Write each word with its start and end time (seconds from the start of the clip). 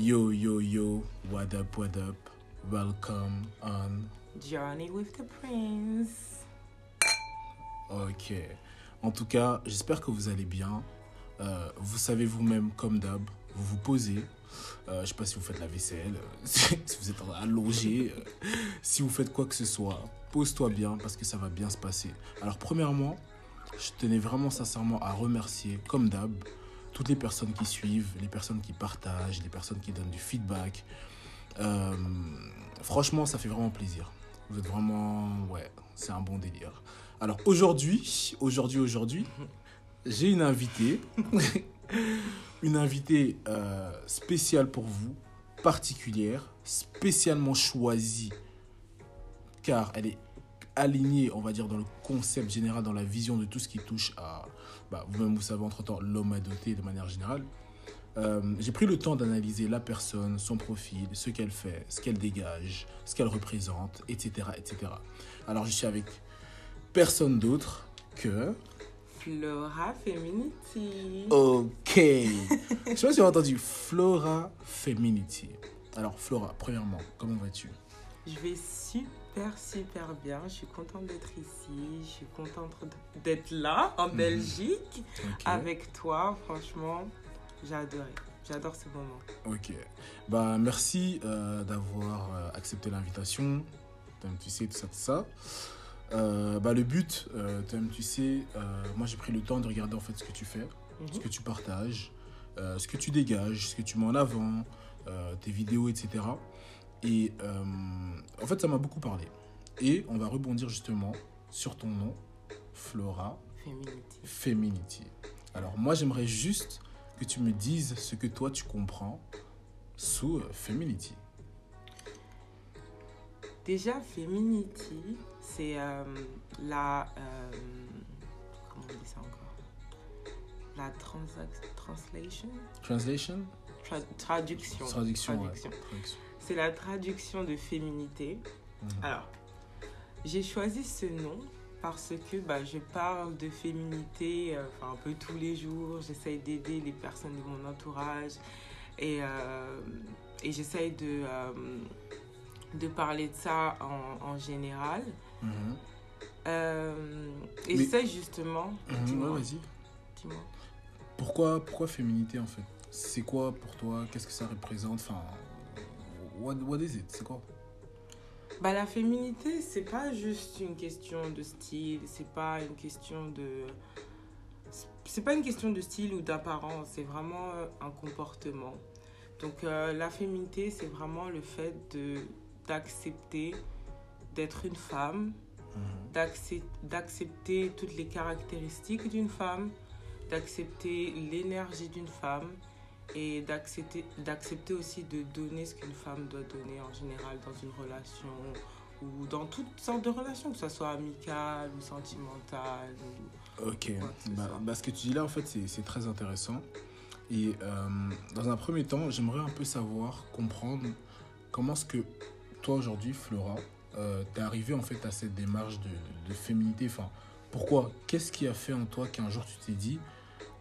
Yo, 0.00 0.30
yo, 0.30 0.60
yo, 0.60 1.02
what 1.28 1.52
up, 1.54 1.76
what 1.76 1.96
up? 1.96 2.14
Welcome 2.70 3.48
on. 3.60 4.08
Journey 4.40 4.90
with 4.90 5.12
the 5.16 5.24
Prince. 5.24 6.44
Ok. 7.90 8.32
En 9.02 9.10
tout 9.10 9.24
cas, 9.24 9.60
j'espère 9.66 10.00
que 10.00 10.12
vous 10.12 10.28
allez 10.28 10.44
bien. 10.44 10.84
Euh, 11.40 11.68
vous 11.78 11.98
savez 11.98 12.26
vous-même, 12.26 12.70
comme 12.76 13.00
d'hab, 13.00 13.22
vous 13.56 13.64
vous 13.64 13.76
posez. 13.78 14.24
Euh, 14.88 15.00
je 15.00 15.06
sais 15.06 15.14
pas 15.14 15.24
si 15.24 15.34
vous 15.34 15.40
faites 15.40 15.58
la 15.58 15.66
vaisselle, 15.66 16.14
euh, 16.14 16.36
si 16.44 16.78
vous 17.00 17.10
êtes 17.10 17.20
allongé, 17.42 18.14
si 18.80 19.02
vous 19.02 19.10
faites 19.10 19.32
quoi 19.32 19.46
que 19.46 19.54
ce 19.56 19.64
soit. 19.64 20.04
Pose-toi 20.30 20.68
bien 20.70 20.96
parce 20.96 21.16
que 21.16 21.24
ça 21.24 21.38
va 21.38 21.48
bien 21.48 21.70
se 21.70 21.76
passer. 21.76 22.10
Alors, 22.40 22.58
premièrement, 22.58 23.16
je 23.76 23.90
tenais 23.98 24.20
vraiment 24.20 24.50
sincèrement 24.50 25.00
à 25.00 25.10
remercier, 25.10 25.80
comme 25.88 26.08
d'hab, 26.08 26.30
toutes 26.98 27.10
les 27.10 27.14
personnes 27.14 27.52
qui 27.52 27.64
suivent, 27.64 28.08
les 28.20 28.26
personnes 28.26 28.60
qui 28.60 28.72
partagent, 28.72 29.40
les 29.44 29.48
personnes 29.48 29.78
qui 29.78 29.92
donnent 29.92 30.10
du 30.10 30.18
feedback. 30.18 30.84
Euh, 31.60 31.96
franchement, 32.82 33.24
ça 33.24 33.38
fait 33.38 33.48
vraiment 33.48 33.70
plaisir. 33.70 34.10
Vous 34.50 34.58
êtes 34.58 34.66
vraiment, 34.66 35.46
ouais, 35.48 35.70
c'est 35.94 36.10
un 36.10 36.20
bon 36.20 36.38
délire. 36.38 36.82
Alors 37.20 37.36
aujourd'hui, 37.44 38.34
aujourd'hui, 38.40 38.80
aujourd'hui, 38.80 39.24
j'ai 40.06 40.28
une 40.28 40.42
invitée, 40.42 41.00
une 42.62 42.74
invitée 42.74 43.36
euh, 43.46 43.92
spéciale 44.08 44.68
pour 44.68 44.82
vous, 44.82 45.14
particulière, 45.62 46.52
spécialement 46.64 47.54
choisie, 47.54 48.32
car 49.62 49.92
elle 49.94 50.06
est 50.06 50.18
alignée, 50.74 51.30
on 51.32 51.40
va 51.42 51.52
dire, 51.52 51.68
dans 51.68 51.78
le 51.78 51.86
concept 52.02 52.50
général, 52.50 52.82
dans 52.82 52.92
la 52.92 53.04
vision 53.04 53.36
de 53.36 53.44
tout 53.44 53.60
ce 53.60 53.68
qui 53.68 53.78
touche 53.78 54.14
à, 54.16 54.46
bah, 54.90 55.06
vous-même 55.08 55.34
vous 55.34 55.42
savez, 55.42 55.64
entre-temps, 55.64 56.00
l'homme 56.00 56.32
adopté 56.32 56.74
de 56.74 56.82
manière 56.82 57.08
générale. 57.08 57.44
Euh, 58.16 58.40
j'ai 58.58 58.72
pris 58.72 58.86
le 58.86 58.98
temps 58.98 59.14
d'analyser 59.14 59.68
la 59.68 59.80
personne, 59.80 60.38
son 60.38 60.56
profil, 60.56 61.06
ce 61.12 61.30
qu'elle 61.30 61.50
fait, 61.50 61.84
ce 61.88 62.00
qu'elle 62.00 62.18
dégage, 62.18 62.86
ce 63.04 63.14
qu'elle 63.14 63.28
représente, 63.28 64.02
etc., 64.08 64.48
etc. 64.56 64.90
Alors 65.46 65.66
je 65.66 65.70
suis 65.70 65.86
avec 65.86 66.04
personne 66.92 67.38
d'autre 67.38 67.86
que... 68.16 68.54
Flora 69.20 69.94
Femininity. 70.04 71.26
Ok. 71.30 71.94
je 71.94 71.98
sais 71.98 72.86
pas 72.86 72.96
si 72.96 73.06
vous 73.06 73.20
avez 73.20 73.22
entendu 73.22 73.56
Flora 73.56 74.50
Femininity. 74.64 75.50
Alors 75.96 76.18
Flora, 76.18 76.54
premièrement, 76.58 76.98
comment 77.18 77.36
vas-tu? 77.36 77.70
Je 78.26 78.38
vais 78.40 78.56
super, 78.56 79.08
super 79.56 80.14
bien. 80.24 80.40
Je 80.44 80.52
suis 80.52 80.66
contente 80.66 81.06
d'être 81.06 81.30
ici. 81.36 82.00
Je 82.02 82.06
suis 82.06 82.26
contente 82.36 82.72
d'être 83.22 83.50
là, 83.50 83.94
en 83.98 84.08
Belgique, 84.08 85.02
Ok. 85.24 85.42
avec 85.44 85.92
toi. 85.92 86.36
Franchement, 86.44 87.02
j'ai 87.64 87.74
adoré. 87.74 88.04
J'adore 88.48 88.74
ce 88.74 88.86
moment. 88.94 89.18
Ok. 89.46 89.72
Bah 90.28 90.56
merci 90.58 91.20
euh, 91.24 91.62
d'avoir 91.64 92.32
euh, 92.34 92.50
accepté 92.54 92.90
l'invitation. 92.90 93.62
Tu 94.40 94.50
sais, 94.50 94.66
tout 94.66 94.72
ça, 94.76 94.86
tout 94.86 94.92
ça. 94.94 95.26
Euh, 96.12 96.58
bah, 96.58 96.72
le 96.72 96.82
but, 96.82 97.28
euh, 97.34 97.60
tu 97.92 98.02
sais, 98.02 98.40
euh, 98.56 98.60
moi 98.96 99.06
j'ai 99.06 99.18
pris 99.18 99.30
le 99.32 99.40
temps 99.40 99.60
de 99.60 99.68
regarder 99.68 99.94
en 99.94 100.00
fait 100.00 100.16
ce 100.16 100.24
que 100.24 100.32
tu 100.32 100.44
fais, 100.46 100.66
ce 101.12 101.16
Mhm. 101.18 101.22
que 101.22 101.28
tu 101.28 101.42
partages, 101.42 102.10
ce 102.56 102.88
que 102.88 102.96
tu 102.96 103.10
dégages, 103.12 103.68
ce 103.68 103.76
que 103.76 103.82
tu 103.82 103.98
mets 103.98 104.06
en 104.06 104.14
avant, 104.16 104.64
tes 105.42 105.50
vidéos, 105.52 105.88
etc. 105.88 106.08
Et 107.02 107.32
euh, 107.40 107.64
en 108.42 108.46
fait, 108.46 108.60
ça 108.60 108.68
m'a 108.68 108.78
beaucoup 108.78 109.00
parlé. 109.00 109.24
Et 109.80 110.04
on 110.08 110.18
va 110.18 110.26
rebondir 110.26 110.68
justement 110.68 111.12
sur 111.50 111.76
ton 111.76 111.86
nom, 111.88 112.14
Flora 112.74 113.38
Femininity. 113.64 114.20
Femininity. 114.24 115.04
Alors 115.54 115.78
moi, 115.78 115.94
j'aimerais 115.94 116.26
juste 116.26 116.80
que 117.18 117.24
tu 117.24 117.40
me 117.40 117.52
dises 117.52 117.94
ce 117.96 118.14
que 118.14 118.26
toi 118.26 118.50
tu 118.50 118.64
comprends 118.64 119.20
sous 119.96 120.38
euh, 120.38 120.48
Femininity. 120.52 121.14
Déjà, 123.64 124.00
Femininity, 124.00 125.16
c'est 125.40 125.78
euh, 125.78 126.02
la. 126.62 127.06
euh, 127.18 127.50
comment 128.70 128.86
on 128.88 128.92
dit 128.94 129.06
ça 129.06 129.20
encore? 129.20 129.34
La 130.76 130.90
translation? 131.76 132.48
Translation? 132.82 133.40
Tra- 133.84 134.02
Traduction. 134.16 134.86
Traduction, 134.86 135.42
ouais. 135.42 135.48
Traduction. 135.52 136.18
C'est 136.48 136.54
la 136.54 136.70
traduction 136.70 137.44
de 137.44 137.56
féminité. 137.56 138.38
Mhm. 138.82 138.88
Alors, 139.02 139.28
j'ai 140.24 140.42
choisi 140.42 140.82
ce 140.82 141.04
nom 141.04 141.38
parce 141.82 142.14
que 142.30 142.38
bah, 142.38 142.64
je 142.64 142.78
parle 142.78 143.36
de 143.36 143.50
féminité 143.50 144.56
euh, 144.56 144.64
un 144.82 144.96
peu 144.96 145.12
tous 145.12 145.36
les 145.36 145.54
jours. 145.56 146.00
J'essaye 146.00 146.38
d'aider 146.38 146.80
les 146.80 146.92
personnes 146.92 147.34
de 147.36 147.42
mon 147.42 147.68
entourage 147.68 148.32
et, 148.98 149.18
euh, 149.20 149.78
et 150.42 150.50
j'essaye 150.50 150.92
de, 150.92 151.22
euh, 151.22 151.52
de 152.72 152.88
parler 152.88 153.28
de 153.28 153.34
ça 153.34 153.76
en, 153.82 154.26
en 154.26 154.38
général. 154.38 155.02
Mhm. 155.42 155.52
Euh, 156.46 157.28
et 157.68 157.76
Mais- 157.76 157.84
c'est 157.84 158.06
justement. 158.06 158.72
Mhm, 158.88 159.04
Dis-moi. 159.04 159.30
ouais, 159.32 159.40
vas-y. 159.40 159.58
dis-moi. 160.22 160.36
Pourquoi, 161.18 161.62
pourquoi 161.62 161.86
féminité 161.88 162.38
en 162.38 162.46
fait? 162.46 162.62
C'est 162.90 163.20
quoi 163.20 163.52
pour 163.52 163.76
toi? 163.76 164.06
Qu'est-ce 164.10 164.26
que 164.26 164.32
ça 164.32 164.46
représente? 164.46 164.94
Enfin, 164.94 165.20
what, 166.40 166.54
what 166.66 166.78
is 166.78 166.96
it? 166.96 167.04
C'est 167.08 167.24
quoi? 167.24 167.40
Bah, 168.60 168.72
la 168.72 168.86
féminité, 168.86 169.60
c'est 169.60 169.82
pas 169.82 170.12
juste 170.12 170.58
une 170.60 170.74
question 170.74 171.30
de 171.30 171.42
style, 171.42 172.00
c'est 172.06 172.26
pas 172.28 172.60
une 172.62 172.74
question 172.74 173.28
de. 173.30 173.66
C'est 175.04 175.22
pas 175.22 175.32
une 175.34 175.42
question 175.42 175.70
de 175.70 175.80
style 175.80 176.12
ou 176.14 176.20
d'apparence, 176.20 176.88
c'est 176.92 177.02
vraiment 177.02 177.52
euh, 177.54 177.66
un 177.80 177.90
comportement. 177.90 178.74
Donc, 179.40 179.64
euh, 179.64 179.92
la 179.92 180.10
féminité, 180.10 180.70
c'est 180.70 180.86
vraiment 180.86 181.28
le 181.30 181.40
fait 181.40 181.74
de 181.94 182.16
d'accepter 182.66 183.54
d'être 184.34 184.66
une 184.66 184.76
femme, 184.76 185.32
d'accep- 186.12 186.62
d'accepter 186.82 187.72
toutes 187.76 187.96
les 187.96 188.04
caractéristiques 188.06 189.08
d'une 189.08 189.28
femme, 189.28 189.70
d'accepter 190.28 191.10
l'énergie 191.12 191.88
d'une 191.88 192.08
femme 192.08 192.50
et 193.14 193.40
d'accepter 193.42 194.04
d'accepter 194.18 194.74
aussi 194.74 195.02
de 195.04 195.22
donner 195.34 195.64
ce 195.66 195.74
qu'une 195.74 195.92
femme 195.92 196.26
doit 196.26 196.42
donner 196.42 196.80
en 196.80 196.92
général 196.92 197.38
dans 197.44 197.54
une 197.62 197.70
relation 197.82 198.28
ou 199.02 199.26
dans 199.26 199.46
toutes 199.46 199.78
sortes 199.78 200.02
de 200.04 200.10
relations, 200.10 200.50
que 200.50 200.58
ce 200.58 200.68
soit 200.68 200.90
amicale 200.90 201.70
ou 201.76 201.80
sentimentale. 201.80 202.94
Ou... 203.62 203.68
Ok. 203.70 203.92
Bah, 204.30 204.50
bah, 204.60 204.74
ce 204.74 204.82
que 204.82 204.90
tu 204.90 205.08
dis 205.08 205.14
là 205.14 205.24
en 205.24 205.28
fait 205.28 205.46
c'est 205.46 205.66
c'est 205.68 205.84
très 205.84 206.06
intéressant. 206.06 206.60
Et 207.30 207.54
euh, 207.62 207.88
dans 208.34 208.48
un 208.48 208.56
premier 208.56 208.84
temps, 208.84 209.10
j'aimerais 209.10 209.40
un 209.40 209.50
peu 209.50 209.62
savoir, 209.64 210.24
comprendre 210.32 210.86
comment 211.50 211.74
est-ce 211.74 211.84
que 211.84 211.98
toi 212.62 212.76
aujourd'hui, 212.76 213.12
Flora, 213.12 213.56
euh, 213.98 214.22
t'es 214.32 214.40
arrivé 214.40 214.72
en 214.72 214.80
fait 214.80 215.04
à 215.04 215.10
cette 215.10 215.34
démarche 215.34 215.78
de, 215.80 215.88
de- 215.88 216.28
de 216.30 216.32
féminité. 216.34 216.86
Enfin, 216.86 217.10
pourquoi? 217.50 217.90
Qu'est-ce 218.06 218.32
qui 218.32 218.46
a 218.48 218.54
fait 218.54 218.72
en 218.72 218.86
toi 218.86 219.06
qu'un 219.08 219.28
jour 219.28 219.44
tu 219.44 219.56
t'es 219.66 219.72
dit, 219.72 219.98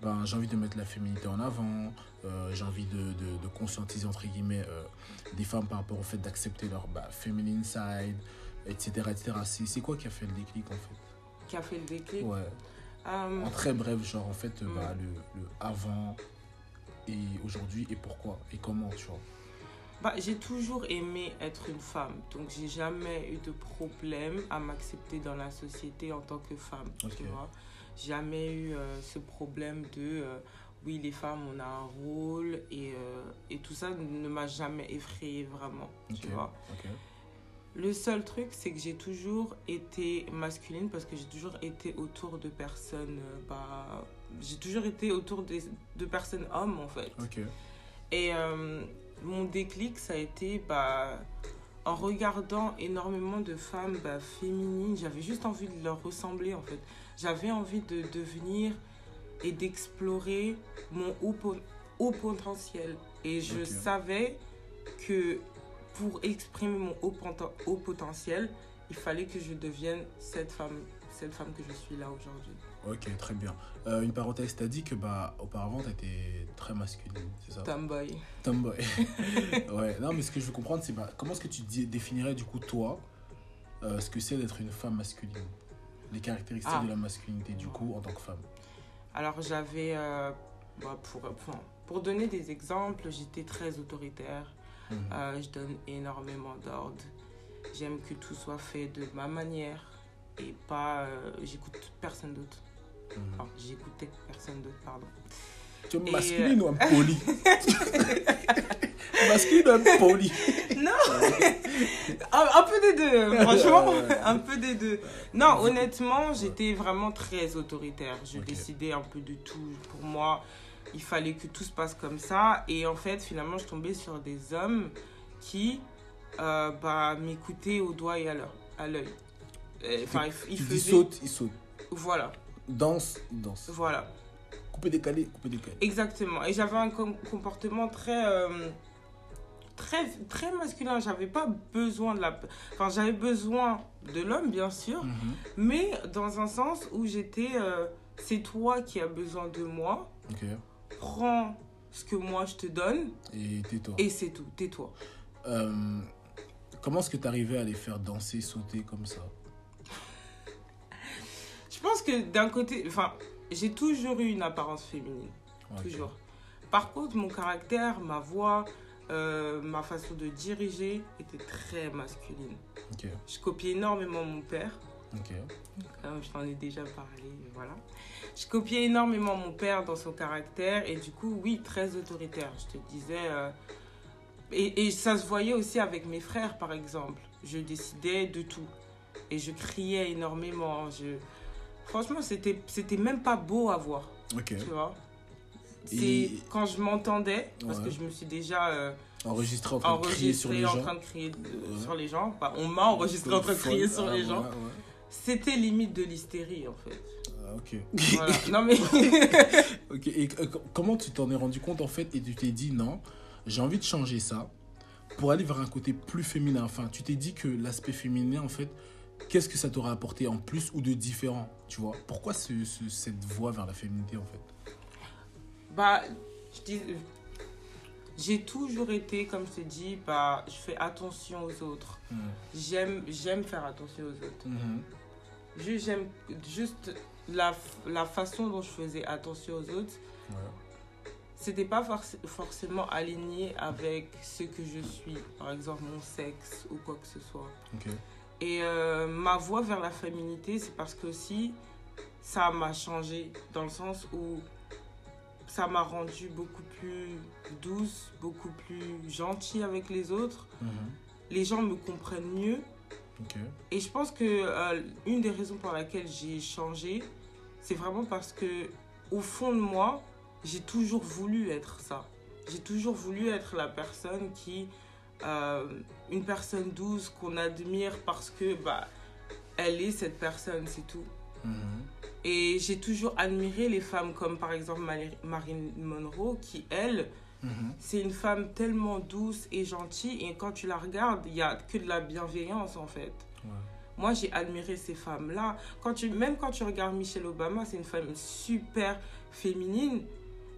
ben 0.02 0.26
j'ai 0.26 0.36
envie 0.38 0.48
de 0.48 0.56
mettre 0.56 0.78
la 0.78 0.86
féminité 0.86 1.28
en 1.28 1.40
avant, 1.40 1.92
euh, 2.26 2.54
j'ai 2.54 2.64
envie 2.64 2.86
de, 2.86 2.98
de- 3.14 3.38
de 3.42 3.48
conscientiser 3.48 4.06
entre 4.06 4.26
guillemets 4.28 4.64
euh, 4.68 4.84
des 5.34 5.44
femmes 5.44 5.66
par 5.68 5.80
rapport 5.80 6.00
au 6.00 6.04
fait 6.04 6.18
d'accepter 6.18 6.68
leur 6.68 6.88
bah, 6.88 7.08
feminine 7.12 7.64
side, 7.64 8.16
etc. 8.68 9.10
etc. 9.12 9.34
C'est 9.44 9.82
quoi 9.82 9.98
qui 9.98 10.08
a 10.08 10.12
fait 10.12 10.26
le 10.26 10.34
déclic 10.34 10.66
en 10.68 10.76
fait? 10.76 10.96
Qui 11.48 11.58
a 11.58 11.62
fait 11.62 11.78
le 11.80 11.86
déclic? 11.86 12.26
Ouais. 12.26 12.48
Euh, 13.08 13.44
En 13.44 13.50
très 13.50 13.74
bref, 13.74 14.04
genre 14.04 14.28
en 14.28 14.34
fait, 14.34 14.62
Mm. 14.62 14.76
bah, 14.76 14.94
le, 15.00 15.42
le 15.42 15.48
avant 15.60 16.16
et 17.08 17.18
aujourd'hui 17.46 17.88
et 17.90 17.96
pourquoi? 17.96 18.38
Et 18.54 18.58
comment, 18.58 18.90
tu 18.90 19.06
vois? 19.08 19.20
Bah, 20.02 20.14
j'ai 20.18 20.36
toujours 20.36 20.86
aimé 20.90 21.34
être 21.42 21.70
une 21.70 21.80
femme, 21.80 22.14
donc 22.32 22.50
j'ai 22.56 22.68
jamais 22.68 23.32
eu 23.34 23.38
de 23.44 23.52
problème 23.52 24.42
à 24.52 24.60
m'accepter 24.60 25.20
dans 25.20 25.36
la 25.36 25.50
société 25.50 26.12
en 26.12 26.22
tant 26.22 26.38
que 26.38 26.56
femme. 26.56 26.88
Tu 27.16 27.24
vois, 27.24 27.50
jamais 27.98 28.52
eu 28.54 28.76
euh, 28.76 29.02
ce 29.02 29.20
problème 29.20 29.84
de 29.96 30.22
euh, 30.22 30.38
oui 30.86 31.00
les 31.02 31.12
femmes 31.12 31.42
on 31.54 31.60
a 31.60 31.66
un 31.66 31.90
rôle 32.06 32.62
et, 32.72 32.94
euh, 32.94 33.24
et 33.50 33.58
tout 33.58 33.74
ça 33.74 33.90
ne 33.90 34.28
m'a 34.28 34.48
jamais 34.48 34.88
effrayée 34.90 35.44
vraiment. 35.44 35.90
Tu 36.20 36.28
vois. 36.28 36.54
Le 37.76 37.94
seul 37.94 38.24
truc 38.24 38.48
c'est 38.52 38.72
que 38.72 38.80
j'ai 38.80 38.96
toujours 38.96 39.56
été 39.68 40.26
masculine 40.32 40.90
parce 40.90 41.06
que 41.06 41.16
j'ai 41.16 41.26
toujours 41.26 41.58
été 41.62 41.94
autour 41.98 42.38
de 42.38 42.50
personnes 42.50 43.20
bah, 43.48 44.06
j'ai 44.42 44.58
toujours 44.58 44.86
été 44.86 45.12
autour 45.12 45.44
des, 45.44 45.64
de 45.96 46.06
personnes 46.06 46.48
hommes 46.54 46.80
en 46.80 46.88
fait. 46.88 47.12
Et 48.12 48.34
euh, 48.34 48.82
mon 49.24 49.44
déclic, 49.46 49.98
ça 49.98 50.14
a 50.14 50.18
été 50.18 50.62
bah, 50.68 51.20
en 51.86 51.96
regardant 51.96 52.76
énormément 52.78 53.40
de 53.40 53.56
femmes 53.56 53.98
bah, 54.04 54.20
féminines. 54.20 54.96
J'avais 54.98 55.22
juste 55.22 55.46
envie 55.46 55.68
de 55.68 55.84
leur 55.84 56.02
ressembler 56.02 56.54
en 56.54 56.62
fait. 56.62 56.80
J'avais 57.18 57.52
envie 57.52 57.82
de 57.82 58.04
devenir 58.14 58.74
et 59.44 59.52
d'explorer 59.52 60.56
mon 60.92 61.14
haut, 61.22 61.34
po- 61.34 61.58
haut 62.00 62.12
potentiel. 62.12 62.96
Et 63.24 63.42
je 63.42 63.64
savais 63.64 64.38
que 65.08 65.40
pour 65.96 66.20
exprimer 66.24 66.78
mon 66.78 66.96
haut, 67.02 67.14
haut 67.66 67.76
potentiel, 67.78 68.50
il 68.90 68.96
fallait 68.96 69.26
que 69.26 69.40
je 69.40 69.54
devienne 69.54 70.00
cette 70.20 70.52
femme, 70.52 70.78
cette 71.12 71.34
femme 71.34 71.52
que 71.54 71.64
je 71.68 71.74
suis 71.74 71.96
là 71.98 72.08
aujourd'hui. 72.10 72.54
Ok, 72.88 73.18
très 73.18 73.34
bien. 73.34 73.54
Euh, 73.88 74.02
une 74.02 74.14
parenthèse, 74.14 74.56
t'as 74.56 74.68
dit 74.68 74.84
que 74.84 74.96
bah 74.96 75.36
auparavant 75.40 75.82
t'étais 75.82 76.46
très 76.56 76.74
masculine, 76.74 77.28
c'est 77.46 77.54
ça? 77.56 77.62
Tomboy. 77.64 78.16
Tomboy. 78.44 78.78
ouais. 79.74 79.98
Non, 80.00 80.14
mais 80.14 80.22
ce 80.22 80.32
que 80.32 80.40
je 80.40 80.46
veux 80.46 80.52
comprendre, 80.52 80.84
c'est 80.84 80.94
bah, 80.94 81.10
comment 81.18 81.32
est-ce 81.34 81.42
que 81.42 81.48
tu 81.48 81.64
dé- 81.64 81.86
définirais 81.86 82.36
du 82.36 82.44
coup 82.44 82.60
toi 82.60 83.00
euh, 83.84 84.00
ce 84.00 84.10
que 84.10 84.20
c'est 84.20 84.38
d'être 84.38 84.60
une 84.62 84.72
femme 84.72 84.96
masculine, 84.96 85.34
les 86.12 86.20
caractéristiques 86.20 86.74
Ah. 86.80 86.84
de 86.84 86.90
la 86.90 86.96
masculinité 86.96 87.54
du 87.54 87.68
coup 87.68 87.94
en 87.96 88.02
tant 88.02 88.12
que 88.14 88.22
femme. 88.22 88.42
Alors 89.14 89.42
j'avais, 89.42 89.94
euh, 89.96 90.32
bah, 90.82 90.98
pour, 91.12 91.22
enfin, 91.26 91.60
pour 91.86 92.02
donner 92.02 92.28
des 92.28 92.52
exemples, 92.52 93.10
j'étais 93.10 93.44
très 93.44 93.78
autoritaire. 93.80 94.52
Mhm. 94.92 94.98
Euh, 95.12 95.42
je 95.42 95.50
donne 95.50 95.76
énormément 95.88 96.56
d'ordre. 96.66 97.04
J'aime 97.74 98.00
que 98.00 98.14
tout 98.14 98.34
soit 98.36 98.58
fait 98.58 98.88
de 98.88 99.08
ma 99.14 99.28
manière 99.28 99.84
et 100.38 100.54
pas. 100.68 101.02
euh, 101.02 101.32
J'écoute 101.44 101.92
personne 102.00 102.34
d'autre. 102.34 102.58
Mhm. 103.16 103.24
Enfin, 103.34 103.50
j'écoutais 103.58 104.10
personne 104.28 104.62
d'autre, 104.62 104.80
pardon. 104.86 105.08
Tu 105.90 105.98
es 105.98 106.12
masculine 106.12 106.62
ou 106.62 106.68
impoli 106.68 107.18
Masculine 109.30 109.68
ou 109.68 109.72
impoli 109.72 110.32
Non 110.78 110.92
un, 112.32 112.46
un 112.56 112.64
peu 112.64 112.80
des 112.82 112.94
deux, 112.94 113.36
franchement. 113.44 113.94
Un 114.24 114.38
peu 114.38 114.58
des 114.58 114.76
deux. 114.76 115.00
Non, 115.34 115.60
honnêtement, 115.62 116.34
j'étais 116.34 116.74
vraiment 116.74 117.12
très 117.12 117.56
autoritaire. 117.56 118.16
Je 118.26 118.40
décidais 118.40 118.92
un 118.94 119.02
peu 119.02 119.20
de 119.20 119.34
tout. 119.34 119.74
Pour 119.92 120.02
moi, 120.04 120.44
il 120.94 121.02
fallait 121.02 121.34
que 121.34 121.48
tout 121.48 121.64
se 121.64 121.72
passe 121.72 121.94
comme 121.94 122.20
ça. 122.20 122.64
Et 122.68 122.86
en 122.86 122.96
fait, 122.96 123.22
finalement, 123.22 123.58
je 123.58 123.66
tombais 123.66 123.94
sur 123.94 124.20
des 124.20 124.54
hommes 124.54 124.90
qui 125.42 125.80
euh, 126.40 126.72
bah, 126.72 127.16
m'écoutaient 127.20 127.80
au 127.80 127.94
doigt 127.94 128.20
et 128.20 128.30
à 128.30 128.88
l'œil. 128.88 129.08
Euh, 129.84 130.04
Enfin, 130.04 130.26
ils, 130.48 130.54
ils 130.54 130.60
faisaient. 130.62 130.92
saute, 130.92 131.20
il 131.22 131.30
saute. 131.30 131.52
Voilà, 131.92 132.32
Danse, 132.68 133.20
il 133.32 133.42
danse. 133.42 133.70
voilà. 133.72 134.08
Couper 134.78 134.90
décalé, 134.92 135.26
couper 135.26 135.50
décalé. 135.50 135.76
Exactement. 135.82 136.44
Et 136.44 136.54
j'avais 136.54 136.78
un 136.78 136.90
com- 136.90 137.16
comportement 137.32 137.88
très, 137.88 138.26
euh, 138.26 138.70
très, 139.76 140.08
très 140.30 140.52
masculin. 140.54 141.00
J'avais 141.00 141.28
pas 141.28 141.48
besoin 141.74 142.14
de 142.16 142.22
la. 142.22 142.40
Enfin, 142.74 142.90
j'avais 142.90 143.12
besoin 143.12 143.82
de 144.14 144.22
l'homme, 144.22 144.52
bien 144.52 144.70
sûr, 144.70 145.04
Mhm. 145.04 145.34
mais 145.58 145.92
dans 146.14 146.40
un 146.40 146.48
sens 146.48 146.88
où 146.92 147.06
j'étais. 147.06 147.50
euh, 147.56 147.88
c'est 148.18 148.40
toi 148.42 148.82
qui 148.82 149.00
as 149.00 149.08
besoin 149.08 149.48
de 149.48 149.64
moi. 149.64 150.10
Ok. 150.32 150.46
Prends 151.00 151.56
ce 151.92 152.04
que 152.06 152.16
moi 152.16 152.46
je 152.46 152.56
te 152.56 152.68
donne 152.68 153.10
Et 153.34 153.62
tais-toi. 153.68 153.96
et 153.98 154.10
c'est 154.10 154.30
tout. 154.30 154.46
Tais-toi. 154.56 154.92
Euh, 155.48 156.00
comment 156.82 157.00
est-ce 157.00 157.10
que 157.12 157.18
tu 157.18 157.28
arrivais 157.28 157.58
à 157.60 157.64
les 157.64 157.74
faire 157.76 158.00
danser, 158.00 158.42
sauter 158.42 158.82
comme 158.82 159.06
ça? 159.06 159.22
Je 161.70 161.80
pense 161.80 162.02
que 162.02 162.22
d'un 162.32 162.50
côté. 162.50 162.84
Enfin, 162.88 163.14
j'ai 163.52 163.72
toujours 163.72 164.20
eu 164.20 164.28
une 164.30 164.42
apparence 164.42 164.84
féminine. 164.86 165.30
Toujours. 165.82 166.12
Par 166.72 166.92
contre, 166.94 167.16
mon 167.16 167.28
caractère, 167.28 168.00
ma 168.00 168.20
voix, 168.20 168.66
euh, 169.10 169.62
ma 169.62 169.84
façon 169.84 170.14
de 170.16 170.28
diriger 170.28 171.02
était 171.20 171.38
très 171.44 171.90
masculine. 171.90 172.56
Ok. 172.94 173.08
Je 173.28 173.40
copiais 173.40 173.72
énormément 173.72 174.24
mon 174.24 174.42
père, 174.42 174.72
Ok. 175.14 175.32
comme 176.02 176.22
je 176.24 176.30
t'en 176.30 176.44
ai 176.44 176.56
déjà 176.56 176.84
parlé, 176.84 177.32
voilà. 177.54 177.76
Je 178.36 178.46
copiais 178.48 178.84
énormément 178.84 179.36
mon 179.36 179.52
père 179.52 179.84
dans 179.86 179.96
son 179.96 180.12
caractère 180.12 180.88
et 180.90 180.96
du 180.98 181.12
coup, 181.12 181.40
oui, 181.44 181.62
très 181.64 181.96
autoritaire. 181.96 182.52
Je 182.60 182.78
te 182.78 182.84
disais. 182.90 183.28
euh, 183.30 183.50
et, 184.52 184.86
et 184.88 184.92
ça 184.92 185.18
se 185.18 185.26
voyait 185.26 185.54
aussi 185.54 185.80
avec 185.80 186.06
mes 186.06 186.20
frères, 186.22 186.58
par 186.58 186.72
exemple. 186.72 187.22
Je 187.44 187.58
décidais 187.58 188.28
de 188.28 188.42
tout. 188.42 188.68
Et 189.32 189.40
je 189.40 189.52
criais 189.52 190.12
énormément. 190.12 190.90
Je... 190.90 191.16
Franchement, 191.88 192.22
c'était 192.22 192.62
c'était 192.68 192.98
même 192.98 193.22
pas 193.22 193.36
beau 193.36 193.70
à 193.70 193.78
voir, 193.78 194.08
Ok. 194.36 194.46
tu 194.58 194.66
vois. 194.66 194.94
C'est 195.86 195.96
Et- 195.96 196.40
quand 196.50 196.66
je 196.66 196.82
m'entendais, 196.82 197.50
parce 197.66 197.80
Ouais. 197.80 197.86
que 197.86 197.90
je 197.92 198.02
me 198.02 198.10
suis 198.10 198.26
déjà 198.26 198.68
euh, 198.70 198.92
Enregistré 199.26 199.76
en 199.76 199.80
train 199.80 199.98
de 200.00 200.06
crier 200.06 200.34
sur 200.34 200.50
enregistrée 200.50 200.58
les 200.60 200.66
en 200.66 200.74
gens. 200.76 200.82
train 200.84 200.96
de 200.96 201.00
crier 201.00 201.32
euh, 201.32 201.76
Ouais. 201.76 201.82
sur 201.82 201.96
les 201.96 202.08
gens. 202.08 202.28
Enfin, 202.36 202.54
on 202.58 202.68
m'a 202.68 202.84
enregistré 202.84 203.34
en 203.34 203.40
train 203.40 203.54
de 203.54 203.58
crier 203.60 203.88
sur 203.88 204.08
Ah, 204.08 204.14
les 204.16 204.24
gens. 204.26 204.42
ouais. 204.44 204.50
C'était 205.10 205.56
limite 205.56 205.94
de 205.94 206.04
l'hystérie, 206.04 206.68
en 206.68 206.74
fait. 206.76 207.02
Ah, 207.46 207.56
ok. 207.56 207.78
Voilà. 207.94 208.34
non, 208.52 208.62
mais. 208.64 208.76
ok. 209.92 210.08
Et 210.08 210.28
euh, 210.40 210.46
co- 210.48 210.62
comment 210.74 210.98
tu 210.98 211.12
t'en 211.12 211.32
es 211.32 211.36
rendu 211.36 211.60
compte 211.62 211.80
en 211.82 211.88
fait 211.88 212.14
et 212.16 212.22
tu 212.22 212.36
t'es 212.36 212.52
dit 212.52 212.72
non, 212.72 213.00
j'ai 213.46 213.62
envie 213.62 213.78
de 213.78 213.84
changer 213.84 214.20
ça 214.20 214.50
pour 215.18 215.32
aller 215.32 215.46
vers 215.46 215.60
un 215.62 215.66
côté 215.68 215.94
plus 215.94 216.24
féminin? 216.24 216.64
Enfin, 216.66 216.90
tu 216.92 217.02
t'es 217.04 217.16
dit 217.16 217.34
que 217.34 217.48
l'aspect 217.48 217.94
féminin 217.94 218.42
en 218.42 218.50
fait, 218.50 218.70
qu'est-ce 219.30 219.50
que 219.50 219.58
ça 219.58 219.70
t'aurait 219.70 219.92
apporté 219.92 220.28
en 220.28 220.38
plus 220.38 220.72
ou 220.74 220.82
de 220.82 220.94
différent, 220.94 221.50
tu 221.68 221.82
vois? 221.82 221.96
Pourquoi 222.08 222.34
ce- 222.34 222.64
ce- 222.66 222.90
cette 222.90 223.24
voie 223.26 223.52
vers 223.52 223.66
la 223.66 223.74
féminité 223.74 224.18
en 224.18 224.26
fait? 224.26 224.74
Bah, 225.76 226.02
je 226.56 226.62
dis. 226.62 226.82
J'ai 228.20 228.42
toujours 228.42 228.90
été, 228.90 229.28
comme 229.28 229.46
je 229.46 229.52
t'ai 229.52 229.64
dit, 229.64 229.96
bah, 230.08 230.44
je 230.48 230.54
fais 230.54 230.76
attention 230.78 231.44
aux 231.44 231.62
autres. 231.64 232.00
Mhm. 232.10 232.20
J'aime, 232.56 233.04
j'aime 233.08 233.44
faire 233.44 233.64
attention 233.64 234.06
aux 234.06 234.26
autres. 234.26 234.48
Mhm. 234.48 234.82
Juste, 235.58 235.86
j'aime 235.86 236.08
juste 236.48 236.96
la, 237.30 237.54
la 237.86 238.06
façon 238.06 238.48
dont 238.48 238.64
je 238.64 238.70
faisais 238.70 239.06
attention 239.06 239.54
aux 239.56 239.70
autres. 239.70 239.94
Ouais. 240.32 240.36
C'était 241.36 241.66
pas 241.66 241.84
forc- 241.84 242.18
forcément 242.26 242.90
aligné 242.90 243.56
avec 243.58 244.10
ce 244.24 244.44
que 244.44 244.64
je 244.66 244.80
suis, 244.82 245.18
par 245.38 245.52
exemple 245.52 245.84
mon 245.84 246.02
sexe 246.02 246.66
ou 246.72 246.76
quoi 246.84 246.96
que 247.00 247.06
ce 247.06 247.20
soit. 247.20 247.48
Ok. 247.76 247.86
Et 248.40 248.60
euh, 248.62 249.08
ma 249.08 249.38
voie 249.38 249.62
vers 249.62 249.80
la 249.80 249.90
féminité, 249.90 250.60
c'est 250.60 250.76
parce 250.76 250.94
que 250.94 251.08
aussi, 251.08 251.54
ça 252.22 252.52
m'a 252.52 252.74
changé 252.74 253.32
dans 253.54 253.64
le 253.64 253.70
sens 253.70 254.08
où 254.14 254.40
ça 255.48 255.66
m'a 255.68 255.82
rendue 255.82 256.28
beaucoup 256.28 256.62
plus 256.80 257.18
douce, 257.62 258.12
beaucoup 258.22 258.52
plus 258.66 259.00
gentille 259.10 259.64
avec 259.64 259.90
les 259.90 260.12
autres. 260.12 260.46
Mhm. 260.62 260.70
Les 261.32 261.46
gens 261.46 261.62
me 261.62 261.76
comprennent 261.76 262.32
mieux. 262.32 262.60
Et 263.72 263.80
je 263.80 263.90
pense 263.90 264.12
que 264.12 264.24
euh, 264.24 264.82
une 265.08 265.22
des 265.22 265.32
raisons 265.32 265.56
pour 265.56 265.72
laquelle 265.72 266.08
j'ai 266.08 266.40
changé, 266.40 267.02
c'est 267.62 267.74
vraiment 267.74 268.06
parce 268.06 268.32
que 268.32 268.70
au 269.12 269.22
fond 269.22 269.52
de 269.52 269.60
moi, 269.60 270.04
j'ai 270.44 270.62
toujours 270.62 271.02
voulu 271.02 271.50
être 271.50 271.80
ça. 271.80 272.06
J'ai 272.52 272.60
toujours 272.60 272.94
voulu 272.94 273.30
être 273.30 273.56
la 273.56 273.68
personne 273.68 274.32
qui, 274.34 274.68
euh, 275.24 275.66
une 276.12 276.24
personne 276.24 276.72
douce 276.72 277.10
qu'on 277.10 277.38
admire 277.38 277.98
parce 278.06 278.30
que 278.30 278.56
bah, 278.56 278.88
elle 279.58 279.82
est 279.82 279.92
cette 279.92 280.18
personne, 280.20 280.66
c'est 280.68 280.86
tout. 280.88 281.04
Mhm. 281.44 281.54
Et 282.24 282.58
j'ai 282.60 282.78
toujours 282.80 283.14
admiré 283.18 283.70
les 283.70 283.82
femmes 283.82 284.14
comme 284.14 284.38
par 284.38 284.52
exemple 284.54 284.82
Mari- 284.82 285.18
Marilyn 285.24 285.70
Monroe 285.78 286.38
qui 286.42 286.66
elle, 286.70 287.10
Mhm. 287.44 287.74
c'est 287.80 288.02
une 288.02 288.12
femme 288.12 288.52
tellement 288.54 289.00
douce 289.00 289.48
et 289.52 289.64
gentille 289.64 290.26
et 290.26 290.34
quand 290.36 290.52
tu 290.52 290.66
la 290.68 290.78
regardes, 290.78 291.26
il 291.28 291.36
y 291.36 291.42
a 291.42 291.56
que 291.56 291.78
de 291.78 291.88
la 291.88 292.00
bienveillance 292.00 292.76
en 292.78 292.88
fait. 292.88 293.14
Ouais. 293.46 293.52
Moi, 294.00 294.14
j'ai 294.14 294.32
admiré 294.34 294.76
ces 294.78 294.94
femmes-là. 294.96 295.58
Quand 295.82 295.94
tu, 295.94 296.10
même 296.10 296.38
quand 296.38 296.52
tu 296.52 296.64
regardes 296.64 296.96
Michelle 296.96 297.26
Obama, 297.26 297.66
c'est 297.66 297.78
une 297.78 297.84
femme 297.84 298.14
super 298.16 299.00
féminine. 299.32 300.02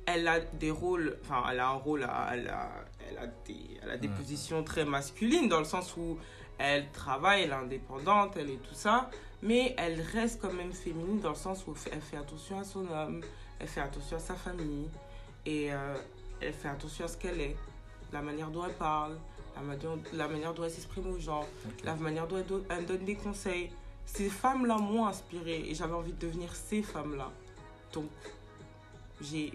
Elle 0.06 0.28
a 0.28 0.40
des 0.40 0.72
rôles, 0.72 1.18
enfin, 1.22 1.44
elle 1.52 1.60
a 1.60 1.68
un 1.70 1.74
rôle, 1.76 2.04
à- 2.04 2.30
elle 2.34 2.48
a, 2.50 2.70
elle 3.08 3.18
a 3.18 3.28
des, 3.28 3.80
elle 3.82 3.90
a 3.92 3.98
des 3.98 4.08
positions 4.10 4.64
très 4.64 4.86
masculines 4.86 5.48
dans 5.50 5.60
le 5.60 5.66
sens 5.66 5.96
où 5.98 6.18
elle 6.58 6.90
travaille, 6.92 7.44
elle 7.44 7.52
est 7.52 7.54
indépendante, 7.54 8.36
elle 8.38 8.50
est 8.50 8.58
tout 8.62 8.74
ça. 8.74 9.10
Mais 9.42 9.74
elle 9.78 10.02
reste 10.02 10.42
quand 10.42 10.52
même 10.52 10.74
féminine 10.74 11.20
dans 11.22 11.30
le 11.30 11.36
sens 11.36 11.66
où 11.66 11.74
elle 11.92 12.02
fait, 12.02 12.18
attention 12.18 12.60
à 12.60 12.64
son 12.66 12.86
homme, 12.90 13.22
elle 13.60 13.68
fait 13.68 13.80
attention 13.82 14.18
à 14.18 14.20
sa 14.20 14.36
famille 14.36 14.90
et 15.46 15.72
euh, 15.72 15.96
elle 16.42 16.52
fait 16.54 16.68
attention 16.68 17.06
à 17.06 17.08
ce 17.08 17.16
qu'elle 17.18 17.40
est, 17.40 17.56
la 18.12 18.22
manière 18.22 18.50
dont 18.50 18.66
elle 18.66 18.74
parle, 18.74 19.18
la 19.56 19.62
manière, 19.62 19.92
la 20.14 20.28
manière 20.28 20.54
dont 20.54 20.64
elle 20.66 20.72
s'exprime 20.72 21.08
aux 21.08 21.20
gens 21.20 21.46
la 21.86 21.96
manière 21.96 22.28
dont 22.28 22.38
elle, 22.38 22.46
do- 22.46 22.66
elle 22.70 22.86
donne 22.86 23.06
des 23.06 23.16
conseils. 23.16 23.72
Ces 24.06 24.30
femmes-là 24.30 24.78
m'ont 24.78 25.06
inspirée 25.06 25.64
et 25.70 25.74
j'avais 25.76 25.94
envie 25.94 26.12
de 26.14 26.20
devenir 26.20 26.54
ces 26.56 26.82
femmes-là. 26.82 27.32
Donc, 27.94 28.10
j'ai, 29.22 29.54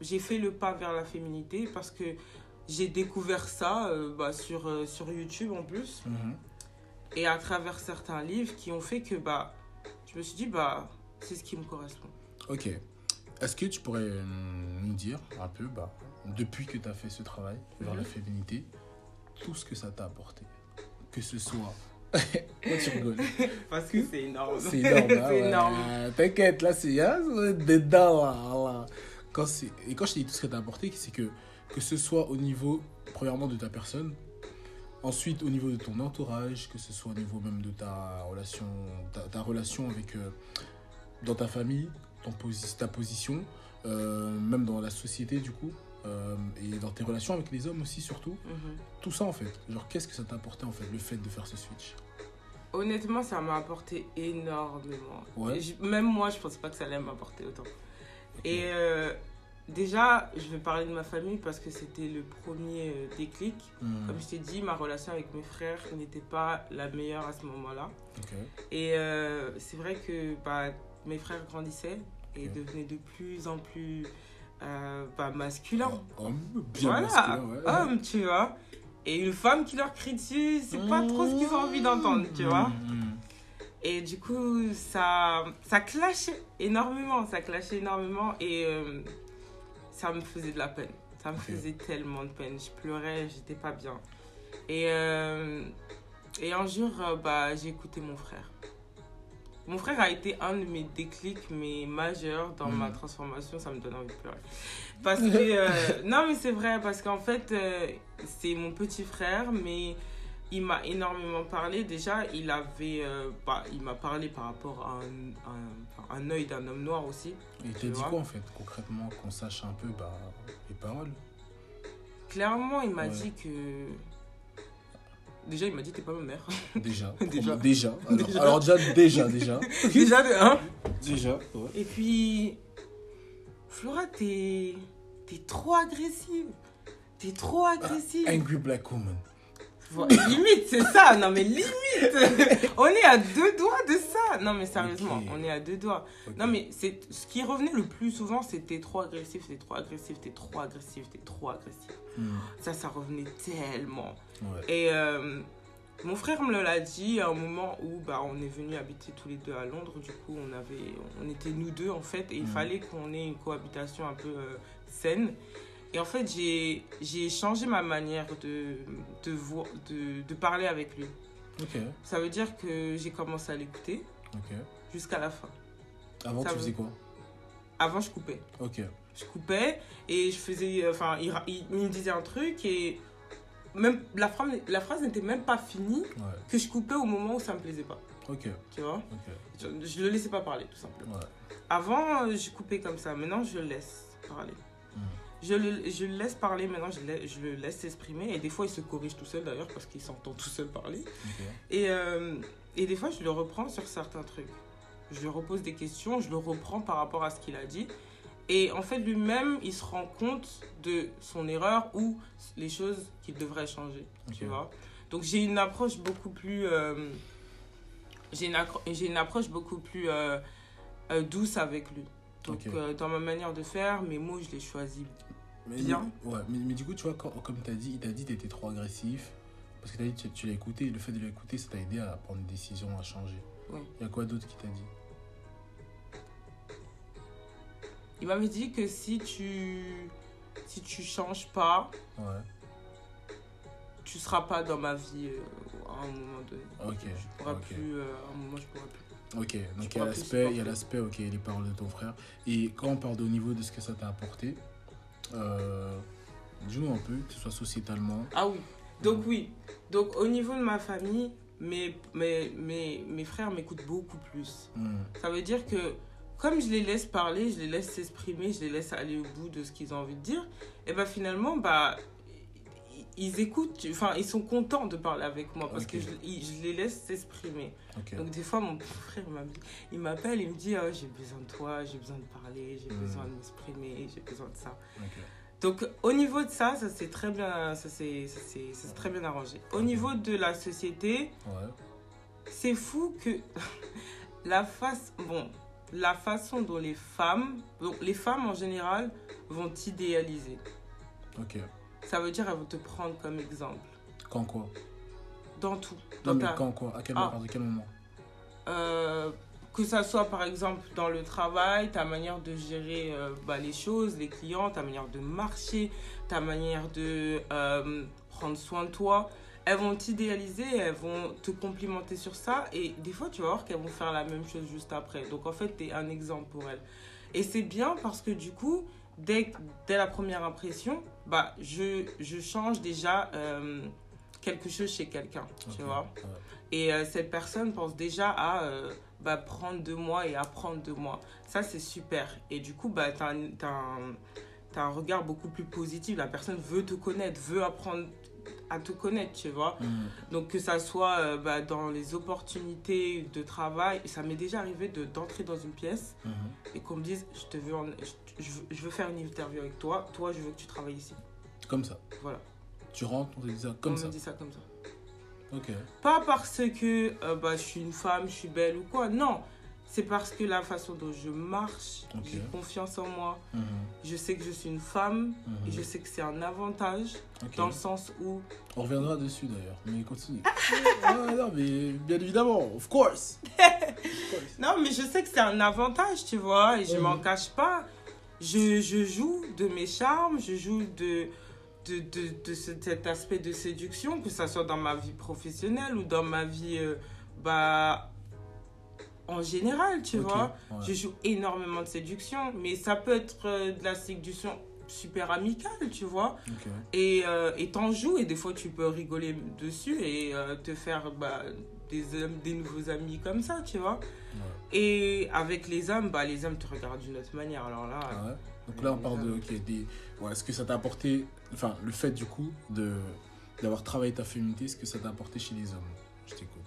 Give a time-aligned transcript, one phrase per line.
[0.00, 2.04] j'ai fait le pas vers la féminité parce que
[2.68, 6.34] j'ai découvert ça euh, bah, sur, euh, sur YouTube en plus Mhm.
[7.16, 9.54] et à travers certains livres qui ont fait que bah,
[10.06, 10.88] je me suis dit, bah,
[11.20, 12.08] c'est ce qui me correspond.
[12.48, 12.68] Ok.
[13.40, 14.22] Est-ce que tu pourrais euh,
[14.82, 15.92] nous dire un peu, bah,
[16.36, 18.06] depuis que tu as fait ce travail vers la Mhm.
[18.06, 18.64] féminité,
[19.42, 20.42] tout ce que ça t'a apporté?
[21.10, 21.72] Que ce soit.
[22.12, 23.16] Pourquoi tu rigoles
[23.70, 24.58] Parce que c'est énorme.
[24.60, 25.10] C'est énorme.
[25.24, 25.38] hein, ouais.
[25.48, 26.12] énorme.
[26.16, 28.24] T'inquiète, là, c'est hein, dedans.
[28.26, 28.86] Là, là.
[29.32, 29.46] Quand
[29.88, 31.30] et quand je dit tout ce que t'as apporté, c'est que,
[31.68, 32.80] que ce soit au niveau,
[33.14, 34.14] premièrement, de ta personne,
[35.02, 38.66] ensuite au niveau de ton entourage, que ce soit au niveau même de ta relation,
[39.12, 40.30] ta, ta relation avec, euh,
[41.22, 41.88] dans ta famille,
[42.22, 43.42] ton posi- ta position,
[43.86, 45.70] euh, même dans la société du coup,
[46.06, 48.36] euh, et dans tes relations avec les hommes aussi surtout.
[48.44, 48.76] Mhm.
[49.00, 49.52] Tout ça en fait.
[49.68, 51.94] Genre, qu'est-ce que ça t'a apporté en fait, le fait de faire ce switch?
[52.72, 55.24] Honnêtement, ça m'a apporté énormément.
[55.36, 55.58] Ouais.
[55.58, 57.64] Et je- même moi, je pensais pas que ça allait m'apporter autant.
[58.44, 59.12] Et euh,
[59.68, 63.54] déjà, je vais parler de ma famille parce que c'était le premier euh, déclic.
[63.82, 67.32] Hmm, Comme je t'ai dit, ma relation avec mes frères n'était pas la meilleure à
[67.32, 67.90] ce moment-là.
[68.70, 70.66] Et euh, c'est vrai que bah,
[71.06, 71.98] mes frères grandissaient
[72.36, 74.06] et devenaient de plus en plus
[74.62, 75.90] euh, bah, masculins.
[76.18, 76.38] Homme,
[76.74, 77.58] bien voilà, masculin, ouais.
[77.66, 78.56] homme, tu vois.
[79.06, 82.26] Et une femme qui leur crie dessus, c'est pas trop ce qu'ils ont envie d'entendre,
[82.34, 82.68] tu vois.
[82.68, 83.16] Hmm, hmm.
[83.82, 89.00] Et du coup, ça, ça clashait énormément, ça clashait énormément et euh,
[89.90, 90.90] ça me faisait de la peine.
[91.22, 92.58] Ça me faisait tellement de peine.
[92.58, 93.98] Je pleurais, j'étais pas bien.
[94.68, 95.62] Et, euh,
[96.40, 98.50] et un jour, euh, bah, j'ai écouté mon frère.
[99.66, 103.58] Mon frère a été un de mes déclics, mais majeurs dans ma transformation.
[103.58, 104.36] Ça me donne envie de pleurer.
[105.02, 105.68] Parce que, euh,
[106.04, 107.54] non, mais c'est vrai, parce qu'en fait,
[108.26, 109.96] c'est mon petit frère, mais
[110.52, 111.84] il m'a énormément parlé.
[111.84, 115.00] Déjà, il avait, euh, bah, il m'a parlé par rapport à
[116.14, 117.28] un, œil d'un homme noir aussi.
[117.64, 120.12] Et il t'a dit quoi en fait, concrètement, qu'on sache un peu bah,
[120.68, 121.10] les paroles?
[122.28, 123.08] Clairement, il m'a Ouais.
[123.10, 123.48] dit que.
[125.46, 126.46] Déjà, il m'a dit t'es pas ma mère.
[126.76, 127.14] Déjà.
[127.20, 127.56] Déjà.
[127.56, 127.94] Déjà.
[128.08, 128.40] Alors Déjà.
[128.42, 129.60] alors déjà, déjà, déjà.
[129.92, 130.60] Déjà de un.
[131.02, 131.70] déjà, ouais.
[131.74, 132.56] Et puis,
[133.68, 134.74] Flora, t'es
[135.26, 136.46] t'es trop agressive.
[137.18, 138.26] T'es trop agressive.
[138.28, 139.16] Angry Black Woman.
[140.28, 141.16] Limite, c'est ça.
[141.16, 141.64] Non, mais limite.
[142.76, 144.38] on est à deux doigts de ça.
[144.40, 146.06] Non, mais sérieusement, on est à deux doigts.
[146.36, 150.20] Non, mais c'est ce qui revenait le plus souvent, c'était trop agressif, t'es trop agressif,
[150.20, 151.90] t'es trop agressif, t'es trop agressif.
[152.16, 154.14] Hmm, Ça, ça revenait tellement.
[154.42, 154.60] Ouais.
[154.68, 155.40] Et euh,
[156.04, 159.28] mon frère me l'a dit à un moment où bah, on est venu habiter tous
[159.28, 159.94] les deux à Londres.
[159.98, 160.94] Du coup, on, avait,
[161.24, 162.26] on était nous deux en fait.
[162.30, 162.48] Et il Mhm.
[162.48, 164.56] fallait qu'on ait une cohabitation un peu euh,
[164.88, 165.34] saine.
[165.92, 166.30] Et en fait,
[167.00, 168.76] j'ai changé ma manière de,
[169.24, 169.32] de,
[169.88, 171.06] de, de parler avec lui.
[171.60, 174.02] Ok, Ça veut dire que j'ai commencé à l'écouter
[174.34, 174.56] ok.
[174.94, 175.48] jusqu'à la fin.
[176.24, 176.86] Avant, Ça tu veut- faisais quoi?
[177.78, 178.40] Avant, je coupais.
[178.60, 178.80] Ok.
[179.16, 183.00] je coupais et je faisais enfin il, il- il me disait un truc et
[183.74, 186.38] même la phrase la phrase n'était même pas finie Ouais.
[186.48, 189.02] que je coupais au moment où ça me plaisait pas Ok, tu vois?
[189.12, 189.34] Ok.
[189.60, 191.20] je, je le laissais pas parler tout simplement Ouais.
[191.68, 194.54] avant euh, je coupais comme ça maintenant je le laisse parler
[194.96, 195.00] Hmm.
[195.42, 198.50] Je le, je le laisse parler maintenant je le, je le laisse s'exprimer et des
[198.50, 201.02] fois il se corrige tout seul d'ailleurs parce qu'il s'entend tout seul parler
[201.70, 202.36] et, euh,
[202.76, 204.46] et des fois, je le reprends sur certains trucs.
[205.10, 207.88] Je lui repose des questions, je le reprends par rapport à ce qu'il a dit.
[208.48, 210.48] Et en fait, lui-même, il se rend compte
[210.84, 212.16] de son erreur ou
[212.56, 214.04] les choses qu'il devrait changer.
[214.32, 214.70] Tu vois
[215.10, 216.64] Donc, j'ai une approche beaucoup plus.
[216.66, 217.10] euh,
[218.32, 218.56] j'ai une,
[219.04, 220.38] une approche beaucoup plus euh,
[221.28, 222.04] douce avec lui.
[222.44, 222.60] Donc,
[222.96, 225.04] dans ma manière de faire, mes mots, je les choisis.
[225.70, 226.10] Mais, Bien.
[226.24, 228.22] Ouais, mais, mais du coup, tu vois, quand, comme tu as dit, il t'a dit
[228.24, 229.30] que tu étais trop agressif.
[229.80, 230.86] Parce que tu as dit que tu, tu l'as écouté.
[230.86, 233.38] Et le fait de l'écouter, ça t'a aidé à prendre une décision, à changer.
[233.70, 233.80] Ouais.
[234.00, 234.82] Il y a quoi d'autre qui t'a dit?
[238.20, 240.08] Il m'avait dit que si tu
[240.66, 242.24] si tu changes pas, Ouais.
[244.04, 246.62] tu seras pas dans ma vie euh, à un moment donné.
[246.86, 246.98] Ok.
[247.04, 247.60] Je pourrai ok.
[247.62, 248.80] plus, euh, à un moment, je plus.
[249.38, 251.88] Ok, donc il y a l'aspect, il y a l'aspect, ok, les paroles de ton
[251.88, 252.14] frère.
[252.48, 254.56] Et quand on parle au niveau de ce que ça t'a apporté,
[255.34, 255.98] euh,
[256.68, 258.26] dis-nous un peu, que ce soit sociétalement.
[258.34, 258.58] Ah oui,
[259.02, 259.50] donc oui.
[259.90, 264.70] Donc au niveau de ma famille, mes, mes, mes, mes frères m'écoutent beaucoup plus.
[264.76, 265.94] Hmm, Ça veut dire que
[266.38, 269.50] comme je les laisse parler, je les laisse s'exprimer, je les laisse aller au bout
[269.50, 270.46] de ce qu'ils ont envie de dire,
[270.86, 271.96] et ben finalement, bah,
[273.16, 276.08] ils- écoutent, enfin, ils sont contents de parler avec moi parce que je,
[276.62, 277.72] les laisse s'exprimer.
[278.16, 279.40] Donc des fois, mon frère il m'a-
[279.92, 282.94] il m'appelle, il me dit oh, j'ai besoin de toi, j'ai besoin de parler, j'ai
[282.94, 283.00] Mm.
[283.00, 284.78] besoin de m'exprimer, j'ai besoin de ça.
[285.60, 288.94] Donc au niveau de ça, ça s'est très bien, ça s'est, ça s'est- ça s'est
[288.94, 289.60] très bien arrangé.
[289.72, 291.68] Au niveau de la société, Ouais.
[292.48, 293.30] c'est fou que
[294.44, 295.50] la face, bon,
[295.92, 299.10] la façon dont les femmes, donc les femmes en général
[299.48, 300.56] vont t'idéaliser.
[301.38, 301.58] Ok.
[302.04, 303.78] Ça veut dire elles vont te prendre comme exemple
[304.28, 304.66] Quand quoi?
[305.60, 305.94] Dans tout.
[306.24, 306.92] Non, Dans mais ta- quand quoi?
[306.96, 307.32] À quel, Ah.
[307.34, 307.86] à quel moment?
[308.68, 309.30] Euh,
[309.72, 313.72] que ça soit par exemple dans le travail, ta manière de gérer euh, bah, les
[313.72, 315.90] choses, les clients, ta manière de marcher,
[316.28, 319.30] ta manière de euh, prendre soin de toi.
[319.64, 323.64] Elles vont t'idéaliser, elles vont te complimenter sur ça et des fois tu vas voir
[323.64, 325.22] qu'elles vont faire la même chose juste après.
[325.28, 326.80] Donc en fait tu es un exemple pour elles.
[327.34, 328.84] Et c'est bien parce que du coup,
[329.18, 329.52] dès,
[329.86, 333.82] dès la première impression, bah, je, je change déjà euh,
[334.40, 335.46] quelque chose chez quelqu'un,
[335.76, 336.00] tu vois.
[336.16, 336.22] ouais.
[336.72, 340.92] Et euh, cette personne pense déjà à euh, bah, prendre de moi et apprendre de
[340.92, 341.20] moi.
[341.46, 342.28] Ça, c'est super.
[342.50, 344.14] Et du coup, bah, tu as, un
[344.72, 346.16] t'as un regard beaucoup plus positif.
[346.16, 348.06] La personne veut te connaître, veut apprendre
[348.70, 349.76] à te connaître, tu vois.
[349.80, 349.88] Mhm.
[350.32, 354.88] Donc que ça soit euh, bah, dans les opportunités de travail, ça m'est déjà arrivé
[354.88, 356.32] de d'entrer dans une pièce Mhm.
[356.76, 359.18] et qu'on me dise je te veux, en- je, je veux, je veux faire une
[359.18, 361.14] interview avec toi, toi je veux que tu travailles ici.
[361.68, 361.98] Comme ça.
[362.22, 362.40] Voilà.
[362.92, 364.06] Tu rentres, on te dit ça comme on ça.
[364.06, 364.58] me dit ça comme ça.
[365.52, 365.70] Ok.
[366.02, 369.40] Pas parce que euh, bah, je suis une femme, je suis belle ou quoi, non.
[369.92, 372.20] C'est parce que la façon dont je marche, Ok.
[372.24, 373.62] j'ai confiance en moi, Mhm.
[374.04, 375.54] je sais que je suis une femme Mhm.
[375.68, 377.08] et je sais que c'est un avantage
[377.56, 378.40] dans le sens où
[378.76, 380.42] On reviendra dessus d'ailleurs, mais continue.
[380.72, 383.40] ouais, non, mais bien évidemment, of course.
[384.60, 387.02] Non, mais je sais que c'est un avantage, tu vois, et je Mhm.
[387.02, 387.84] m'en cache pas.
[388.40, 391.26] Je, je joue de mes charmes, je joue de,
[391.86, 395.96] de, de, de ce- cet aspect de séduction, que ça soit dans ma vie professionnelle
[395.96, 396.94] ou dans ma vie, euh,
[397.42, 398.09] bah,
[399.30, 400.56] en général, tu vois.
[400.70, 400.76] ouais.
[400.86, 405.88] Je joue énormément de séduction, mais ça peut être euh, de la séduction super amicale,
[405.90, 406.36] tu vois.
[406.92, 410.74] Et euh, et t'en joues, et des fois tu peux rigoler dessus et euh, te
[410.74, 411.42] faire bah,
[411.90, 412.04] des,
[412.44, 414.00] des nouveaux amis comme ça, tu vois.
[414.00, 414.78] Ouais.
[414.78, 417.64] Et avec les hommes, bah, les hommes te regardent d'une autre manière.
[417.64, 418.32] Alors là, Ah ouais.
[418.68, 419.38] Donc là, on parle de.
[419.66, 419.86] Des.
[420.20, 421.24] Ouais, est-ce que ça t'a apporté.
[421.52, 422.92] Enfin, le fait du coup de
[423.62, 425.90] d'avoir travaillé ta féminité, est-ce que ça t'a apporté chez les hommes
[426.26, 426.59] Je t'écoute.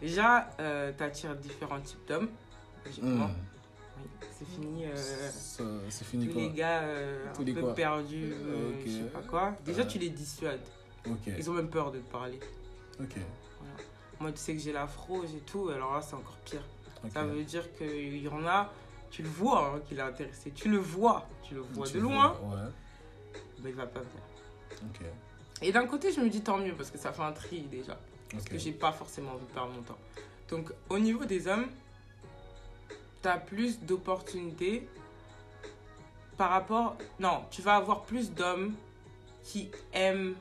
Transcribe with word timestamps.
Déjà, 0.00 0.50
euh, 0.60 0.92
t'attires 0.96 1.34
différents 1.36 1.80
types 1.80 2.06
d'hommes. 2.08 2.28
logiquement. 2.84 3.26
Hmm. 3.28 3.34
Oui, 4.00 4.08
c'est 4.30 4.46
fini. 4.48 4.84
euh, 4.86 4.94
C'est 5.88 6.04
fini 6.04 6.26
tous 6.28 6.32
quoi? 6.34 6.42
les 6.42 6.50
gars 6.50 6.82
euh, 6.82 7.24
Tous 7.34 7.42
un 7.42 7.44
les 7.44 7.52
peu 7.54 7.60
quoi? 7.62 7.74
perdus, 7.74 8.32
euh, 8.32 8.72
je 8.86 8.90
sais 8.90 9.02
pas 9.04 9.22
quoi. 9.22 9.54
Déjà, 9.64 9.84
tu 9.84 9.98
les 9.98 10.10
dissuades. 10.10 10.60
Ok. 11.08 11.26
Ils 11.26 11.50
ont 11.50 11.54
même 11.54 11.68
peur 11.70 11.90
de 11.90 11.98
te 11.98 12.10
parler. 12.10 12.38
Ok. 13.00 13.16
Moi, 14.20 14.32
tu 14.32 14.38
sais 14.38 14.54
que 14.54 14.60
j'ai 14.60 14.72
l'afro, 14.72 15.24
j'ai 15.26 15.38
tout. 15.40 15.68
Alors 15.68 15.94
là, 15.94 16.00
c'est 16.02 16.14
encore 16.14 16.36
pire. 16.44 16.62
Ça 17.12 17.22
veut 17.24 17.44
dire 17.44 17.64
qu'il 17.76 18.20
y 18.22 18.28
en 18.28 18.44
a, 18.46 18.72
tu 19.10 19.22
le 19.22 19.28
vois 19.28 19.74
hein, 19.76 19.80
qu'il 19.86 19.98
est 19.98 20.02
intéressé. 20.02 20.50
Tu 20.50 20.68
le 20.68 20.78
vois, 20.78 21.26
tu 21.44 21.54
le 21.54 21.60
vois 21.60 21.86
Tu 21.86 21.94
de 21.94 22.00
vois, 22.00 22.12
loin, 22.12 22.30
Ouais. 22.42 22.70
mais 23.62 23.70
il 23.70 23.76
va 23.76 23.86
pas 23.86 24.00
venir. 24.00 24.22
Ok. 24.90 25.06
Et 25.62 25.70
d'un 25.72 25.86
côté, 25.86 26.12
je 26.12 26.20
me 26.20 26.28
dis 26.28 26.40
tant 26.40 26.58
mieux 26.58 26.74
parce 26.74 26.90
que 26.90 26.98
ça 26.98 27.12
fait 27.12 27.22
un 27.22 27.32
tri 27.32 27.62
déjà. 27.62 27.98
Parce 28.30 28.42
Ok. 28.44 28.50
que 28.50 28.58
j'ai 28.58 28.72
pas 28.72 28.92
forcément 28.92 29.32
envie 29.32 29.46
de 29.46 29.50
perdre 29.52 29.72
mon 29.72 29.82
temps. 29.82 29.98
Donc, 30.48 30.72
au 30.88 30.98
niveau 30.98 31.24
des 31.24 31.46
hommes, 31.46 31.66
tu 33.22 33.28
as 33.28 33.38
plus 33.38 33.80
d'opportunités 33.80 34.88
par 36.36 36.50
rapport. 36.50 36.96
Non, 37.18 37.44
tu 37.50 37.62
vas 37.62 37.76
avoir 37.76 38.02
plus 38.04 38.32
d'hommes 38.32 38.74
qui 39.42 39.70
aiment 39.92 40.34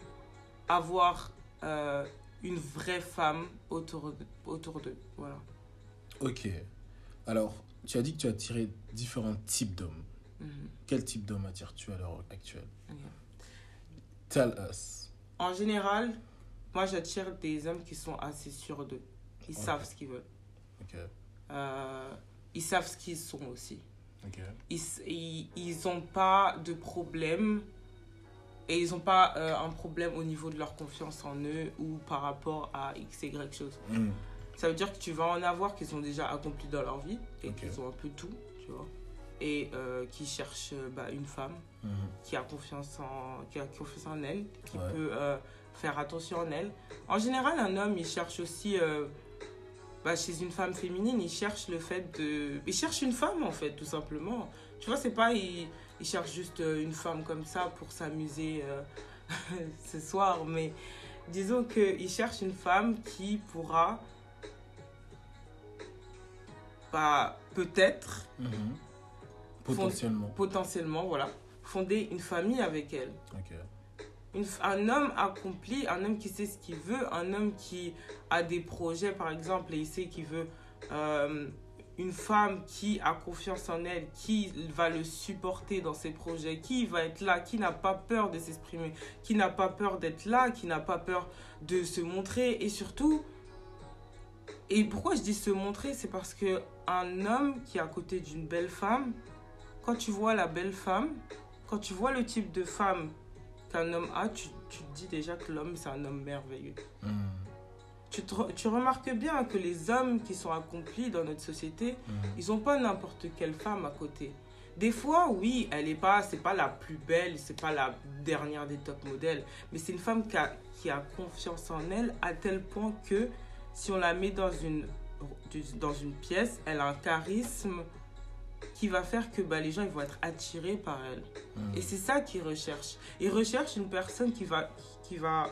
avoir 0.68 1.32
euh, 1.64 2.06
une 2.44 2.58
vraie 2.58 3.02
femme 3.02 3.48
autour 3.70 4.12
d'eux. 4.12 4.26
Autour 4.46 4.80
d'eux. 4.82 4.98
Voilà. 5.18 5.38
Ok. 6.20 6.48
Alors, 7.26 7.54
tu 7.86 7.98
as 7.98 8.02
dit 8.02 8.14
que 8.14 8.20
tu 8.20 8.28
as 8.28 8.32
attiré 8.32 8.70
différents 8.94 9.36
types 9.46 9.76
d'hommes. 9.76 10.04
Mhm. 10.40 10.70
Quel 10.88 11.04
type 11.04 11.26
d'homme 11.26 11.46
attires-tu 11.46 11.92
à 11.92 11.98
l'heure 11.98 12.24
actuelle? 12.30 12.68
Tell 14.30 14.54
us. 14.70 15.10
En 15.40 15.54
général, 15.54 16.14
moi, 16.78 16.86
j'attire 16.86 17.32
des 17.38 17.66
hommes 17.66 17.84
qui 17.84 17.96
sont 17.96 18.16
assez 18.18 18.52
sûrs 18.52 18.86
d'eux. 18.86 19.02
Ils 19.50 19.56
savent 19.56 19.84
ce 19.84 19.96
qu'ils 19.96 20.10
veulent. 20.10 20.24
Ok. 20.80 20.96
Euh, 21.50 22.14
ils 22.54 22.62
savent 22.62 22.86
ce 22.86 22.96
qu'ils 22.96 23.18
sont 23.18 23.44
aussi. 23.48 23.80
Ok. 24.28 24.40
ils 24.70 24.80
ils, 25.08 25.50
ils 25.56 25.88
ont 25.88 26.02
pas 26.02 26.56
de 26.64 26.74
problème 26.74 27.64
et 28.70 28.78
ils 28.80 28.94
ont 28.94 29.00
pas 29.00 29.34
euh, 29.38 29.56
un 29.58 29.70
problème 29.70 30.14
au 30.16 30.24
niveau 30.24 30.52
de 30.52 30.58
leur 30.60 30.76
confiance 30.76 31.24
en 31.26 31.36
eux 31.38 31.72
ou 31.80 31.98
par 32.08 32.22
rapport 32.22 32.70
à 32.76 32.94
x 32.96 33.24
y 33.24 33.54
chose 33.54 33.80
Hmm. 33.90 34.10
ça 34.56 34.68
veut 34.68 34.76
dire 34.76 34.92
que 34.94 34.98
tu 35.00 35.14
vas 35.14 35.26
en 35.28 35.42
avoir 35.42 35.76
qui 35.76 35.86
sont 35.86 36.00
déjà 36.02 36.30
accomplis 36.30 36.68
dans 36.68 36.82
leur 36.84 37.00
vie 37.00 37.18
et 37.44 37.50
Ok. 37.50 37.70
qui 37.72 37.80
ont 37.80 37.88
un 37.88 37.92
peu 38.04 38.10
tout 38.10 38.30
tu 38.60 38.72
vois 38.72 38.86
et 39.40 39.70
euh, 39.74 40.06
qui 40.12 40.26
cherchent 40.26 40.74
euh, 40.74 40.90
bah, 40.90 41.10
une 41.12 41.26
femme 41.26 41.56
Mhm. 41.84 41.92
qui 42.24 42.36
a 42.36 42.42
confiance 42.42 43.00
en 43.00 43.46
qui 43.50 43.60
a 43.60 43.66
confiance 43.68 44.06
en 44.08 44.22
elle 44.24 44.44
qui 44.66 44.78
Ouais. 44.78 44.92
peut 44.92 45.10
euh, 45.14 45.38
faire 45.78 45.98
attention 46.00 46.40
en 46.40 46.52
elle 46.52 46.72
en 47.08 47.20
général 47.20 47.60
un 47.60 47.78
homme 47.78 47.98
il 47.98 48.06
cherche 48.06 48.40
aussi 48.40 48.78
euh, 48.80 49.06
bah, 50.04 50.16
chez 50.16 50.42
une 50.42 50.52
femme 50.52 50.74
féminine 50.74 51.22
il 51.22 51.30
cherche 51.30 51.68
le 51.70 51.80
fait 51.80 52.18
de 52.20 52.60
il 52.66 52.74
cherche 52.74 53.02
une 53.02 53.12
femme 53.12 53.44
en 53.44 53.52
fait 53.52 53.72
tout 53.72 53.86
simplement 53.86 54.50
tu 54.80 54.88
vois 54.90 54.98
c'est 54.98 55.12
pas 55.12 55.34
il, 55.34 55.68
il 56.00 56.06
cherche 56.06 56.32
juste 56.32 56.60
euh, 56.62 56.82
une 56.82 56.94
femme 56.94 57.24
comme 57.24 57.46
ça 57.46 57.72
pour 57.78 57.92
s'amuser 57.92 58.64
euh, 58.66 58.82
ce 59.92 60.00
soir 60.00 60.46
mais 60.46 60.74
disons 61.30 61.64
que 61.64 61.96
il 62.00 62.10
cherche 62.10 62.42
une 62.42 62.54
femme 62.54 63.00
qui 63.04 63.38
pourra 63.52 64.00
bah, 66.92 67.38
peut-être 67.54 68.26
Mhm. 68.40 68.76
Potentiellement. 69.64 70.28
potentiellement 70.36 71.06
voilà 71.08 71.28
fonder 71.64 72.08
une 72.12 72.20
famille 72.22 72.62
avec 72.62 72.94
elle. 72.94 73.12
Un 74.62 74.90
homme 74.90 75.12
accompli, 75.18 75.88
un 75.88 76.04
homme 76.04 76.18
qui 76.18 76.30
sait 76.30 76.46
ce 76.46 76.58
qu'il 76.58 76.76
veut, 76.76 77.14
un 77.14 77.34
homme 77.34 77.54
qui 77.56 77.94
a 78.30 78.44
des 78.44 78.60
projets 78.60 79.12
par 79.12 79.32
exemple 79.32 79.74
et 79.74 79.78
il 79.78 79.86
sait 79.86 80.08
qu'il 80.08 80.26
veut 80.26 80.48
euh, 80.92 81.48
une 81.98 82.12
femme 82.12 82.64
qui 82.66 83.00
a 83.04 83.14
confiance 83.14 83.70
en 83.70 83.84
elle, 83.84 84.08
qui 84.14 84.54
va 84.76 84.90
le 84.90 85.04
supporter 85.04 85.82
dans 85.82 85.94
ses 85.94 86.12
projets, 86.12 86.60
qui 86.60 86.86
va 86.86 87.04
être 87.04 87.22
là, 87.22 87.40
qui 87.40 87.58
n'a 87.58 87.72
pas 87.72 87.96
peur 87.96 88.30
de 88.30 88.38
s'exprimer, 88.38 88.94
qui 89.24 89.34
n'a 89.34 89.50
pas 89.50 89.70
peur 89.70 89.98
d'être 89.98 90.26
là, 90.26 90.52
qui 90.52 90.68
n'a 90.68 90.80
pas 90.80 91.00
peur 91.00 91.28
de 91.64 91.84
se 91.84 92.02
montrer 92.02 92.52
et 92.52 92.70
surtout 92.70 93.24
et 94.70 94.84
pourquoi 94.84 95.16
je 95.16 95.22
dis 95.22 95.34
se 95.34 95.50
montrer 95.50 95.94
c'est 95.94 96.10
parce 96.10 96.34
que 96.34 96.62
un 96.88 97.26
homme 97.26 97.62
qui 97.64 97.78
est 97.78 97.82
à 97.82 97.88
côté 97.88 98.20
d'une 98.20 98.46
belle 98.46 98.70
femme 98.70 99.14
quand 99.84 99.96
tu 99.96 100.12
vois 100.12 100.36
la 100.36 100.48
belle 100.48 100.74
femme 100.74 101.10
quand 101.68 101.80
tu 101.80 101.94
vois 101.94 102.12
le 102.12 102.26
type 102.26 102.52
de 102.52 102.64
femme 102.64 103.10
qu'un 103.72 103.92
homme 103.94 104.10
a, 104.16 104.30
tu, 104.30 104.50
tu 104.70 104.80
te 104.80 104.96
dis 104.96 105.08
déjà 105.08 105.36
que 105.36 105.52
l'homme, 105.52 105.76
c'est 105.76 105.90
un 105.90 106.04
homme 106.06 106.22
merveilleux. 106.24 106.76
Hmm. 107.04 107.10
Tu, 108.10 108.22
te 108.24 108.34
tu 108.54 108.68
remarques 108.70 109.14
bien 109.14 109.44
que 109.44 109.58
les 109.58 109.90
hommes 109.90 110.22
qui 110.22 110.34
sont 110.34 110.52
accomplis 110.52 111.10
dans 111.10 111.24
notre 111.24 111.42
société, 111.42 111.96
Mhm. 112.08 112.16
ils 112.38 112.48
n'ont 112.48 112.60
pas 112.60 112.78
n'importe 112.80 113.28
quelle 113.38 113.54
femme 113.54 113.86
à 113.86 113.90
côté. 113.90 114.32
Des 114.78 114.92
fois, 114.92 115.30
oui, 115.30 115.68
elle 115.72 115.88
est 115.90 115.96
pas, 115.96 116.22
c'est 116.22 116.38
pas 116.42 116.54
la 116.54 116.70
plus 116.70 116.98
belle, 117.08 117.38
c'est 117.38 117.60
pas 117.60 117.72
la 117.74 117.96
dernière 118.24 118.66
des 118.68 118.78
top 118.78 119.04
modèles, 119.06 119.44
mais 119.72 119.80
c'est 119.80 119.92
une 119.92 120.00
femme 120.00 120.28
qui 120.28 120.38
a, 120.38 120.56
qui 120.80 120.90
a 120.90 121.04
confiance 121.18 121.70
en 121.72 121.82
elle 121.92 122.14
à 122.22 122.34
tel 122.34 122.62
point 122.62 122.94
que 123.10 123.28
si 123.74 123.92
on 123.92 123.98
la 123.98 124.14
met 124.14 124.32
dans 124.32 124.52
une, 124.52 124.86
dans 125.76 125.94
une 125.94 126.14
pièce, 126.14 126.60
elle 126.66 126.80
a 126.80 126.88
un 126.90 126.94
charisme 126.94 127.82
qui 128.74 128.88
va 128.88 129.04
faire 129.04 129.32
que 129.32 129.42
bah, 129.42 129.60
les 129.60 129.72
gens 129.72 129.84
ils 129.84 129.90
vont 129.90 130.02
être 130.02 130.18
attirés 130.22 130.78
par 130.78 131.00
elle. 131.06 131.24
Mhm. 131.56 131.78
Et 131.78 131.82
c'est 131.82 131.98
ça 131.98 132.22
qu'ils 132.22 132.44
recherchent. 132.44 132.98
Ils 133.20 133.32
recherchent 133.32 133.78
une 133.78 133.90
personne 133.90 134.32
qui 134.32 134.46
va... 134.46 134.70
Qui 135.04 135.18
va 135.18 135.50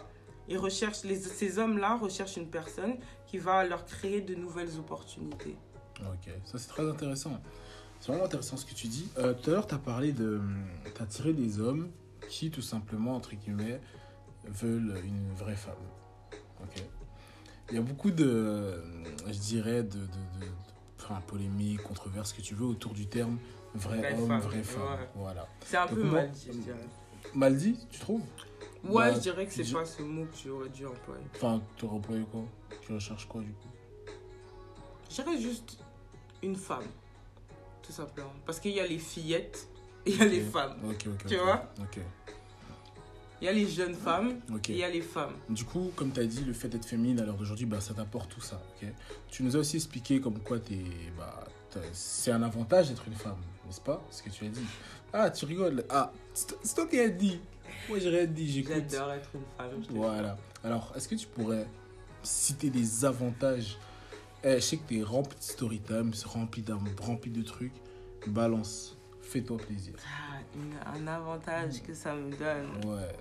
ils 0.47 0.59
recherchent, 0.59 1.03
les, 1.03 1.15
ces 1.15 1.57
hommes-là 1.57 1.97
recherchent 1.97 2.37
une 2.37 2.49
personne 2.49 2.97
qui 3.25 3.39
va 3.39 3.63
leur 3.65 3.85
créer 3.85 4.21
de 4.21 4.35
nouvelles 4.35 4.77
opportunités. 4.77 5.55
Ok, 6.01 6.31
ça 6.43 6.57
c'est 6.57 6.67
très 6.67 6.87
intéressant. 6.87 7.41
C'est 7.99 8.11
vraiment 8.11 8.25
intéressant 8.25 8.57
ce 8.57 8.65
que 8.65 8.73
tu 8.73 8.87
dis. 8.87 9.07
Euh, 9.17 9.33
tout 9.33 9.49
à 9.49 9.53
l'heure, 9.53 9.67
tu 9.67 9.73
as 9.73 9.79
parlé 9.79 10.11
de. 10.11 10.39
Tu 10.93 11.01
as 11.01 11.05
tiré 11.05 11.33
des 11.33 11.59
hommes 11.59 11.89
qui, 12.29 12.51
tout 12.51 12.61
simplement, 12.61 13.15
entre 13.15 13.35
guillemets, 13.35 13.81
veulent 14.47 15.01
une 15.03 15.33
vraie 15.33 15.55
femme. 15.55 15.73
Ok. 16.61 16.83
Il 17.69 17.75
y 17.75 17.77
a 17.79 17.81
beaucoup 17.81 18.11
de. 18.11 18.83
Je 19.25 19.39
dirais, 19.39 19.81
de. 19.81 19.97
de, 19.97 20.45
de 20.45 20.51
enfin, 20.99 21.21
polémiques, 21.27 21.83
controverses, 21.83 22.29
ce 22.29 22.33
que 22.35 22.41
tu 22.41 22.55
veux, 22.55 22.65
autour 22.65 22.93
du 22.93 23.07
terme 23.07 23.37
vrai 23.75 24.13
homme, 24.13 24.27
femme, 24.27 24.41
vraie 24.41 24.63
femme. 24.63 24.83
ouais. 24.99 25.09
Voilà. 25.15 25.47
C'est 25.65 25.77
un 25.77 25.85
Donc 25.87 25.95
peu 25.95 26.03
mal 26.03 26.31
dit, 26.31 26.47
je 26.47 26.57
dirais. 26.59 26.87
Mal 27.33 27.57
dit, 27.57 27.77
tu 27.91 27.99
trouves? 27.99 28.21
Ouais, 28.83 28.93
Bah, 29.09 29.13
je 29.15 29.19
dirais 29.19 29.45
que 29.47 29.51
c'est 29.53 29.63
je- 29.63 29.73
pas 29.75 29.83
ce 29.85 30.01
mot 30.03 30.25
que 30.25 30.37
j'aurais 30.45 30.69
dû 30.69 30.85
employer. 30.85 31.23
Enfin, 31.35 31.61
tu 31.75 31.85
aurais 31.85 31.95
employé 31.95 32.23
quoi? 32.31 32.41
Tu 32.81 32.93
recherches 32.93 33.27
quoi 33.27 33.41
du 33.41 33.51
coup? 33.51 33.67
Je 35.09 35.15
dirais 35.15 35.37
juste 35.39 35.79
une 36.43 36.55
femme, 36.55 36.83
tout 37.81 37.91
simplement. 37.91 38.31
Parce 38.45 38.59
qu'il 38.59 38.71
y 38.71 38.79
a 38.79 38.87
les 38.87 38.99
fillettes 38.99 39.67
et 40.05 40.11
il 40.11 40.17
y 40.17 40.21
a 40.21 40.25
les 40.25 40.41
femmes. 40.41 40.77
Ok, 40.83 41.05
ok. 41.07 41.25
Tu 41.27 41.35
vois? 41.37 41.69
Ok, 41.79 41.99
Il 43.41 43.45
y 43.45 43.47
a 43.47 43.51
les 43.53 43.67
jeunes 43.67 43.93
femmes 43.95 44.39
et 44.49 44.71
il 44.71 44.77
y 44.77 44.83
a 44.83 44.89
les 44.89 45.01
femmes. 45.01 45.33
Du 45.49 45.65
coup, 45.65 45.91
comme 45.95 46.11
tu 46.11 46.19
as 46.21 46.25
dit, 46.25 46.43
le 46.45 46.53
fait 46.53 46.69
d'être 46.69 46.85
féminine 46.85 47.19
à 47.19 47.25
l'heure 47.25 47.35
d'aujourd'hui, 47.35 47.65
bah, 47.65 47.81
ça 47.81 47.93
t'apporte 47.93 48.31
tout 48.31 48.41
ça. 48.41 48.61
ok? 48.81 48.87
Tu 49.29 49.43
nous 49.43 49.55
as 49.55 49.59
aussi 49.59 49.75
expliqué 49.75 50.21
comme 50.21 50.39
quoi 50.39 50.59
t'es, 50.59 50.83
bah, 51.17 51.45
c'est 51.91 52.31
un 52.31 52.41
avantage 52.43 52.87
d'être 52.89 53.05
une 53.07 53.15
femme, 53.15 53.37
n'est-ce 53.65 53.81
pas? 53.81 54.01
Ce 54.09 54.23
que 54.23 54.29
tu 54.29 54.45
as 54.45 54.49
dit. 54.49 54.61
Ah, 55.11 55.29
tu 55.29 55.43
rigoles. 55.45 55.83
Ah, 55.89 56.11
c'est 56.33 56.47
toi- 56.75 56.87
qui 56.87 56.99
as 56.99 57.09
dit. 57.09 57.39
Moi, 57.89 57.99
j'ai 57.99 58.09
rien 58.09 58.25
dit, 58.25 58.49
j'écoute. 58.49 58.73
J'adore 58.89 59.11
être 59.11 59.29
une 59.35 59.41
femme. 59.57 59.83
Voilà. 59.89 60.37
Alors, 60.63 60.93
est-ce 60.95 61.07
que 61.09 61.15
tu 61.15 61.27
pourrais 61.27 61.67
citer 62.23 62.69
des 62.69 63.03
avantages? 63.05 63.77
Eh, 64.43 64.55
Je 64.55 64.59
sais 64.59 64.77
que 64.77 64.87
tu 64.87 64.99
es 64.99 65.03
rempli 65.03 65.37
de 65.37 65.43
story 65.43 65.79
time, 65.81 66.11
rempli, 66.25 66.63
rempli 67.01 67.31
de 67.31 67.41
trucs. 67.41 67.73
Balance. 68.27 68.95
Fais-toi 69.21 69.57
plaisir. 69.57 69.93
Ah, 70.05 70.34
une- 70.55 70.77
un 70.85 71.07
avantage 71.07 71.81
que 71.83 71.93
ça 71.93 72.13
me 72.15 72.31
donne. 72.35 72.85
Ouais. 72.85 73.15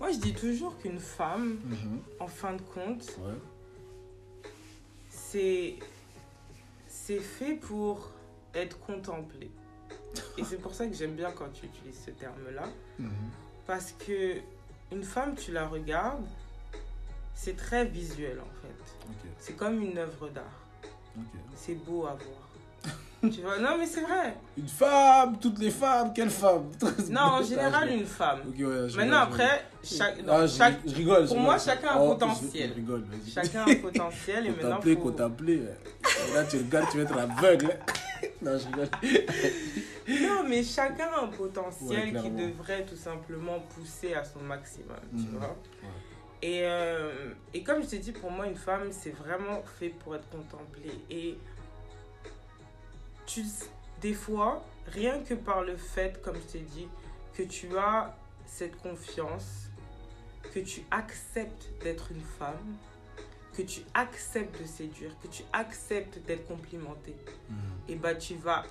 Moi, 0.00 0.10
je 0.12 0.18
dis 0.18 0.32
toujours 0.34 0.78
qu'une 0.78 1.00
femme, 1.00 1.58
Mhm. 1.64 2.00
en 2.20 2.28
fin 2.28 2.54
de 2.54 2.62
compte, 2.62 3.04
Ouais. 3.20 3.34
c'est 5.10 5.76
c'est 6.86 7.20
fait 7.20 7.54
pour 7.54 8.10
être 8.54 8.78
contemplé. 8.80 9.50
Et 10.36 10.44
c'est 10.44 10.56
pour 10.58 10.74
ça 10.74 10.86
que 10.86 10.94
j'aime 10.94 11.14
bien 11.14 11.30
quand 11.32 11.48
tu 11.52 11.66
utilises 11.66 12.02
ce 12.04 12.10
terme-là. 12.10 12.64
Mhm. 12.98 13.10
Parce 13.66 13.92
que 13.92 14.36
une 14.92 15.02
femme, 15.04 15.34
tu 15.34 15.52
la 15.52 15.66
regardes, 15.66 16.26
c'est 17.34 17.56
très 17.56 17.84
visuel 17.86 18.40
en 18.40 18.60
fait. 18.62 19.08
Ok. 19.08 19.30
C'est 19.38 19.54
comme 19.56 19.80
une 19.82 19.98
œuvre 19.98 20.28
d'art. 20.28 20.44
C'est 21.56 21.74
beau 21.74 22.06
à 22.06 22.14
voir. 22.14 22.47
tu 23.32 23.40
vois 23.42 23.58
Non, 23.58 23.76
mais 23.78 23.86
c'est 23.86 24.02
vrai. 24.02 24.36
Une 24.56 24.68
femme, 24.68 25.38
toutes 25.40 25.58
les 25.58 25.70
femmes, 25.70 26.12
quelle 26.14 26.30
femme? 26.30 26.70
Non, 27.10 27.20
en 27.20 27.42
général, 27.42 27.90
une 27.90 28.06
femme. 28.06 28.40
Ok, 28.48 28.54
ouais, 28.58 28.86
Maintenant, 28.96 29.18
après, 29.18 29.64
chaque, 29.82 30.22
non, 30.24 30.32
Ah, 30.34 30.46
je, 30.46 30.56
chaque, 30.56 30.78
je 30.86 30.94
rigole. 30.94 31.26
pour 31.26 31.38
moi, 31.38 31.58
chacun 31.58 31.88
a 31.88 31.94
un 31.94 32.00
Oh, 32.00 32.08
potentiel. 32.10 32.70
Je 32.70 32.74
rigole, 32.74 33.04
chacun 33.32 33.62
a 33.66 33.70
un 33.70 33.74
potentiel 33.82 34.46
et 34.46 34.50
maintenant, 34.50 34.80
faut... 34.80 35.10
t'appeler. 35.10 35.62
Et 35.64 36.34
Là, 36.34 36.44
tu 36.44 36.58
regardes, 36.58 36.90
tu 36.90 36.98
vas 36.98 37.02
être 37.04 37.18
aveugle. 37.18 37.76
Non, 38.42 38.58
je 38.58 38.66
rigole. 38.66 38.88
Non, 40.08 40.48
mais 40.48 40.62
chacun 40.62 41.08
a 41.16 41.22
un 41.24 41.28
potentiel 41.28 42.14
Ouais, 42.14 42.20
qui 42.22 42.30
devrait 42.30 42.84
tout 42.84 42.96
simplement 42.96 43.58
pousser 43.74 44.14
à 44.14 44.24
son 44.24 44.40
maximum, 44.40 44.96
tu 45.10 45.24
Mhm. 45.24 45.38
vois. 45.38 45.56
Et, 46.40 46.60
euh, 46.62 47.32
et 47.52 47.62
comme 47.64 47.82
je 47.82 47.88
t'ai 47.88 47.98
dit, 47.98 48.12
pour 48.12 48.30
moi, 48.30 48.46
une 48.46 48.54
femme, 48.56 48.88
c'est 48.92 49.10
vraiment 49.10 49.60
fait 49.78 49.88
pour 49.88 50.14
être 50.14 50.28
contemplée. 50.30 50.92
Et 51.10 51.36
tu, 53.28 53.44
des 54.00 54.14
fois, 54.14 54.64
rien 54.86 55.20
que 55.22 55.34
par 55.34 55.62
le 55.62 55.76
fait, 55.76 56.20
comme 56.22 56.36
je 56.36 56.52
t'ai 56.52 56.60
dit, 56.60 56.88
que 57.34 57.42
tu 57.42 57.76
as 57.76 58.16
cette 58.46 58.76
confiance, 58.80 59.68
que 60.54 60.60
tu 60.60 60.82
acceptes 60.90 61.68
d'être 61.82 62.10
une 62.10 62.22
femme, 62.38 62.76
que 63.54 63.62
tu 63.62 63.82
acceptes 63.94 64.60
de 64.60 64.66
séduire, 64.66 65.10
que 65.22 65.28
tu 65.28 65.42
acceptes 65.52 66.18
d'être 66.26 66.46
complimentée, 66.48 67.16
Mhm. 67.50 67.56
et 67.88 67.96
bah 67.96 68.14
tu 68.14 68.34
vas, 68.36 68.64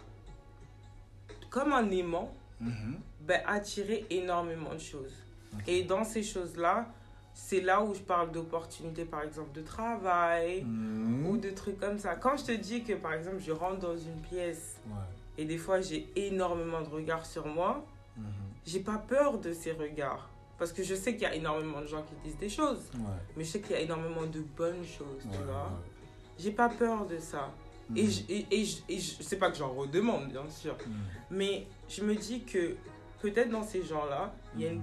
comme 1.49 1.71
un 1.73 1.89
aimant, 1.91 2.33
Mhm. 2.59 2.99
ben, 3.21 3.41
attirer 3.45 4.05
énormément 4.09 4.73
de 4.73 4.79
choses. 4.79 5.13
Et 5.67 5.83
dans 5.83 6.03
ces 6.03 6.23
choses-là, 6.23 6.87
c'est 7.39 7.61
là 7.61 7.83
où 7.83 7.93
je 7.93 7.99
parle 7.99 8.31
d'opportunités, 8.31 9.05
par 9.05 9.21
exemple, 9.21 9.51
de 9.53 9.61
travail 9.61 10.63
Mhm. 10.63 11.27
ou 11.27 11.37
de 11.37 11.51
trucs 11.51 11.79
comme 11.79 11.99
ça. 11.99 12.15
Quand 12.15 12.35
je 12.35 12.45
te 12.45 12.51
dis 12.51 12.83
que, 12.83 12.93
par 12.93 13.13
exemple, 13.13 13.37
je 13.39 13.51
rentre 13.51 13.77
dans 13.79 13.95
une 13.95 14.19
pièce 14.21 14.77
Ouais. 14.87 14.93
et 15.37 15.45
des 15.45 15.57
fois 15.59 15.79
j'ai 15.79 16.09
énormément 16.15 16.81
de 16.81 16.89
regards 16.89 17.25
sur 17.27 17.45
moi, 17.45 17.85
Mhm. 18.17 18.23
j'ai 18.65 18.79
pas 18.79 18.97
peur 18.97 19.37
de 19.37 19.53
ces 19.53 19.71
regards. 19.71 20.27
Parce 20.57 20.73
que 20.73 20.81
je 20.81 20.95
sais 20.95 21.13
qu'il 21.13 21.21
y 21.21 21.25
a 21.27 21.35
énormément 21.35 21.79
de 21.81 21.85
gens 21.85 22.01
qui 22.01 22.15
disent 22.27 22.39
des 22.39 22.49
choses, 22.49 22.89
Ouais. 22.95 23.01
mais 23.37 23.43
je 23.43 23.49
sais 23.51 23.61
qu'il 23.61 23.73
y 23.73 23.75
a 23.75 23.81
énormément 23.81 24.25
de 24.25 24.39
bonnes 24.57 24.83
choses, 24.83 25.21
tu 25.21 25.27
Ouais, 25.27 25.43
vois. 25.45 25.65
ouais. 25.65 25.85
J'ai 26.39 26.51
pas 26.51 26.69
peur 26.69 27.05
de 27.05 27.19
ça. 27.19 27.51
Et, 27.95 28.03
Mhm. 28.03 28.09
je, 28.09 28.21
et, 28.29 28.47
et 28.51 28.65
je, 28.65 28.77
et 28.89 28.99
je- 28.99 29.21
c'est 29.21 29.37
pas 29.37 29.51
que 29.51 29.57
j'en 29.57 29.69
redemande, 29.71 30.29
bien 30.29 30.49
sûr, 30.49 30.75
Mhm. 30.85 30.93
mais 31.29 31.67
je 31.87 32.03
me 32.03 32.15
dis 32.15 32.41
que 32.43 32.75
peut-être 33.21 33.51
dans 33.51 33.63
ces 33.63 33.83
gens-là, 33.83 34.33
il 34.55 34.61
y 34.63 34.65
a 34.67 34.71
une. 34.71 34.81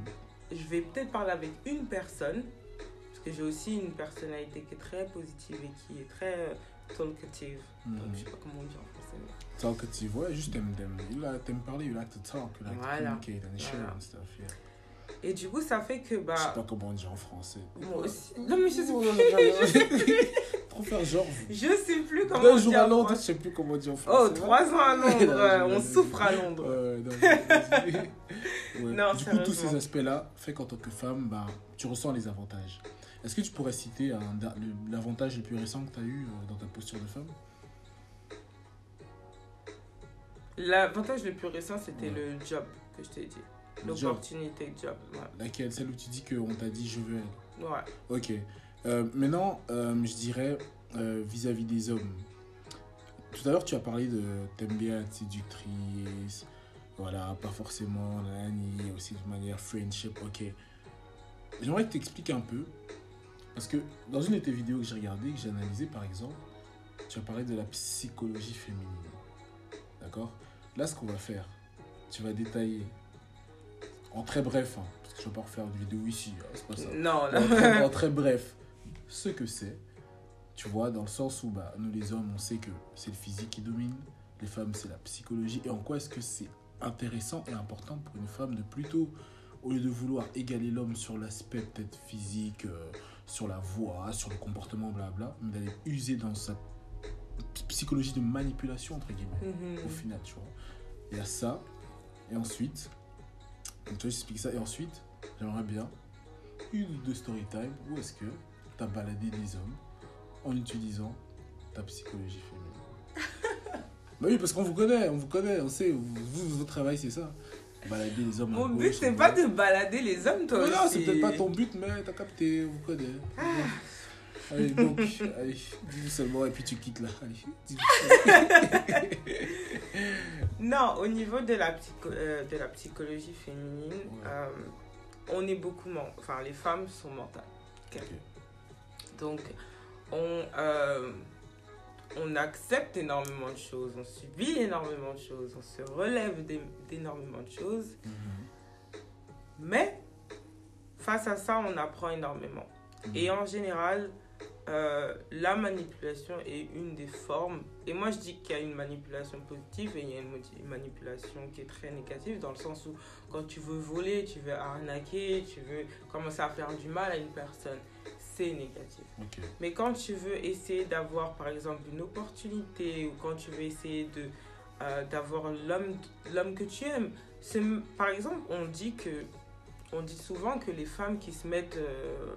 Je 0.51 0.63
vais 0.69 0.81
peut-être 0.83 1.11
parler 1.11 1.31
avec 1.33 1.51
une 1.67 1.87
personne, 1.87 2.45
parce 2.79 3.21
que 3.25 3.33
j'ai 3.33 3.43
aussi 3.43 3.77
une 3.79 3.93
personnalité 3.93 4.63
qui 4.63 4.75
est 4.75 4.79
très 4.79 5.07
positive 5.07 5.57
et 5.65 5.71
qui 5.87 6.01
est 6.01 6.09
très 6.09 6.35
euh, 6.39 6.55
talkative. 6.97 7.59
Donc, 7.87 8.03
je 8.15 8.19
sais 8.21 8.25
pas 8.31 8.37
comment 8.43 8.61
on 8.61 8.65
dit 8.65 8.77
en 8.77 8.85
français. 8.99 9.17
mais- 9.21 9.59
Talkative, 9.61 10.17
ouais, 10.17 10.35
juste 10.35 10.53
t'aimes, 10.53 10.75
t'aimes, 10.77 10.99
you 11.11 11.21
like- 11.21 11.45
t'aimes 11.45 11.61
parler, 11.61 11.87
you 11.87 11.95
like 11.95 12.11
to 12.11 12.19
talk, 12.21 12.51
you 12.61 12.67
like 12.67 12.79
Voilà. 12.79 13.13
to 13.13 13.21
communicate 13.25 13.45
and 13.53 13.59
share 13.59 13.75
Voilà. 13.77 13.95
and 13.95 14.01
stuff, 14.01 14.21
yeah. 14.39 14.47
Et 15.27 15.33
du 15.33 15.49
coup, 15.49 15.63
ça 15.63 15.81
fait 15.81 16.01
que, 16.01 16.11
Je 16.11 16.15
sais 16.17 16.21
bah. 16.21 16.53
pas 16.55 16.65
comment 16.69 16.89
on 16.89 16.93
dit 16.93 17.07
en 17.11 17.17
français. 17.17 17.61
Moi 17.81 17.97
aussi. 18.05 18.33
Non, 18.39 18.59
mais 18.59 18.69
je 18.69 18.75
sais 18.83 18.93
Oh, 18.93 19.01
plus. 19.01 19.11
je 19.63 19.67
sais 19.67 19.85
plus. 19.87 20.15
Trop 20.69 20.83
faire 20.83 21.05
genre. 21.05 21.25
vous. 21.25 21.47
Je 21.55 21.75
sais 21.77 22.01
plus 22.01 22.27
comment 22.27 22.43
Deux 22.43 22.51
on 22.53 22.59
jours 22.59 22.73
dit 22.73 22.77
à 22.77 22.87
Londres, 22.87 23.11
je 23.11 23.15
sais 23.21 23.35
plus 23.35 23.51
comment 23.53 23.73
on 23.75 23.77
dit 23.79 23.89
en 23.89 23.95
Oh, 23.95 23.97
français. 23.97 24.35
trois 24.35 24.63
ans 24.71 24.79
à 24.81 24.97
Londres. 24.97 25.25
Non, 25.25 25.33
euh, 25.33 25.77
on 25.77 25.81
souffre 25.81 26.21
à 26.21 26.33
Londres. 26.33 26.67
Ouais, 26.69 26.99
non. 26.99 27.11
Ouais. 27.91 28.11
Non, 28.93 29.15
du 29.15 29.25
coup, 29.25 29.39
tous 29.45 29.53
ces 29.55 29.75
aspects-là 29.75 30.31
fait 30.35 30.53
qu'en 30.53 30.65
tant 30.67 30.77
que 30.77 30.91
femme, 30.91 31.29
bah, 31.31 31.47
tu 31.77 31.87
ressens 31.87 32.13
les 32.13 32.27
avantages. 32.29 32.81
Est-ce 33.25 33.35
que 33.37 33.41
tu 33.41 33.51
pourrais 33.53 33.73
citer 33.73 34.13
l'avantage 34.91 35.37
le 35.39 35.43
plus 35.43 35.57
récent 35.57 35.83
que 35.85 35.93
tu 35.95 36.01
as 36.01 36.03
eu 36.03 36.27
euh, 36.27 36.47
dans 36.49 36.57
ta 36.57 36.67
posture 36.67 36.99
de 37.01 37.07
femme? 37.07 37.27
L'avantage 40.59 41.25
le 41.25 41.33
plus 41.33 41.49
récent, 41.49 41.77
c'était 41.79 42.11
Ouais. 42.11 42.37
le 42.39 42.45
job 42.47 42.65
que 42.97 43.03
je 43.03 43.09
t'ai 43.09 43.27
dit. 43.27 43.37
L'opportunité 43.87 44.67
de 44.67 44.79
job. 44.79 44.97
Ouais. 45.13 45.21
Laquelle? 45.39 45.73
Celle 45.73 45.89
où 45.89 45.95
tu 45.95 46.09
dis 46.09 46.23
qu'on 46.23 46.55
t'a 46.55 46.69
dit 46.69 46.89
je 46.89 47.01
veux 47.01 47.19
elle 47.19 47.65
Ouais. 47.65 47.85
Ok. 48.09 48.33
Euh, 48.87 49.09
maintenant, 49.15 49.61
euh, 49.71 49.95
je 50.05 50.15
dirais 50.15 50.59
euh, 50.97 51.23
vis-à-vis 51.27 51.65
des 51.65 51.91
hommes. 51.91 52.15
Tout 53.33 53.49
à 53.49 53.53
l'heure, 53.53 53.65
tu 53.65 53.75
as 53.75 53.81
parlé 53.81 54.07
de 54.07 54.23
t'aimes 54.57 54.77
bien 54.77 55.01
être 55.01 55.13
séductrice, 55.13 56.47
voilà, 56.97 57.37
pas 57.41 57.49
forcément 57.49 58.23
nanani, 58.23 58.93
aussi 58.95 59.15
de 59.15 59.31
manière 59.31 59.59
friendship, 59.59 60.17
ok. 60.25 60.45
J'aimerais 61.61 61.87
que 61.87 61.93
tu 61.93 61.97
expliques 61.97 62.31
un 62.31 62.41
peu, 62.41 62.65
parce 63.55 63.67
que 63.67 63.79
dans 64.09 64.21
une 64.21 64.35
de 64.35 64.39
tes 64.39 64.53
vidéos 64.53 64.79
que 64.79 64.85
j'ai 64.85 64.95
regardées, 64.95 65.33
que 65.33 65.39
j'ai 65.39 65.49
analysées 65.49 65.87
par 65.87 66.05
exemple, 66.05 66.35
tu 67.09 67.19
as 67.19 67.23
parlé 67.23 67.45
de 67.45 67.57
la 67.57 67.65
psychologie 67.65 68.55
féminine. 68.55 68.87
D'accord? 70.01 70.33
Là, 70.77 70.87
ce 70.87 70.95
qu'on 70.95 71.07
va 71.07 71.17
faire, 71.17 71.49
tu 72.11 72.23
vas 72.23 72.33
détailler 72.33 72.87
en 74.15 74.23
très 74.23 74.43
bref, 74.43 74.79
hein, 74.79 74.85
parce 75.03 75.15
que 75.15 75.23
je 75.23 75.29
ne 75.29 75.31
vais 75.33 75.41
pas 75.41 75.47
refaire 75.47 75.65
une 75.65 75.73
vidéo 75.79 76.07
ici, 76.07 76.35
hein, 76.41 76.45
c'est 76.55 76.67
pas 76.67 76.77
ça 76.77 76.89
Non, 76.97 77.11
en, 77.11 77.27
là. 77.31 77.41
très, 77.47 77.83
en 77.85 77.89
très 77.91 78.09
bref, 78.11 78.55
ce 79.09 79.29
que 79.29 79.47
c'est, 79.47 79.77
tu 80.55 80.69
vois, 80.69 80.91
dans 80.91 81.03
le 81.03 81.09
sens 81.09 81.43
où 81.43 81.51
bah, 81.51 81.75
nous 81.79 81.91
les 81.93 82.13
hommes, 82.13 82.31
on 82.35 82.39
sait 82.39 82.57
que 82.59 82.71
c'est 82.95 83.11
le 83.11 83.17
physique 83.17 83.51
qui 83.51 83.61
domine, 83.61 83.95
les 84.41 84.47
femmes, 84.47 84.73
c'est 84.75 84.89
la 84.89 84.99
psychologie, 84.99 85.61
et 85.65 85.71
en 85.71 85.79
quoi 85.79 85.97
est-ce 85.97 86.09
que 86.09 86.21
c'est 86.21 86.49
intéressant 86.81 87.45
et 87.49 87.53
important 87.53 87.99
pour 87.99 88.17
une 88.17 88.27
femme 88.29 88.55
de 88.55 88.63
plutôt, 88.63 89.11
au 89.63 89.71
lieu 89.73 89.81
de 89.81 89.89
vouloir 89.89 90.27
égaler 90.35 90.71
l'homme 90.71 90.95
sur 90.95 91.17
l'aspect 91.17 91.61
peut-être 91.63 91.99
physique, 92.07 92.67
euh, 92.67 92.93
sur 93.27 93.49
la 93.49 93.59
voix, 93.59 94.13
sur 94.13 94.29
le 94.31 94.37
comportement, 94.37 94.91
blabla, 94.91 95.35
mais 95.41 95.51
d'aller 95.53 95.73
user 95.87 96.17
dans 96.17 96.35
sa 96.35 96.55
psychologie 97.69 98.13
de 98.13 98.21
manipulation, 98.21 98.97
entre 98.97 99.09
guillemets 99.13 99.55
Mhm. 99.79 99.87
au 99.87 99.89
final, 99.89 100.21
tu 100.23 100.35
vois. 100.35 100.43
Il 101.11 101.19
y 101.19 101.21
a 101.21 101.25
ça, 101.25 101.61
et 102.31 102.37
ensuite, 102.37 102.91
donc 103.87 103.99
tu 103.99 104.07
vois, 104.07 104.11
j'explique 104.11 104.39
ça, 104.39 104.53
et 104.53 104.59
ensuite, 104.59 105.03
j'aimerais 105.39 105.63
bien 105.63 105.89
une 106.73 106.85
ou 106.85 107.07
deux 107.07 107.15
story 107.15 107.45
time 107.51 107.73
où 107.91 107.99
est-ce 107.99 108.13
que 108.13 108.25
tu 108.77 108.85
as 108.85 108.87
baladé 108.87 109.31
des 109.31 109.55
hommes 109.57 109.75
en 110.45 110.57
utilisant 110.57 111.15
ta 111.75 111.83
psychologie 111.83 112.41
féminine. 112.51 113.29
bah 114.21 114.29
oui, 114.31 114.39
parce 114.39 114.53
qu'on 114.53 114.63
vous 114.63 114.75
connaît, 114.75 115.09
on 115.09 115.17
vous 115.17 115.27
connaît, 115.27 115.61
on 115.61 115.69
sait, 115.69 115.91
vous, 115.91 116.03
vous, 116.15 116.59
votre 116.59 116.73
travail 116.73 116.99
c'est 116.99 117.11
ça. 117.11 117.33
Balader 117.89 118.25
les 118.25 118.41
hommes. 118.41 118.51
Mon 118.51 118.69
but, 118.69 118.95
c'est 118.95 119.13
pas 119.13 119.31
de 119.31 119.47
balader 119.47 120.01
les 120.01 120.27
hommes, 120.27 120.47
toi 120.47 120.67
non, 120.67 120.89
c'est 120.89 121.01
peut-être 121.01 121.21
pas 121.21 121.33
ton 121.33 121.51
but, 121.51 121.75
mais 121.75 122.03
t'as 122.03 122.13
capté, 122.13 122.65
on 122.65 122.73
vous 122.73 122.79
connaît. 122.79 123.05
Allez, 124.51 124.71
donc, 124.71 124.99
allez, 125.39 125.55
dis-nous 125.91 126.09
seulement, 126.09 126.45
et 126.47 126.51
puis 126.51 126.63
tu 126.65 126.77
quittes 126.77 127.01
là. 127.01 127.09
Allez. 127.23 127.45
Non, 130.61 130.95
au 130.99 131.07
niveau 131.07 131.41
de 131.41 131.55
la, 131.55 131.73
psycho- 131.73 132.11
euh, 132.13 132.45
de 132.45 132.57
la 132.57 132.69
psychologie 132.69 133.33
féminine, 133.35 133.91
Ouais. 133.93 134.27
euh, 134.27 134.49
on 135.33 135.47
est 135.47 135.55
beaucoup... 135.57 135.89
Enfin, 136.19 136.43
les 136.43 136.53
femmes 136.53 136.89
sont 136.89 137.11
mentales. 137.11 137.43
Donc, 139.19 139.41
on, 140.11 140.43
euh, 140.59 141.13
on 142.17 142.35
accepte 142.37 142.97
énormément 142.97 143.51
de 143.51 143.57
choses, 143.59 143.93
on 143.97 144.05
subit 144.05 144.59
énormément 144.59 145.13
de 145.15 145.19
choses, 145.19 145.55
on 145.57 145.63
se 145.63 145.83
relève 145.91 146.45
d'é- 146.45 146.61
d'énormément 146.89 147.43
de 147.43 147.51
choses. 147.51 147.97
Mhm. 148.05 148.13
Mais 149.61 150.01
face 150.99 151.27
à 151.29 151.37
ça, 151.37 151.59
on 151.59 151.77
apprend 151.77 152.11
énormément. 152.11 152.67
Et 153.15 153.31
en 153.31 153.45
général, 153.47 154.11
euh, 154.69 155.15
la 155.31 155.57
manipulation 155.57 156.35
est 156.47 156.69
une 156.75 156.95
des 156.95 157.07
formes. 157.07 157.63
Et 157.87 157.93
moi, 157.93 158.11
je 158.11 158.19
dis 158.19 158.37
qu'il 158.37 158.57
y 158.57 158.59
a 158.59 158.63
une 158.63 158.75
manipulation 158.75 159.39
positive 159.41 159.97
et 159.97 160.01
il 160.01 160.11
y 160.11 160.17
a 160.17 160.21
une 160.21 160.69
manipulation 160.69 161.41
qui 161.55 161.61
est 161.63 161.69
très 161.69 161.91
négative, 161.91 162.39
dans 162.39 162.51
le 162.51 162.57
sens 162.57 162.87
où 162.87 162.95
quand 163.31 163.47
tu 163.47 163.61
veux 163.61 163.79
voler, 163.79 164.25
tu 164.25 164.41
veux 164.41 164.55
arnaquer, 164.55 165.45
tu 165.47 165.61
veux 165.61 165.85
commencer 166.11 166.41
à 166.41 166.49
faire 166.49 166.75
du 166.77 166.89
mal 166.89 167.13
à 167.13 167.17
une 167.17 167.29
personne, 167.29 167.79
c'est 168.19 168.53
négatif. 168.53 169.05
Mais 169.61 169.73
quand 169.73 169.93
tu 169.93 170.15
veux 170.15 170.43
essayer 170.43 170.87
d'avoir, 170.87 171.35
par 171.35 171.49
exemple, 171.49 171.83
une 171.93 172.01
opportunité 172.01 173.07
ou 173.07 173.13
quand 173.21 173.37
tu 173.37 173.51
veux 173.51 173.63
essayer 173.63 174.05
de 174.17 174.29
euh, 174.83 175.05
d'avoir 175.05 175.53
l'homme 175.69 175.95
l'homme 176.35 176.55
que 176.55 176.65
tu 176.65 176.85
aimes, 176.85 177.13
par 177.97 178.09
exemple, 178.09 178.41
on 178.49 178.65
dit 178.65 178.95
que 178.95 179.25
on 179.93 180.03
dit 180.03 180.17
souvent 180.17 180.59
que 180.59 180.71
les 180.71 180.87
femmes 180.87 181.19
qui 181.19 181.33
se 181.33 181.47
mettent 181.47 181.77
euh, 181.77 182.35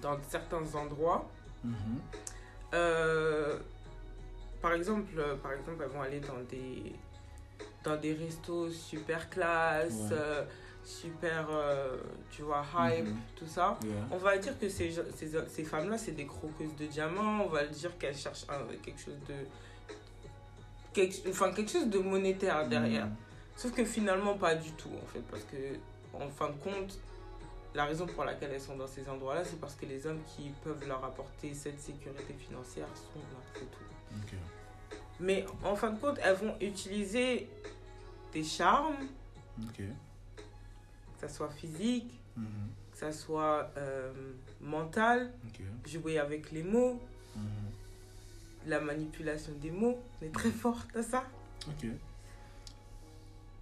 dans 0.00 0.16
certains 0.28 0.64
endroits, 0.74 1.28
Mhm. 1.64 1.74
euh, 2.74 3.58
par 4.60 4.72
exemple, 4.72 5.12
euh, 5.18 5.36
par 5.36 5.52
exemple, 5.52 5.82
elles 5.82 5.90
vont 5.90 6.02
aller 6.02 6.20
dans 6.20 6.40
des 6.50 6.92
dans 7.84 7.96
des 7.96 8.14
restos 8.14 8.68
super 8.70 9.30
classe, 9.30 9.92
Ouais. 10.10 10.16
euh, 10.18 10.44
super, 10.84 11.46
euh, 11.50 11.96
tu 12.32 12.42
vois, 12.42 12.64
hype, 12.76 13.06
Mhm. 13.06 13.16
tout 13.36 13.46
ça. 13.46 13.78
Yeah. 13.84 13.92
On 14.10 14.16
va 14.16 14.36
dire 14.38 14.58
que 14.58 14.68
ces, 14.68 14.90
ces, 15.14 15.30
ces 15.48 15.62
femmes-là, 15.64 15.96
c'est 15.96 16.10
des 16.10 16.26
croqueuses 16.26 16.74
de 16.76 16.86
diamants. 16.86 17.44
On 17.44 17.48
va 17.48 17.64
dire 17.64 17.96
qu'elles 17.96 18.16
cherchent 18.16 18.44
un- 18.48 18.66
quelque 18.82 19.00
chose 19.00 19.18
de. 19.28 19.34
Quelque, 20.92 21.28
enfin, 21.28 21.52
quelque 21.52 21.70
chose 21.70 21.86
de 21.88 21.98
monétaire 22.00 22.68
derrière. 22.68 23.06
Mhm. 23.06 23.14
Sauf 23.54 23.72
que 23.72 23.84
finalement, 23.84 24.36
pas 24.36 24.56
du 24.56 24.72
tout, 24.72 24.90
en 25.02 25.06
fait. 25.06 25.20
Parce 25.30 25.44
que, 25.44 25.56
en 26.12 26.28
fin 26.28 26.48
de 26.48 26.56
compte, 26.58 26.98
la 27.76 27.84
raison 27.84 28.06
pour 28.06 28.24
laquelle 28.24 28.50
elles 28.52 28.60
sont 28.60 28.76
dans 28.76 28.86
ces 28.86 29.08
endroits-là, 29.08 29.44
c'est 29.44 29.60
parce 29.60 29.74
que 29.74 29.84
les 29.86 30.06
hommes 30.06 30.20
qui 30.34 30.50
peuvent 30.64 30.86
leur 30.88 31.04
apporter 31.04 31.52
cette 31.54 31.80
sécurité 31.80 32.32
financière 32.34 32.86
sont 32.94 33.18
là, 33.18 33.40
c'est 33.54 33.70
tout. 33.70 33.84
Mais 35.20 35.44
en 35.62 35.76
fin 35.76 35.90
de 35.90 36.00
compte, 36.00 36.18
elles 36.22 36.36
vont 36.36 36.56
utiliser 36.60 37.48
des 38.32 38.42
charmes, 38.44 38.96
que 39.76 39.84
ça 41.20 41.28
soit 41.28 41.50
physique, 41.50 42.12
Mhm. 42.36 42.44
que 42.92 42.98
ça 42.98 43.12
soit 43.12 43.70
euh, 43.78 44.12
mental, 44.60 45.32
jouer 45.86 46.18
avec 46.18 46.50
les 46.52 46.62
mots. 46.62 47.00
Mhm. 47.34 47.42
la 48.66 48.80
manipulation 48.80 49.52
des 49.62 49.70
mots. 49.70 49.96
On 50.20 50.24
est 50.26 50.34
très 50.34 50.50
forte 50.50 50.88
à 50.96 51.02
ça. 51.02 51.24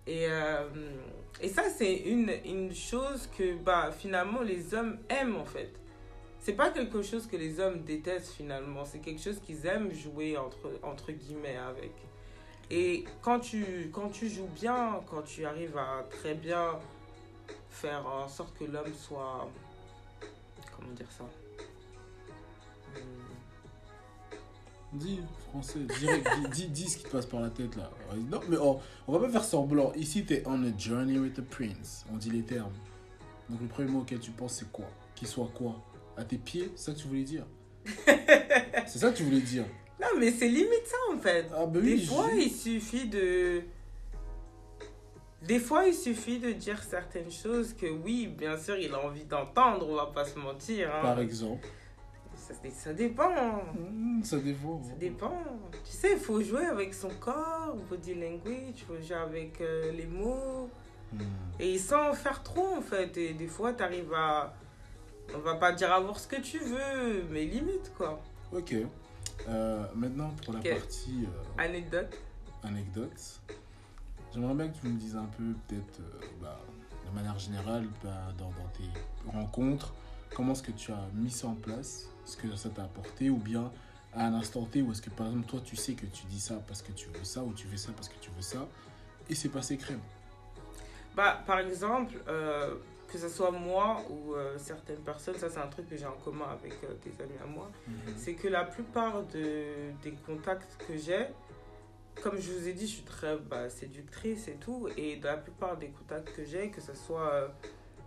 Et, 0.06 0.26
euh, 0.30 0.66
et 1.40 1.48
ça, 1.48 1.64
c'est 1.68 1.94
une, 1.94 2.32
une 2.44 2.74
chose 2.74 3.28
que 3.36 3.54
bah, 3.56 3.90
finalement 3.92 4.40
les 4.40 4.74
hommes 4.74 4.98
aiment 5.08 5.36
en 5.36 5.44
fait. 5.44 5.70
C'est 6.40 6.52
pas 6.52 6.70
quelque 6.70 7.02
chose 7.02 7.26
que 7.26 7.36
les 7.36 7.58
hommes 7.58 7.82
détestent 7.82 8.32
finalement. 8.32 8.84
C'est 8.84 8.98
quelque 8.98 9.20
chose 9.20 9.40
qu'ils 9.40 9.66
aiment 9.66 9.92
jouer 9.92 10.36
entre, 10.36 10.78
entre 10.82 11.10
guillemets 11.12 11.56
avec. 11.56 11.92
Et 12.70 13.04
quand 13.22 13.40
tu, 13.40 13.90
quand 13.92 14.10
tu 14.10 14.28
joues 14.28 14.48
bien, 14.54 15.00
quand 15.10 15.22
tu 15.22 15.44
arrives 15.44 15.76
à 15.76 16.04
très 16.10 16.34
bien 16.34 16.78
faire 17.70 18.06
en 18.06 18.28
sorte 18.28 18.56
que 18.58 18.64
l'homme 18.64 18.94
soit. 18.94 19.48
Comment 20.76 20.92
dire 20.92 21.10
ça 21.10 21.24
Hum, 22.96 23.33
Dis 24.94 25.20
français, 25.48 25.80
direct, 25.98 26.28
dis, 26.52 26.66
dis, 26.66 26.68
dis 26.68 26.88
ce 26.88 26.98
qui 26.98 27.04
te 27.04 27.08
passe 27.10 27.26
par 27.26 27.40
la 27.40 27.50
tête 27.50 27.74
là. 27.76 27.90
Non, 28.30 28.40
mais 28.48 28.56
oh, 28.60 28.78
on 29.08 29.12
va 29.12 29.18
pas 29.18 29.28
faire 29.28 29.44
semblant. 29.44 29.92
Ici, 29.94 30.24
t'es 30.24 30.42
on 30.46 30.62
a 30.64 30.76
journey 30.78 31.18
with 31.18 31.34
the 31.34 31.40
prince. 31.42 32.04
On 32.12 32.16
dit 32.16 32.30
les 32.30 32.42
termes. 32.42 32.72
Donc 33.50 33.60
le 33.60 33.66
premier 33.66 33.90
mot 33.90 34.00
auquel 34.00 34.20
tu 34.20 34.30
penses, 34.30 34.54
c'est 34.54 34.70
quoi? 34.70 34.86
Qu'il 35.14 35.26
soit 35.28 35.50
quoi? 35.54 35.82
À 36.16 36.24
tes 36.24 36.38
pieds 36.38 36.70
C'est 36.76 36.86
ça 36.86 36.92
que 36.92 36.98
tu 37.00 37.08
voulais 37.08 37.24
dire? 37.24 37.44
C'est 38.86 38.98
ça 39.00 39.10
que 39.10 39.16
tu 39.16 39.24
voulais 39.24 39.40
dire? 39.40 39.64
Non, 40.00 40.08
mais 40.18 40.30
c'est 40.30 40.48
limite 40.48 40.86
ça 40.86 40.96
en 41.14 41.18
fait. 41.18 41.46
Ah, 41.54 41.66
bah 41.66 41.80
Des 41.80 41.94
oui. 41.94 42.06
fois, 42.06 42.28
il 42.36 42.50
suffit 42.50 43.06
de. 43.08 43.62
Des 45.42 45.58
fois, 45.58 45.86
il 45.86 45.94
suffit 45.94 46.38
de 46.38 46.52
dire 46.52 46.82
certaines 46.82 47.30
choses 47.30 47.74
que 47.74 47.86
oui, 47.86 48.26
bien 48.28 48.56
sûr, 48.58 48.76
il 48.76 48.92
a 48.92 49.04
envie 49.04 49.24
d'entendre, 49.24 49.86
on 49.88 49.94
va 49.96 50.06
pas 50.06 50.24
se 50.24 50.38
mentir. 50.38 50.90
hein. 50.94 51.02
Par 51.02 51.20
exemple. 51.20 51.66
Ça, 52.46 52.52
ça 52.70 52.92
dépend. 52.92 53.62
Hmm, 53.74 54.22
ça 54.22 54.38
dépend. 54.38 54.82
Ça 54.82 54.94
dépend. 54.96 55.42
Tu 55.82 55.92
sais, 55.92 56.12
il 56.12 56.18
faut 56.18 56.42
jouer 56.42 56.66
avec 56.66 56.92
son 56.92 57.08
corps, 57.18 57.74
body 57.88 58.14
language, 58.14 58.74
il 58.76 58.82
faut 58.86 59.00
jouer 59.00 59.16
avec 59.16 59.62
euh, 59.62 59.90
les 59.92 60.06
mots. 60.06 60.68
Hmm. 61.10 61.22
Et 61.58 61.78
sans 61.78 62.12
faire 62.12 62.42
trop, 62.42 62.76
en 62.76 62.82
fait. 62.82 63.16
Et 63.16 63.32
des 63.32 63.46
fois, 63.46 63.72
tu 63.72 63.82
arrives 63.82 64.12
à. 64.12 64.54
On 65.34 65.38
va 65.38 65.54
pas 65.54 65.72
dire 65.72 65.90
avoir 65.90 66.18
ce 66.18 66.28
que 66.28 66.38
tu 66.38 66.58
veux, 66.58 67.24
mais 67.30 67.46
limite, 67.46 67.90
quoi. 67.96 68.20
Ok. 68.52 68.74
Euh, 69.48 69.86
maintenant, 69.94 70.30
pour 70.44 70.52
la 70.52 70.60
partie 70.60 71.24
euh, 71.24 71.62
Anecdote. 71.62 72.14
anecdote, 72.62 73.40
j'aimerais 74.34 74.54
bien 74.54 74.68
que 74.68 74.76
tu 74.76 74.86
me 74.88 74.98
dises 74.98 75.16
un 75.16 75.24
peu, 75.24 75.54
peut-être, 75.66 76.02
bah, 76.42 76.60
de 77.08 77.14
manière 77.14 77.38
générale, 77.38 77.86
bah, 78.02 78.34
dans, 78.36 78.50
dans 78.50 78.68
tes 78.76 79.32
rencontres, 79.32 79.94
comment 80.34 80.52
est-ce 80.52 80.62
que 80.62 80.72
tu 80.72 80.92
as 80.92 81.08
mis 81.14 81.30
ça 81.30 81.48
en 81.48 81.54
place, 81.54 82.10
ce 82.24 82.36
que 82.36 82.54
ça 82.56 82.68
t'a 82.70 82.84
apporté, 82.84 83.30
ou 83.30 83.36
bien 83.36 83.70
à 84.14 84.26
un 84.26 84.34
instant 84.34 84.64
T, 84.64 84.82
ou 84.82 84.92
est-ce 84.92 85.02
que 85.02 85.10
par 85.10 85.26
exemple, 85.26 85.46
toi, 85.46 85.60
tu 85.64 85.76
sais 85.76 85.94
que 85.94 86.06
tu 86.06 86.24
dis 86.26 86.40
ça 86.40 86.60
parce 86.66 86.82
que 86.82 86.92
tu 86.92 87.08
veux 87.08 87.24
ça, 87.24 87.42
ou 87.42 87.52
tu 87.52 87.66
fais 87.66 87.76
ça 87.76 87.92
parce 87.92 88.08
que 88.08 88.18
tu 88.20 88.30
veux 88.30 88.42
ça, 88.42 88.66
et 89.28 89.34
c'est 89.34 89.48
passé 89.48 89.76
crème. 89.76 90.00
Bah, 91.16 91.42
par 91.46 91.60
exemple, 91.60 92.14
euh, 92.28 92.74
que 93.08 93.18
ce 93.18 93.28
soit 93.28 93.50
moi 93.52 94.02
ou 94.10 94.34
euh, 94.34 94.58
certaines 94.58 94.98
personnes, 94.98 95.36
ça 95.36 95.48
c'est 95.48 95.60
un 95.60 95.68
truc 95.68 95.88
que 95.88 95.96
j'ai 95.96 96.06
en 96.06 96.16
commun 96.24 96.46
avec 96.50 96.72
euh, 96.82 96.94
des 97.04 97.22
amis 97.22 97.38
à 97.42 97.46
moi, 97.46 97.70
c'est 98.16 98.34
que 98.34 98.48
la 98.48 98.64
plupart 98.64 99.22
de, 99.24 99.92
des 100.02 100.12
contacts 100.26 100.76
que 100.86 100.96
j'ai, 100.96 101.26
comme 102.22 102.40
je 102.40 102.52
vous 102.52 102.68
ai 102.68 102.72
dit, 102.72 102.86
je 102.86 102.94
suis 102.94 103.02
très 103.02 103.36
bah, 103.36 103.68
séductrice 103.70 104.48
et 104.48 104.54
tout, 104.54 104.88
et 104.96 105.16
dans 105.16 105.30
la 105.30 105.36
plupart 105.36 105.76
des 105.76 105.88
contacts 105.88 106.34
que 106.34 106.44
j'ai, 106.44 106.70
que 106.70 106.80
ce 106.80 106.94
soit 106.94 107.32
euh, 107.32 107.48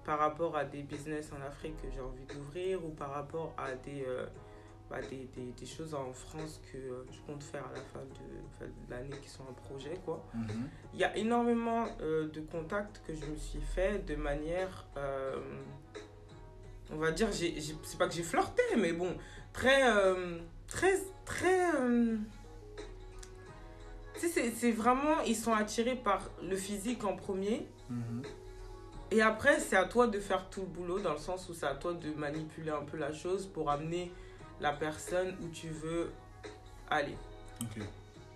par 0.07 0.19
rapport 0.19 0.55
à 0.55 0.63
des 0.63 0.83
business 0.83 1.31
en 1.37 1.45
Afrique 1.45 1.75
que 1.81 1.89
j'ai 1.93 1.99
envie 1.99 2.25
d'ouvrir 2.33 2.83
ou 2.83 2.91
par 2.91 3.11
rapport 3.11 3.53
à 3.57 3.73
des, 3.75 4.05
euh, 4.07 4.25
bah, 4.89 5.01
des, 5.01 5.27
des, 5.35 5.51
des 5.51 5.65
choses 5.65 5.93
en 5.93 6.13
France 6.13 6.61
que 6.71 6.77
euh, 6.77 7.05
je 7.11 7.19
compte 7.27 7.43
faire 7.43 7.65
à 7.65 7.73
la 7.73 7.81
fin 7.81 7.99
de, 7.99 8.67
l'année 8.89 9.17
qui 9.21 9.27
sont 9.29 9.43
un 9.43 9.53
projet, 9.67 9.99
quoi. 10.05 10.25
Mhm. 10.33 10.69
Il 10.93 10.99
y 11.01 11.03
a 11.03 11.15
énormément 11.17 11.87
euh, 11.99 12.29
de 12.29 12.39
contacts 12.39 13.01
que 13.05 13.13
je 13.13 13.25
me 13.25 13.35
suis 13.35 13.59
fait 13.59 14.05
de 14.05 14.15
manière, 14.15 14.87
on 16.89 16.95
va 16.95 17.11
dire, 17.11 17.27
c'est 17.33 17.97
pas 17.97 18.07
que 18.07 18.13
j'ai 18.13 18.23
flirté, 18.23 18.63
mais 18.77 18.93
bon, 18.93 19.13
très, 19.51 19.81
très, 20.67 20.93
très, 21.25 21.69
tu 24.13 24.21
sais, 24.21 24.29
c'est, 24.29 24.51
c'est 24.51 24.71
vraiment, 24.71 25.19
ils 25.25 25.35
sont 25.35 25.53
attirés 25.53 25.97
par 25.97 26.29
le 26.41 26.55
physique 26.55 27.03
en 27.03 27.17
premier, 27.17 27.67
Mhm. 27.89 28.23
Et 29.11 29.21
après 29.21 29.59
c'est 29.59 29.75
à 29.75 29.85
toi 29.85 30.07
de 30.07 30.19
faire 30.19 30.49
tout 30.49 30.61
le 30.61 30.67
boulot 30.67 30.99
dans 30.99 31.13
le 31.13 31.19
sens 31.19 31.47
où 31.49 31.53
c'est 31.53 31.65
à 31.65 31.75
toi 31.75 31.93
de 31.93 32.11
manipuler 32.11 32.71
un 32.71 32.83
peu 32.83 32.97
la 32.97 33.13
chose 33.13 33.45
pour 33.45 33.69
amener 33.69 34.11
la 34.59 34.73
personne 34.73 35.35
où 35.41 35.47
tu 35.49 35.69
veux 35.69 36.11
aller. 36.89 37.15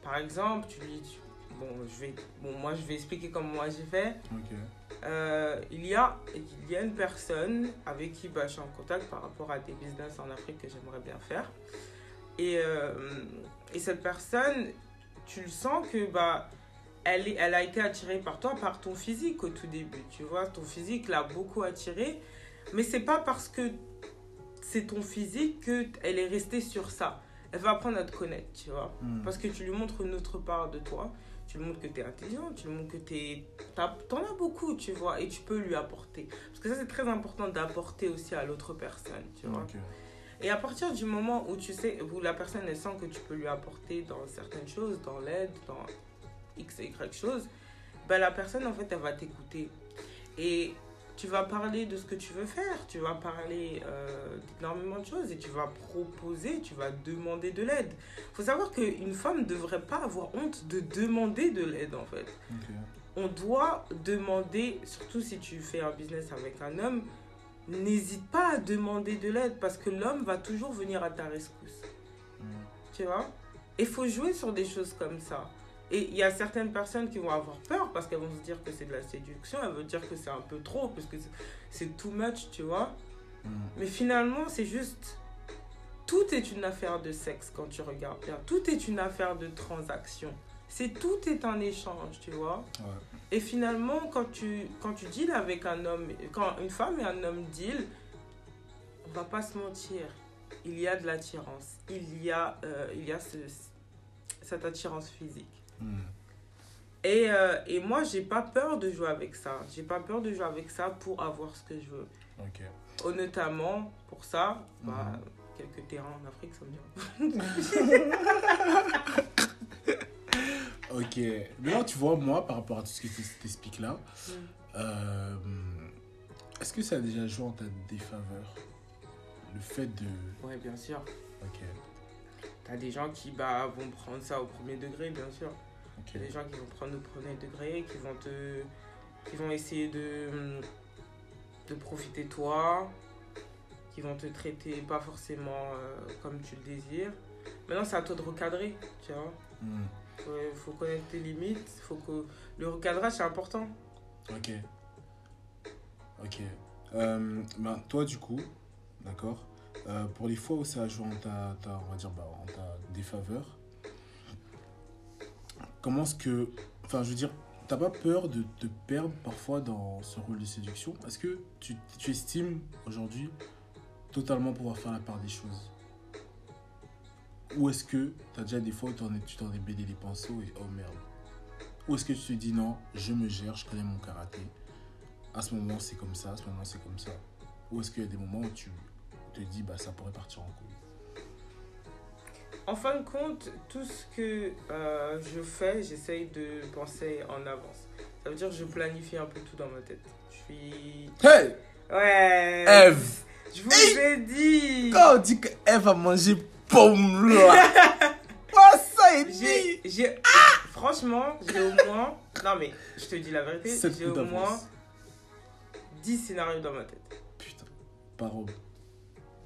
Par 0.04 0.18
exemple, 0.18 0.68
tu 0.68 0.80
lui 0.82 1.00
dis, 1.00 1.20
bon, 1.60 1.68
je 1.88 2.02
vais, 2.02 2.16
bon, 2.42 2.58
moi 2.58 2.74
je 2.74 2.82
vais 2.82 2.96
expliquer 2.96 3.30
comment 3.30 3.54
moi 3.54 3.70
j'ai 3.70 3.84
fait. 3.84 4.16
Euh, 5.04 5.62
il, 5.72 5.86
y 5.86 5.96
a, 5.96 6.18
il 6.36 6.72
y 6.72 6.76
a 6.76 6.82
une 6.82 6.94
personne 6.94 7.72
avec 7.86 8.14
qui 8.14 8.28
bah, 8.28 8.48
je 8.48 8.54
suis 8.54 8.62
en 8.62 8.68
contact 8.78 9.10
par 9.10 9.22
rapport 9.24 9.52
à 9.52 9.60
des 9.60 9.74
business 9.74 10.20
en 10.20 10.30
Afrique 10.30 10.62
que 10.62 10.68
j'aimerais 10.70 11.00
bien 11.00 11.18
faire. 11.28 11.52
Et, 12.38 12.58
euh, 12.58 12.94
et 13.74 13.80
cette 13.80 14.02
personne, 14.02 14.68
tu 15.26 15.42
le 15.42 15.50
sens 15.50 15.88
que 15.88 16.06
bah, 16.12 16.50
elle, 17.04 17.54
a 17.54 17.64
été 17.64 17.82
attirée 17.82 18.20
par 18.20 18.40
toi, 18.40 18.56
par 18.60 18.80
ton 18.80 18.96
physique 18.96 19.44
au 19.44 19.50
tout 19.50 19.68
début. 19.68 20.04
Tu 20.10 20.24
vois, 20.24 20.46
ton 20.48 20.64
physique 20.64 21.08
l'a 21.08 21.24
beaucoup 21.24 21.64
attirée. 21.64 22.22
Mais 22.74 22.84
c'est 22.84 23.00
pas 23.00 23.20
parce 23.20 23.50
que 23.50 23.72
c'est 24.62 24.88
ton 24.88 25.02
physique 25.02 25.62
qu'elle 25.62 26.20
est 26.20 26.28
restée 26.28 26.62
sur 26.62 26.92
ça. 26.92 27.22
Elle 27.52 27.60
va 27.60 27.72
apprendre 27.72 27.98
à 27.98 28.04
te 28.04 28.16
connaître, 28.16 28.52
tu 28.54 28.70
vois. 28.70 28.96
Hmm. 29.02 29.22
Parce 29.24 29.38
que 29.38 29.48
tu 29.48 29.64
lui 29.64 29.72
montres 29.72 30.02
une 30.02 30.14
autre 30.14 30.38
part 30.38 30.70
de 30.70 30.80
toi. 30.80 31.12
Tu 31.48 31.58
lui 31.58 31.66
montres 31.66 31.82
que 31.82 31.88
tu 31.88 32.00
es 32.00 32.06
intelligent, 32.06 32.54
tu 32.56 32.68
lui 32.68 32.76
montres 32.76 32.92
que 32.94 32.98
tu 32.98 33.44
T'en 33.76 34.24
as 34.24 34.34
beaucoup, 34.38 34.76
tu 34.78 34.94
vois, 34.94 35.20
et 35.20 35.28
tu 35.28 35.42
peux 35.42 35.58
lui 35.58 35.76
apporter. 35.76 36.30
Parce 36.48 36.60
que 36.62 36.70
ça, 36.70 36.76
c'est 36.76 36.88
très 36.88 37.10
important 37.10 37.50
d'apporter 37.50 38.08
aussi 38.08 38.36
à 38.36 38.46
l'autre 38.46 38.74
personne, 38.74 39.26
tu 39.36 39.48
vois. 39.48 39.66
Et 40.44 40.50
à 40.50 40.56
partir 40.56 40.94
du 40.94 41.04
moment 41.06 41.46
où 41.50 41.58
tu 41.58 41.74
sais, 41.74 42.00
où 42.02 42.22
la 42.22 42.34
personne, 42.34 42.62
elle 42.68 42.78
sent 42.78 42.96
que 43.02 43.06
tu 43.06 43.20
peux 43.22 43.36
lui 43.36 43.48
apporter 43.48 44.04
dans 44.04 44.26
certaines 44.28 44.68
choses, 44.68 45.00
dans 45.02 45.20
l'aide, 45.20 45.52
dans 45.68 45.86
X 46.58 46.80
et 46.80 46.86
Y 46.88 47.14
choses, 47.14 47.48
ben 48.08 48.20
la 48.20 48.32
personne, 48.32 48.66
en 48.68 48.74
fait, 48.74 48.88
elle 48.92 49.00
va 49.00 49.14
t'écouter. 49.14 49.70
Et 50.38 50.74
tu 51.18 51.28
vas 51.28 51.44
parler 51.44 51.86
de 51.86 51.98
ce 51.98 52.06
que 52.06 52.16
tu 52.16 52.34
veux 52.34 52.46
faire, 52.46 52.88
tu 52.88 53.00
vas 53.00 53.14
parler 53.14 53.82
euh, 53.86 54.38
d'énormément 54.58 55.00
de 55.00 55.06
choses 55.06 55.32
et 55.32 55.38
tu 55.38 55.50
vas 55.50 55.68
proposer, 55.68 56.62
tu 56.62 56.74
vas 56.74 56.90
demander 56.90 57.52
de 57.52 57.64
l'aide. 57.64 57.92
Il 58.18 58.36
faut 58.36 58.44
savoir 58.44 58.72
qu'une 58.72 59.14
femme 59.14 59.42
ne 59.42 59.46
devrait 59.46 59.82
pas 59.82 59.98
avoir 59.98 60.34
honte 60.34 60.66
de 60.68 60.80
demander 60.80 61.52
de 61.52 61.64
l'aide, 61.64 61.94
en 61.94 62.06
fait. 62.06 62.26
On 63.16 63.28
doit 63.28 63.86
demander, 64.04 64.80
surtout 64.84 65.22
si 65.22 65.38
tu 65.38 65.60
fais 65.60 65.82
un 65.82 65.92
business 65.92 66.32
avec 66.32 66.62
un 66.62 66.80
homme, 66.80 67.04
n'hésite 67.68 68.26
pas 68.28 68.56
à 68.56 68.58
demander 68.58 69.18
de 69.18 69.30
l'aide 69.30 69.60
parce 69.60 69.78
que 69.78 69.90
l'homme 69.90 70.24
va 70.24 70.38
toujours 70.38 70.72
venir 70.72 71.04
à 71.04 71.10
ta 71.10 71.26
rescousse. 71.26 71.82
Tu 72.94 73.04
vois? 73.04 73.30
Il 73.78 73.86
faut 73.86 74.08
jouer 74.08 74.34
sur 74.34 74.52
des 74.54 74.66
choses 74.66 74.94
comme 74.98 75.20
ça. 75.20 75.50
Et 75.92 76.08
il 76.10 76.16
y 76.16 76.24
a 76.24 76.32
certaines 76.32 76.72
personnes 76.72 77.10
qui 77.10 77.20
vont 77.20 77.30
avoir 77.30 77.58
peur 77.68 77.92
parce 77.92 78.08
qu'elles 78.08 78.20
vont 78.20 78.34
se 78.40 78.44
dire 78.46 78.64
que 78.64 78.72
c'est 78.72 78.86
de 78.86 78.94
la 78.94 79.02
séduction, 79.04 79.60
elles 79.62 79.72
vont 79.74 79.84
dire 79.84 80.08
que 80.08 80.16
c'est 80.16 80.30
un 80.30 80.40
peu 80.42 80.60
trop, 80.62 80.88
parce 80.88 81.06
que 81.08 81.18
c'est- 81.70 81.98
too 81.98 82.12
much, 82.12 82.50
tu 82.52 82.62
vois. 82.64 82.94
Mm. 83.44 83.50
Mais 83.78 83.86
finalement, 83.88 84.48
c'est 84.48 84.66
juste. 84.66 85.18
Tout 86.08 86.26
est 86.34 86.52
une 86.52 86.64
affaire 86.64 87.02
de 87.02 87.12
sexe 87.12 87.52
quand 87.56 87.68
tu 87.70 87.82
regardes 87.82 88.24
bien. 88.26 88.38
Tout 88.46 88.70
est 88.70 88.88
une 88.88 89.00
affaire 89.00 89.36
de 89.38 89.48
transaction. 89.48 90.34
C'est 90.68 90.90
tout 90.90 91.20
est 91.28 91.44
un 91.46 91.60
échange, 91.60 92.20
tu 92.22 92.32
vois. 92.32 92.64
Ouais. 92.80 92.86
Et 93.34 93.40
finalement, 93.40 94.00
quand 94.12 94.30
tu, 94.32 94.68
quand 94.82 94.94
tu 94.94 95.06
deals 95.08 95.32
avec 95.32 95.66
un 95.66 95.86
homme, 95.86 96.08
quand 96.32 96.58
une 96.62 96.70
femme 96.70 97.00
et 97.00 97.04
un 97.04 97.22
homme 97.24 97.44
deal, 97.54 97.86
on 99.08 99.12
va 99.12 99.24
pas 99.26 99.42
se 99.42 99.58
mentir, 99.58 100.02
il 100.66 100.80
y 100.80 100.88
a 100.88 100.96
de 100.96 101.06
l'attirance. 101.06 101.78
Il 101.90 102.22
y 102.24 102.32
a, 102.32 102.58
euh, 102.66 102.88
il 102.94 103.06
y 103.06 103.12
a 103.12 103.20
ce- 103.20 103.38
cette 104.42 104.64
attirance 104.66 105.10
physique. 105.10 105.61
Mm. 105.82 105.98
Et, 107.04 107.32
euh, 107.32 107.58
et 107.66 107.80
moi, 107.80 108.04
j'ai 108.04 108.22
pas 108.22 108.42
peur 108.44 108.78
de 108.78 108.92
jouer 108.92 109.08
avec 109.08 109.36
ça. 109.36 109.60
J'ai 109.74 109.84
pas 109.84 110.00
peur 110.00 110.22
de 110.22 110.32
jouer 110.34 110.46
avec 110.46 110.70
ça 110.70 110.90
pour 110.92 111.22
avoir 111.24 111.56
ce 111.56 111.64
que 111.64 111.80
je 111.80 111.90
veux. 111.90 112.08
Ok. 112.40 112.62
Oh, 113.04 113.12
notamment, 113.12 113.92
pour 114.08 114.24
ça, 114.24 114.62
bah, 114.84 115.12
Mhm. 115.14 115.20
quelques 115.58 115.88
terrains 115.88 116.14
en 116.24 116.28
Afrique, 116.28 116.52
ça 116.54 116.66
me 117.28 117.30
vient. 117.32 117.42
Ok. 120.94 121.18
Mais 121.60 121.72
là, 121.72 121.84
tu 121.84 121.98
vois, 121.98 122.16
moi, 122.18 122.46
par 122.46 122.58
rapport 122.58 122.80
à 122.80 122.82
tout 122.82 122.88
ce 122.90 123.02
que 123.02 123.08
tu 123.08 123.24
t'expliques 123.42 123.80
là, 123.80 123.98
Mm. 124.28 124.32
euh, 124.76 125.36
est-ce 126.60 126.74
que 126.74 126.82
ça 126.82 126.98
a 126.98 127.00
déjà 127.00 127.26
joué 127.28 127.46
en 127.46 127.52
ta 127.52 127.64
défaveur 127.90 128.54
Le 129.56 129.60
fait 129.62 129.86
de. 129.88 130.06
Ouais, 130.48 130.58
bien 130.58 130.76
sûr. 130.76 131.02
Ok. 131.44 131.60
T'as 132.66 132.76
des 132.78 132.92
gens 132.92 133.10
qui 133.10 133.32
bah, 133.32 133.68
vont 133.76 133.90
prendre 133.90 134.22
ça 134.22 134.42
au 134.42 134.46
premier 134.46 134.76
degré, 134.76 135.10
bien 135.12 135.30
sûr. 135.32 135.52
Ok. 136.00 136.12
Il 136.16 136.22
y 136.22 136.24
a 136.24 136.28
des 136.28 136.32
gens 136.32 136.44
qui 136.52 136.60
vont 136.60 136.66
prendre 136.78 136.96
au 136.96 137.00
premier 137.00 137.36
degré, 137.36 137.86
qui 137.90 137.98
vont 137.98 138.16
te. 138.16 138.62
qui 139.30 139.36
vont 139.36 139.52
essayer 139.52 139.88
de. 139.90 140.30
de 141.68 141.76
profiter 141.76 142.24
de 142.26 142.30
toi, 142.30 142.90
qui 143.94 144.02
vont 144.02 144.16
te 144.16 144.28
traiter 144.28 144.82
pas 144.82 145.00
forcément 145.00 145.72
euh, 145.76 145.98
comme 146.22 146.40
tu 146.42 146.56
le 146.56 146.64
désires. 146.76 147.12
Maintenant, 147.68 147.86
c'est 147.86 147.96
à 147.96 148.02
toi 148.02 148.16
de 148.16 148.22
recadrer, 148.22 148.76
tu 149.06 149.14
vois. 149.14 149.32
Mm. 149.62 149.84
Faut, 150.18 150.32
faut 150.56 150.72
connaître 150.74 151.06
tes 151.08 151.20
limites, 151.20 151.68
faut 151.82 151.96
que. 151.96 152.26
Le 152.58 152.68
recadrage, 152.70 153.14
c'est 153.14 153.24
important. 153.24 153.68
Ok. 154.30 154.52
Ok. 156.24 156.42
Euh, 156.94 157.42
ben, 157.58 157.82
toi, 157.88 158.06
du 158.06 158.18
coup, 158.18 158.40
d'accord 159.02 159.38
euh, 159.88 160.06
Pour 160.16 160.28
les 160.28 160.36
fois 160.36 160.58
où 160.58 160.66
ça 160.66 160.84
a 160.84 160.88
joué 160.88 161.06
en 161.08 161.16
ta, 161.16 161.56
ta- 161.62 161.82
on 161.88 161.90
va 161.92 161.96
dire, 161.96 162.10
bah, 162.12 162.28
en 162.42 162.46
ta 162.46 162.78
défaveur, 162.94 163.46
comment 165.82 166.04
est-ce 166.04 166.16
que. 166.16 166.50
Enfin, 166.86 167.04
je 167.04 167.10
veux 167.10 167.16
dire, 167.16 167.32
t'as 167.68 167.78
pas 167.78 167.90
peur 167.90 168.30
de 168.30 168.44
te 168.60 168.68
perdre 168.88 169.14
parfois 169.24 169.62
dans 169.62 170.02
ce 170.02 170.20
rôle 170.20 170.40
de 170.40 170.46
séduction? 170.46 170.94
Est-ce 171.06 171.20
que 171.20 171.40
tu, 171.60 171.76
estimes 172.08 172.60
aujourd'hui 172.86 173.30
totalement 174.12 174.54
pouvoir 174.54 174.78
faire 174.78 174.92
la 174.92 175.00
part 175.00 175.20
des 175.20 175.30
choses? 175.30 175.70
Ou 177.58 177.70
est-ce 177.70 177.84
que 177.84 178.14
t'as 178.34 178.44
déjà 178.44 178.60
des 178.60 178.72
fois 178.72 178.90
où 178.90 178.94
tu 179.26 179.36
t'en 179.36 179.52
es 179.54 179.60
baigné 179.60 179.86
les 179.86 179.94
pinceaux 179.94 180.42
et 180.42 180.54
oh 180.60 180.66
merde 180.74 180.94
ou 181.88 181.96
est-ce 181.96 182.06
que 182.06 182.14
tu 182.14 182.22
te 182.22 182.34
dis 182.34 182.54
non, 182.54 182.78
je 182.94 183.12
me 183.14 183.28
gère, 183.28 183.56
je 183.56 183.66
connais 183.66 183.84
mon 183.84 183.98
karaté. 183.98 184.42
À 185.34 185.42
ce 185.42 185.56
moment, 185.56 185.80
c'est 185.80 185.96
comme 185.96 186.14
ça, 186.14 186.32
à 186.32 186.38
ce 186.38 186.46
moment, 186.46 186.64
c'est 186.64 186.82
comme 186.84 186.98
ça. 186.98 187.12
Ou 187.72 187.82
est-ce 187.82 187.90
qu'il 187.90 188.04
y 188.04 188.06
a 188.06 188.10
des 188.10 188.18
moments 188.18 188.40
où 188.40 188.50
tu 188.52 188.70
te 189.34 189.42
dis, 189.42 189.64
bah 189.64 189.78
ça 189.78 189.92
pourrait 189.92 190.12
partir 190.12 190.42
en 190.42 190.52
couille? 190.52 190.71
En 192.72 192.76
fin 192.78 192.96
de 192.96 193.04
compte, 193.04 193.52
tout 193.68 193.84
ce 193.84 194.06
que 194.16 194.50
euh, 194.72 195.20
je 195.22 195.42
fais, 195.42 195.84
j'essaye 195.84 196.28
de 196.28 196.66
penser 196.74 197.20
en 197.28 197.46
avance. 197.46 197.76
Ça 198.24 198.30
veut 198.30 198.36
dire 198.38 198.48
que 198.48 198.56
je 198.56 198.64
planifie 198.64 199.18
un 199.18 199.26
peu 199.26 199.42
tout 199.42 199.58
dans 199.58 199.68
ma 199.68 199.82
tête. 199.82 200.00
Je 200.32 200.38
suis. 200.38 201.10
Hey 201.22 201.54
Ouais! 201.92 202.66
Eve 202.88 203.24
Je 203.54 203.64
vous 203.64 204.00
ai 204.00 204.18
dit! 204.22 204.90
Quand 204.94 205.16
on 205.16 205.18
dit 205.18 205.42
que 205.42 205.50
Eve 205.68 205.86
a 205.86 205.94
mangé 205.94 206.38
pomme 206.70 207.28
là 207.36 207.62
Oh, 208.54 208.78
ça 208.96 209.18
est 209.20 209.28
J'ai. 209.38 209.82
j'ai- 209.84 210.16
Franchement, 210.72 211.38
j'ai 211.46 211.60
au 211.60 211.72
moins. 211.88 212.18
Non, 212.42 212.56
mais 212.58 212.72
je 212.98 213.06
te 213.06 213.16
dis 213.18 213.32
la 213.32 213.42
vérité, 213.44 213.78
j'ai 213.98 214.06
au 214.06 214.24
moins 214.24 214.58
10 216.04 216.18
scénarios 216.18 216.62
dans 216.62 216.72
ma 216.72 216.86
tête. 216.86 217.22
Putain, 217.38 217.66
par 218.16 218.34
homme. 218.38 218.46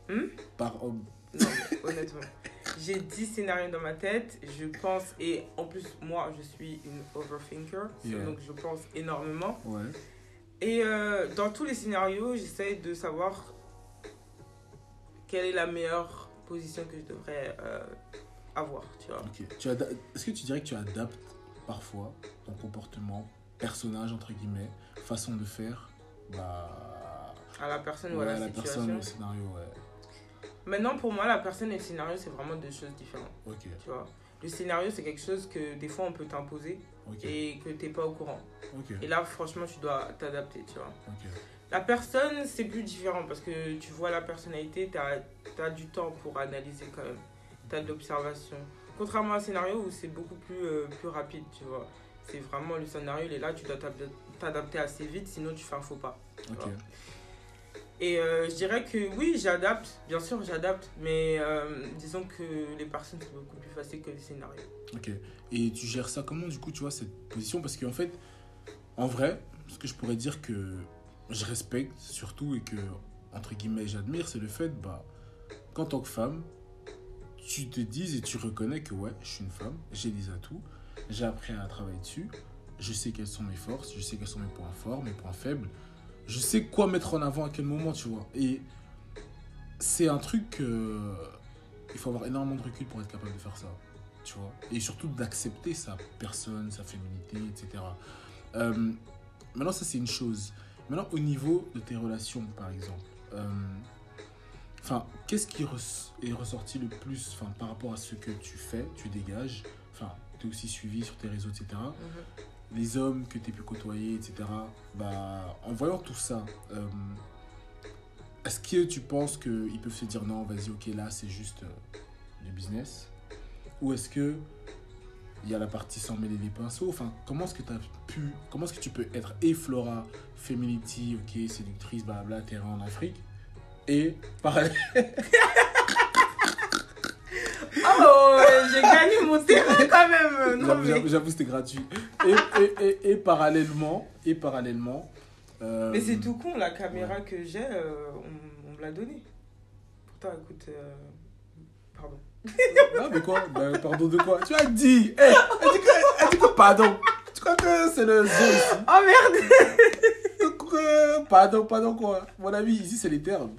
Hmm? 0.09 0.27
Par 0.57 0.83
homme. 0.83 1.03
Non, 1.33 1.47
honnêtement. 1.85 2.21
J'ai 2.79 2.99
10 2.99 3.25
scénarios 3.25 3.71
dans 3.71 3.79
ma 3.79 3.93
tête, 3.93 4.37
je 4.59 4.65
pense, 4.65 5.15
et 5.19 5.43
en 5.57 5.65
plus, 5.65 5.85
moi, 6.01 6.31
je 6.37 6.41
suis 6.43 6.81
une 6.85 7.01
overthinker, 7.15 7.89
Yeah. 8.03 8.25
donc 8.25 8.39
je 8.45 8.51
pense 8.51 8.79
énormément. 8.93 9.59
Ouais. 9.65 9.83
Et 10.61 10.81
euh, 10.83 11.27
dans 11.35 11.49
tous 11.51 11.63
les 11.65 11.73
scénarios, 11.73 12.35
j'essaie 12.35 12.75
de 12.75 12.93
savoir 12.93 13.53
quelle 15.27 15.45
est 15.45 15.51
la 15.53 15.67
meilleure 15.67 16.29
position 16.47 16.83
que 16.85 16.97
je 16.97 17.01
devrais 17.13 17.55
euh, 17.61 17.79
avoir, 18.55 18.83
tu 18.99 19.07
vois. 19.07 19.21
Tu 19.33 19.43
Est-ce 19.69 20.25
que 20.25 20.31
tu 20.31 20.43
dirais 20.45 20.61
que 20.61 20.65
tu 20.67 20.75
adaptes 20.75 21.19
parfois 21.67 22.13
ton 22.45 22.53
comportement, 22.53 23.27
personnage 23.57 24.11
entre 24.13 24.33
guillemets, 24.33 24.69
façon 24.97 25.35
de 25.35 25.45
faire, 25.45 25.89
bah. 26.31 27.33
À 27.61 27.69
la 27.69 27.79
personne 27.79 28.13
ou 28.15 28.19
à 28.21 28.25
la, 28.25 28.37
la 28.39 28.47
situation. 28.47 28.85
personne, 28.85 28.97
au 28.97 29.01
scénario, 29.01 29.41
ouais. 29.55 29.63
Maintenant, 30.65 30.97
pour 30.97 31.11
moi, 31.13 31.27
la 31.27 31.37
personne 31.39 31.71
et 31.71 31.77
le 31.77 31.81
scénario, 31.83 32.17
c'est 32.17 32.29
vraiment 32.31 32.55
deux 32.55 32.71
choses 32.71 32.89
différentes, 32.97 33.29
tu 33.83 33.89
vois. 33.89 34.07
Le 34.43 34.49
scénario, 34.49 34.89
c'est 34.91 35.03
quelque 35.03 35.21
chose 35.21 35.47
que 35.51 35.75
des 35.75 35.87
fois, 35.87 36.05
on 36.07 36.11
peut 36.11 36.25
t'imposer 36.25 36.79
et 37.27 37.59
que 37.63 37.69
t'es 37.69 37.89
pas 37.89 38.05
au 38.05 38.11
courant. 38.11 38.39
Et 39.03 39.07
là, 39.07 39.23
franchement, 39.23 39.65
tu 39.65 39.79
dois 39.79 40.09
t'adapter, 40.19 40.63
tu 40.67 40.73
vois. 40.75 40.91
La 41.71 41.81
personne, 41.81 42.45
c'est 42.45 42.65
plus 42.65 42.83
différent 42.83 43.23
parce 43.27 43.39
que 43.41 43.75
tu 43.77 43.91
vois 43.91 44.09
la 44.11 44.21
personnalité, 44.21 44.89
tu 44.91 44.97
as, 44.97 45.69
du 45.71 45.87
temps 45.87 46.11
pour 46.23 46.37
analyser 46.39 46.85
quand 46.95 47.03
même. 47.03 47.17
Tu 47.69 47.75
as 47.75 47.81
de 47.81 47.87
l'observation. 47.87 48.57
Contrairement 48.97 49.33
à 49.33 49.37
un 49.37 49.39
scénario 49.39 49.83
où 49.85 49.91
c'est 49.91 50.07
beaucoup 50.07 50.35
plus, 50.35 50.63
euh, 50.63 50.87
plus 50.99 51.09
rapide, 51.09 51.43
tu 51.57 51.63
vois. 51.65 51.85
C'est 52.27 52.39
vraiment 52.39 52.77
le 52.77 52.85
scénario, 52.85 53.25
il 53.29 53.33
est 53.33 53.39
là, 53.39 53.53
tu 53.53 53.65
dois 53.65 53.75
t'adap- 53.77 54.09
t'adapter 54.39 54.79
assez 54.79 55.05
vite, 55.05 55.27
sinon 55.27 55.53
tu 55.53 55.63
fais 55.63 55.75
un 55.75 55.81
faux 55.81 55.95
pas. 55.95 56.17
Et 58.01 58.19
euh, 58.19 58.49
je 58.49 58.55
dirais 58.55 58.83
que 58.83 59.15
oui, 59.15 59.35
j'adapte, 59.37 60.01
bien 60.07 60.19
sûr, 60.19 60.43
j'adapte, 60.43 60.89
mais 60.99 61.37
euh, 61.39 61.87
disons 61.97 62.23
que 62.23 62.43
les 62.77 62.85
personnes, 62.85 63.19
c'est 63.21 63.33
beaucoup 63.33 63.55
plus 63.55 63.69
facile 63.69 64.01
que 64.01 64.11
les 64.11 64.17
scénarios. 64.17 64.61
Ok. 64.93 65.11
Et 65.51 65.71
tu 65.71 65.85
gères 65.85 66.09
ça 66.09 66.21
comment, 66.23 66.47
du 66.47 66.59
coup, 66.59 66.71
tu 66.71 66.81
vois, 66.81 66.91
cette 66.91 67.13
position? 67.29 67.61
Parce 67.61 67.77
qu'en 67.77 67.93
fait, 67.93 68.11
en 68.97 69.07
vrai, 69.07 69.41
ce 69.67 69.77
que 69.77 69.87
je 69.87 69.93
pourrais 69.93 70.17
dire 70.17 70.41
que 70.41 70.75
je 71.29 71.45
respecte 71.45 71.97
surtout 71.97 72.55
et 72.55 72.59
que, 72.59 72.75
entre 73.33 73.55
guillemets, 73.55 73.87
j'admire, 73.87 74.27
c'est 74.27 74.39
le 74.39 74.47
fait, 74.47 74.69
bah, 74.81 75.05
qu'en 75.73 75.85
tant 75.85 76.01
que 76.01 76.09
femme, 76.09 76.43
tu 77.37 77.69
te 77.69 77.79
dises 77.79 78.15
et 78.15 78.21
tu 78.21 78.37
reconnais 78.37 78.81
que, 78.81 78.93
ouais, 78.93 79.11
je 79.21 79.27
suis 79.27 79.43
une 79.43 79.51
femme, 79.51 79.77
j'ai 79.93 80.09
des 80.09 80.29
atouts, 80.29 80.61
j'ai 81.09 81.25
appris 81.25 81.53
à 81.53 81.65
travailler 81.67 81.99
dessus, 81.99 82.27
je 82.79 82.91
sais 82.91 83.11
quelles 83.11 83.27
sont 83.27 83.43
mes 83.43 83.55
forces, 83.55 83.93
je 83.95 84.01
sais 84.01 84.17
quels 84.17 84.27
sont 84.27 84.39
mes 84.39 84.53
points 84.53 84.71
forts, 84.73 85.03
mes 85.03 85.13
points 85.13 85.31
faibles, 85.31 85.69
je 86.27 86.39
sais 86.39 86.63
quoi 86.63 86.87
mettre 86.87 87.13
en 87.13 87.21
avant 87.21 87.45
à 87.45 87.49
quel 87.49 87.65
moment, 87.65 87.91
tu 87.91 88.07
vois. 88.07 88.25
Et 88.35 88.61
c'est 89.79 90.07
un 90.07 90.17
truc 90.17 90.49
que. 90.49 91.13
Il 91.93 91.99
faut 91.99 92.09
avoir 92.09 92.25
énormément 92.25 92.55
de 92.55 92.63
recul 92.63 92.85
pour 92.87 92.99
être 92.99 93.07
capable 93.07 93.33
de 93.33 93.39
faire 93.39 93.55
ça 93.55 93.67
tu 94.25 94.33
vois, 94.33 94.51
et 94.71 94.79
surtout 94.79 95.07
d'accepter 95.07 95.73
sa 95.73 95.95
personne, 96.19 96.69
sa 96.71 96.83
féminité, 96.83 97.37
etc. 97.37 97.83
Euh, 98.55 98.91
maintenant, 99.53 99.71
ça 99.71 99.85
c'est 99.85 99.99
une 99.99 100.07
chose. 100.07 100.51
Maintenant, 100.89 101.07
au 101.13 101.19
niveau 101.19 101.69
de 101.73 101.79
tes 101.79 101.95
relations, 101.95 102.43
par 102.57 102.69
exemple, 102.71 103.05
euh, 103.33 103.47
enfin, 104.83 105.05
qu'est-ce 105.27 105.47
qui 105.47 105.63
est 105.63 106.33
ressorti 106.33 106.79
le 106.79 106.87
plus, 106.87 107.37
par 107.57 107.69
rapport 107.69 107.93
à 107.93 107.97
ce 107.97 108.15
que 108.15 108.31
tu 108.31 108.57
fais, 108.57 108.85
tu 108.95 109.09
dégages, 109.09 109.63
enfin, 109.93 110.11
tu 110.39 110.47
es 110.47 110.49
aussi 110.49 110.67
suivi 110.67 111.03
sur 111.03 111.15
tes 111.15 111.27
réseaux, 111.27 111.49
etc. 111.49 111.65
Les 112.73 112.97
hommes 112.97 113.27
que 113.27 113.37
tu 113.37 113.51
as 113.51 113.53
pu 113.53 113.61
côtoyer, 113.61 114.15
etc. 114.15 114.33
Bah, 114.95 115.57
en 115.63 115.73
voyant 115.73 115.97
tout 115.97 116.13
ça, 116.13 116.45
euh, 116.71 116.87
est-ce 118.45 118.59
que 118.59 118.83
tu 118.83 119.01
penses 119.01 119.37
qu'ils 119.37 119.79
peuvent 119.81 119.93
se 119.93 120.05
dire 120.05 120.23
non, 120.23 120.43
vas-y, 120.43 120.69
ok, 120.69 120.87
là 120.95 121.09
c'est 121.09 121.29
juste 121.29 121.63
euh, 121.63 121.97
du 122.45 122.51
business? 122.51 123.07
Ou 123.81 123.93
est-ce 123.93 124.09
que 124.09 124.35
il 125.43 125.51
y 125.51 125.55
a 125.55 125.59
la 125.59 125.67
partie 125.67 125.99
sans 125.99 126.17
mêler 126.17 126.37
les 126.41 126.49
pinceaux? 126.49 126.89
Enfin, 126.89 127.13
comment 127.25 127.45
est-ce 127.45 127.53
que 127.53 128.79
tu 128.79 128.89
peux 128.89 129.07
être 129.13 129.35
et 129.41 129.55
Feminity, 130.35 131.17
ok, 131.19 131.49
séductrice, 131.49 132.05
blabla, 132.05 132.41
terrain 132.41 132.77
en 132.77 132.81
Afrique, 132.81 133.15
et 133.87 134.15
parallèle. 134.41 134.75
Oh, 137.77 138.37
j'ai 138.73 138.81
gagné 138.81 139.21
mon 139.25 139.41
terrain 139.43 139.73
quand 139.89 140.09
même. 140.09 140.59
Non, 140.59 140.83
J'avoue, 140.83 141.25
mais... 141.25 141.31
c'était 141.31 141.45
gratuit. 141.45 141.85
Et, 142.25 142.35
et, 142.61 142.85
et, 142.85 143.11
et 143.11 143.15
parallèlement, 143.15 144.07
et 144.25 144.35
parallèlement. 144.35 145.09
euh, 145.61 145.91
mais 145.91 146.01
c'est 146.01 146.17
tout 146.17 146.33
con, 146.35 146.55
la 146.57 146.69
caméra 146.71 147.21
que 147.21 147.43
j'ai, 147.43 147.59
euh, 147.65 148.09
on, 148.15 148.69
on 148.69 148.73
me 148.77 148.81
l'a 148.81 148.91
donnée. 148.91 149.21
Pourtant, 150.05 150.35
écoute. 150.41 150.65
euh, 150.69 150.93
Pardon. 151.99 152.19
Non, 152.97 153.09
mais 153.11 153.21
quoi? 153.21 153.41
Bah, 153.53 153.71
Pardon 153.81 154.07
de 154.07 154.17
quoi? 154.17 154.39
Tu 154.45 154.53
as 154.53 154.65
dit 154.65 155.13
Eh, 155.17 155.21
elle, 155.21 155.33
dit 155.33 155.79
que, 155.79 156.23
elle 156.23 156.29
dit 156.29 156.37
que 156.37 156.47
pardon. 156.55 156.97
Tu 157.33 157.41
crois 157.41 157.55
que 157.55 157.89
c'est 157.93 158.05
le 158.05 158.25
zoo 158.25 158.27
ici 158.27 158.75
Oh 158.87 159.01
merde 159.05 159.35
Pardon, 161.29 161.65
pardon 161.65 161.95
quoi? 161.95 162.25
Mon 162.39 162.53
ami, 162.53 162.73
ici 162.73 162.97
c'est 162.97 163.09
les 163.09 163.21
termes. 163.21 163.51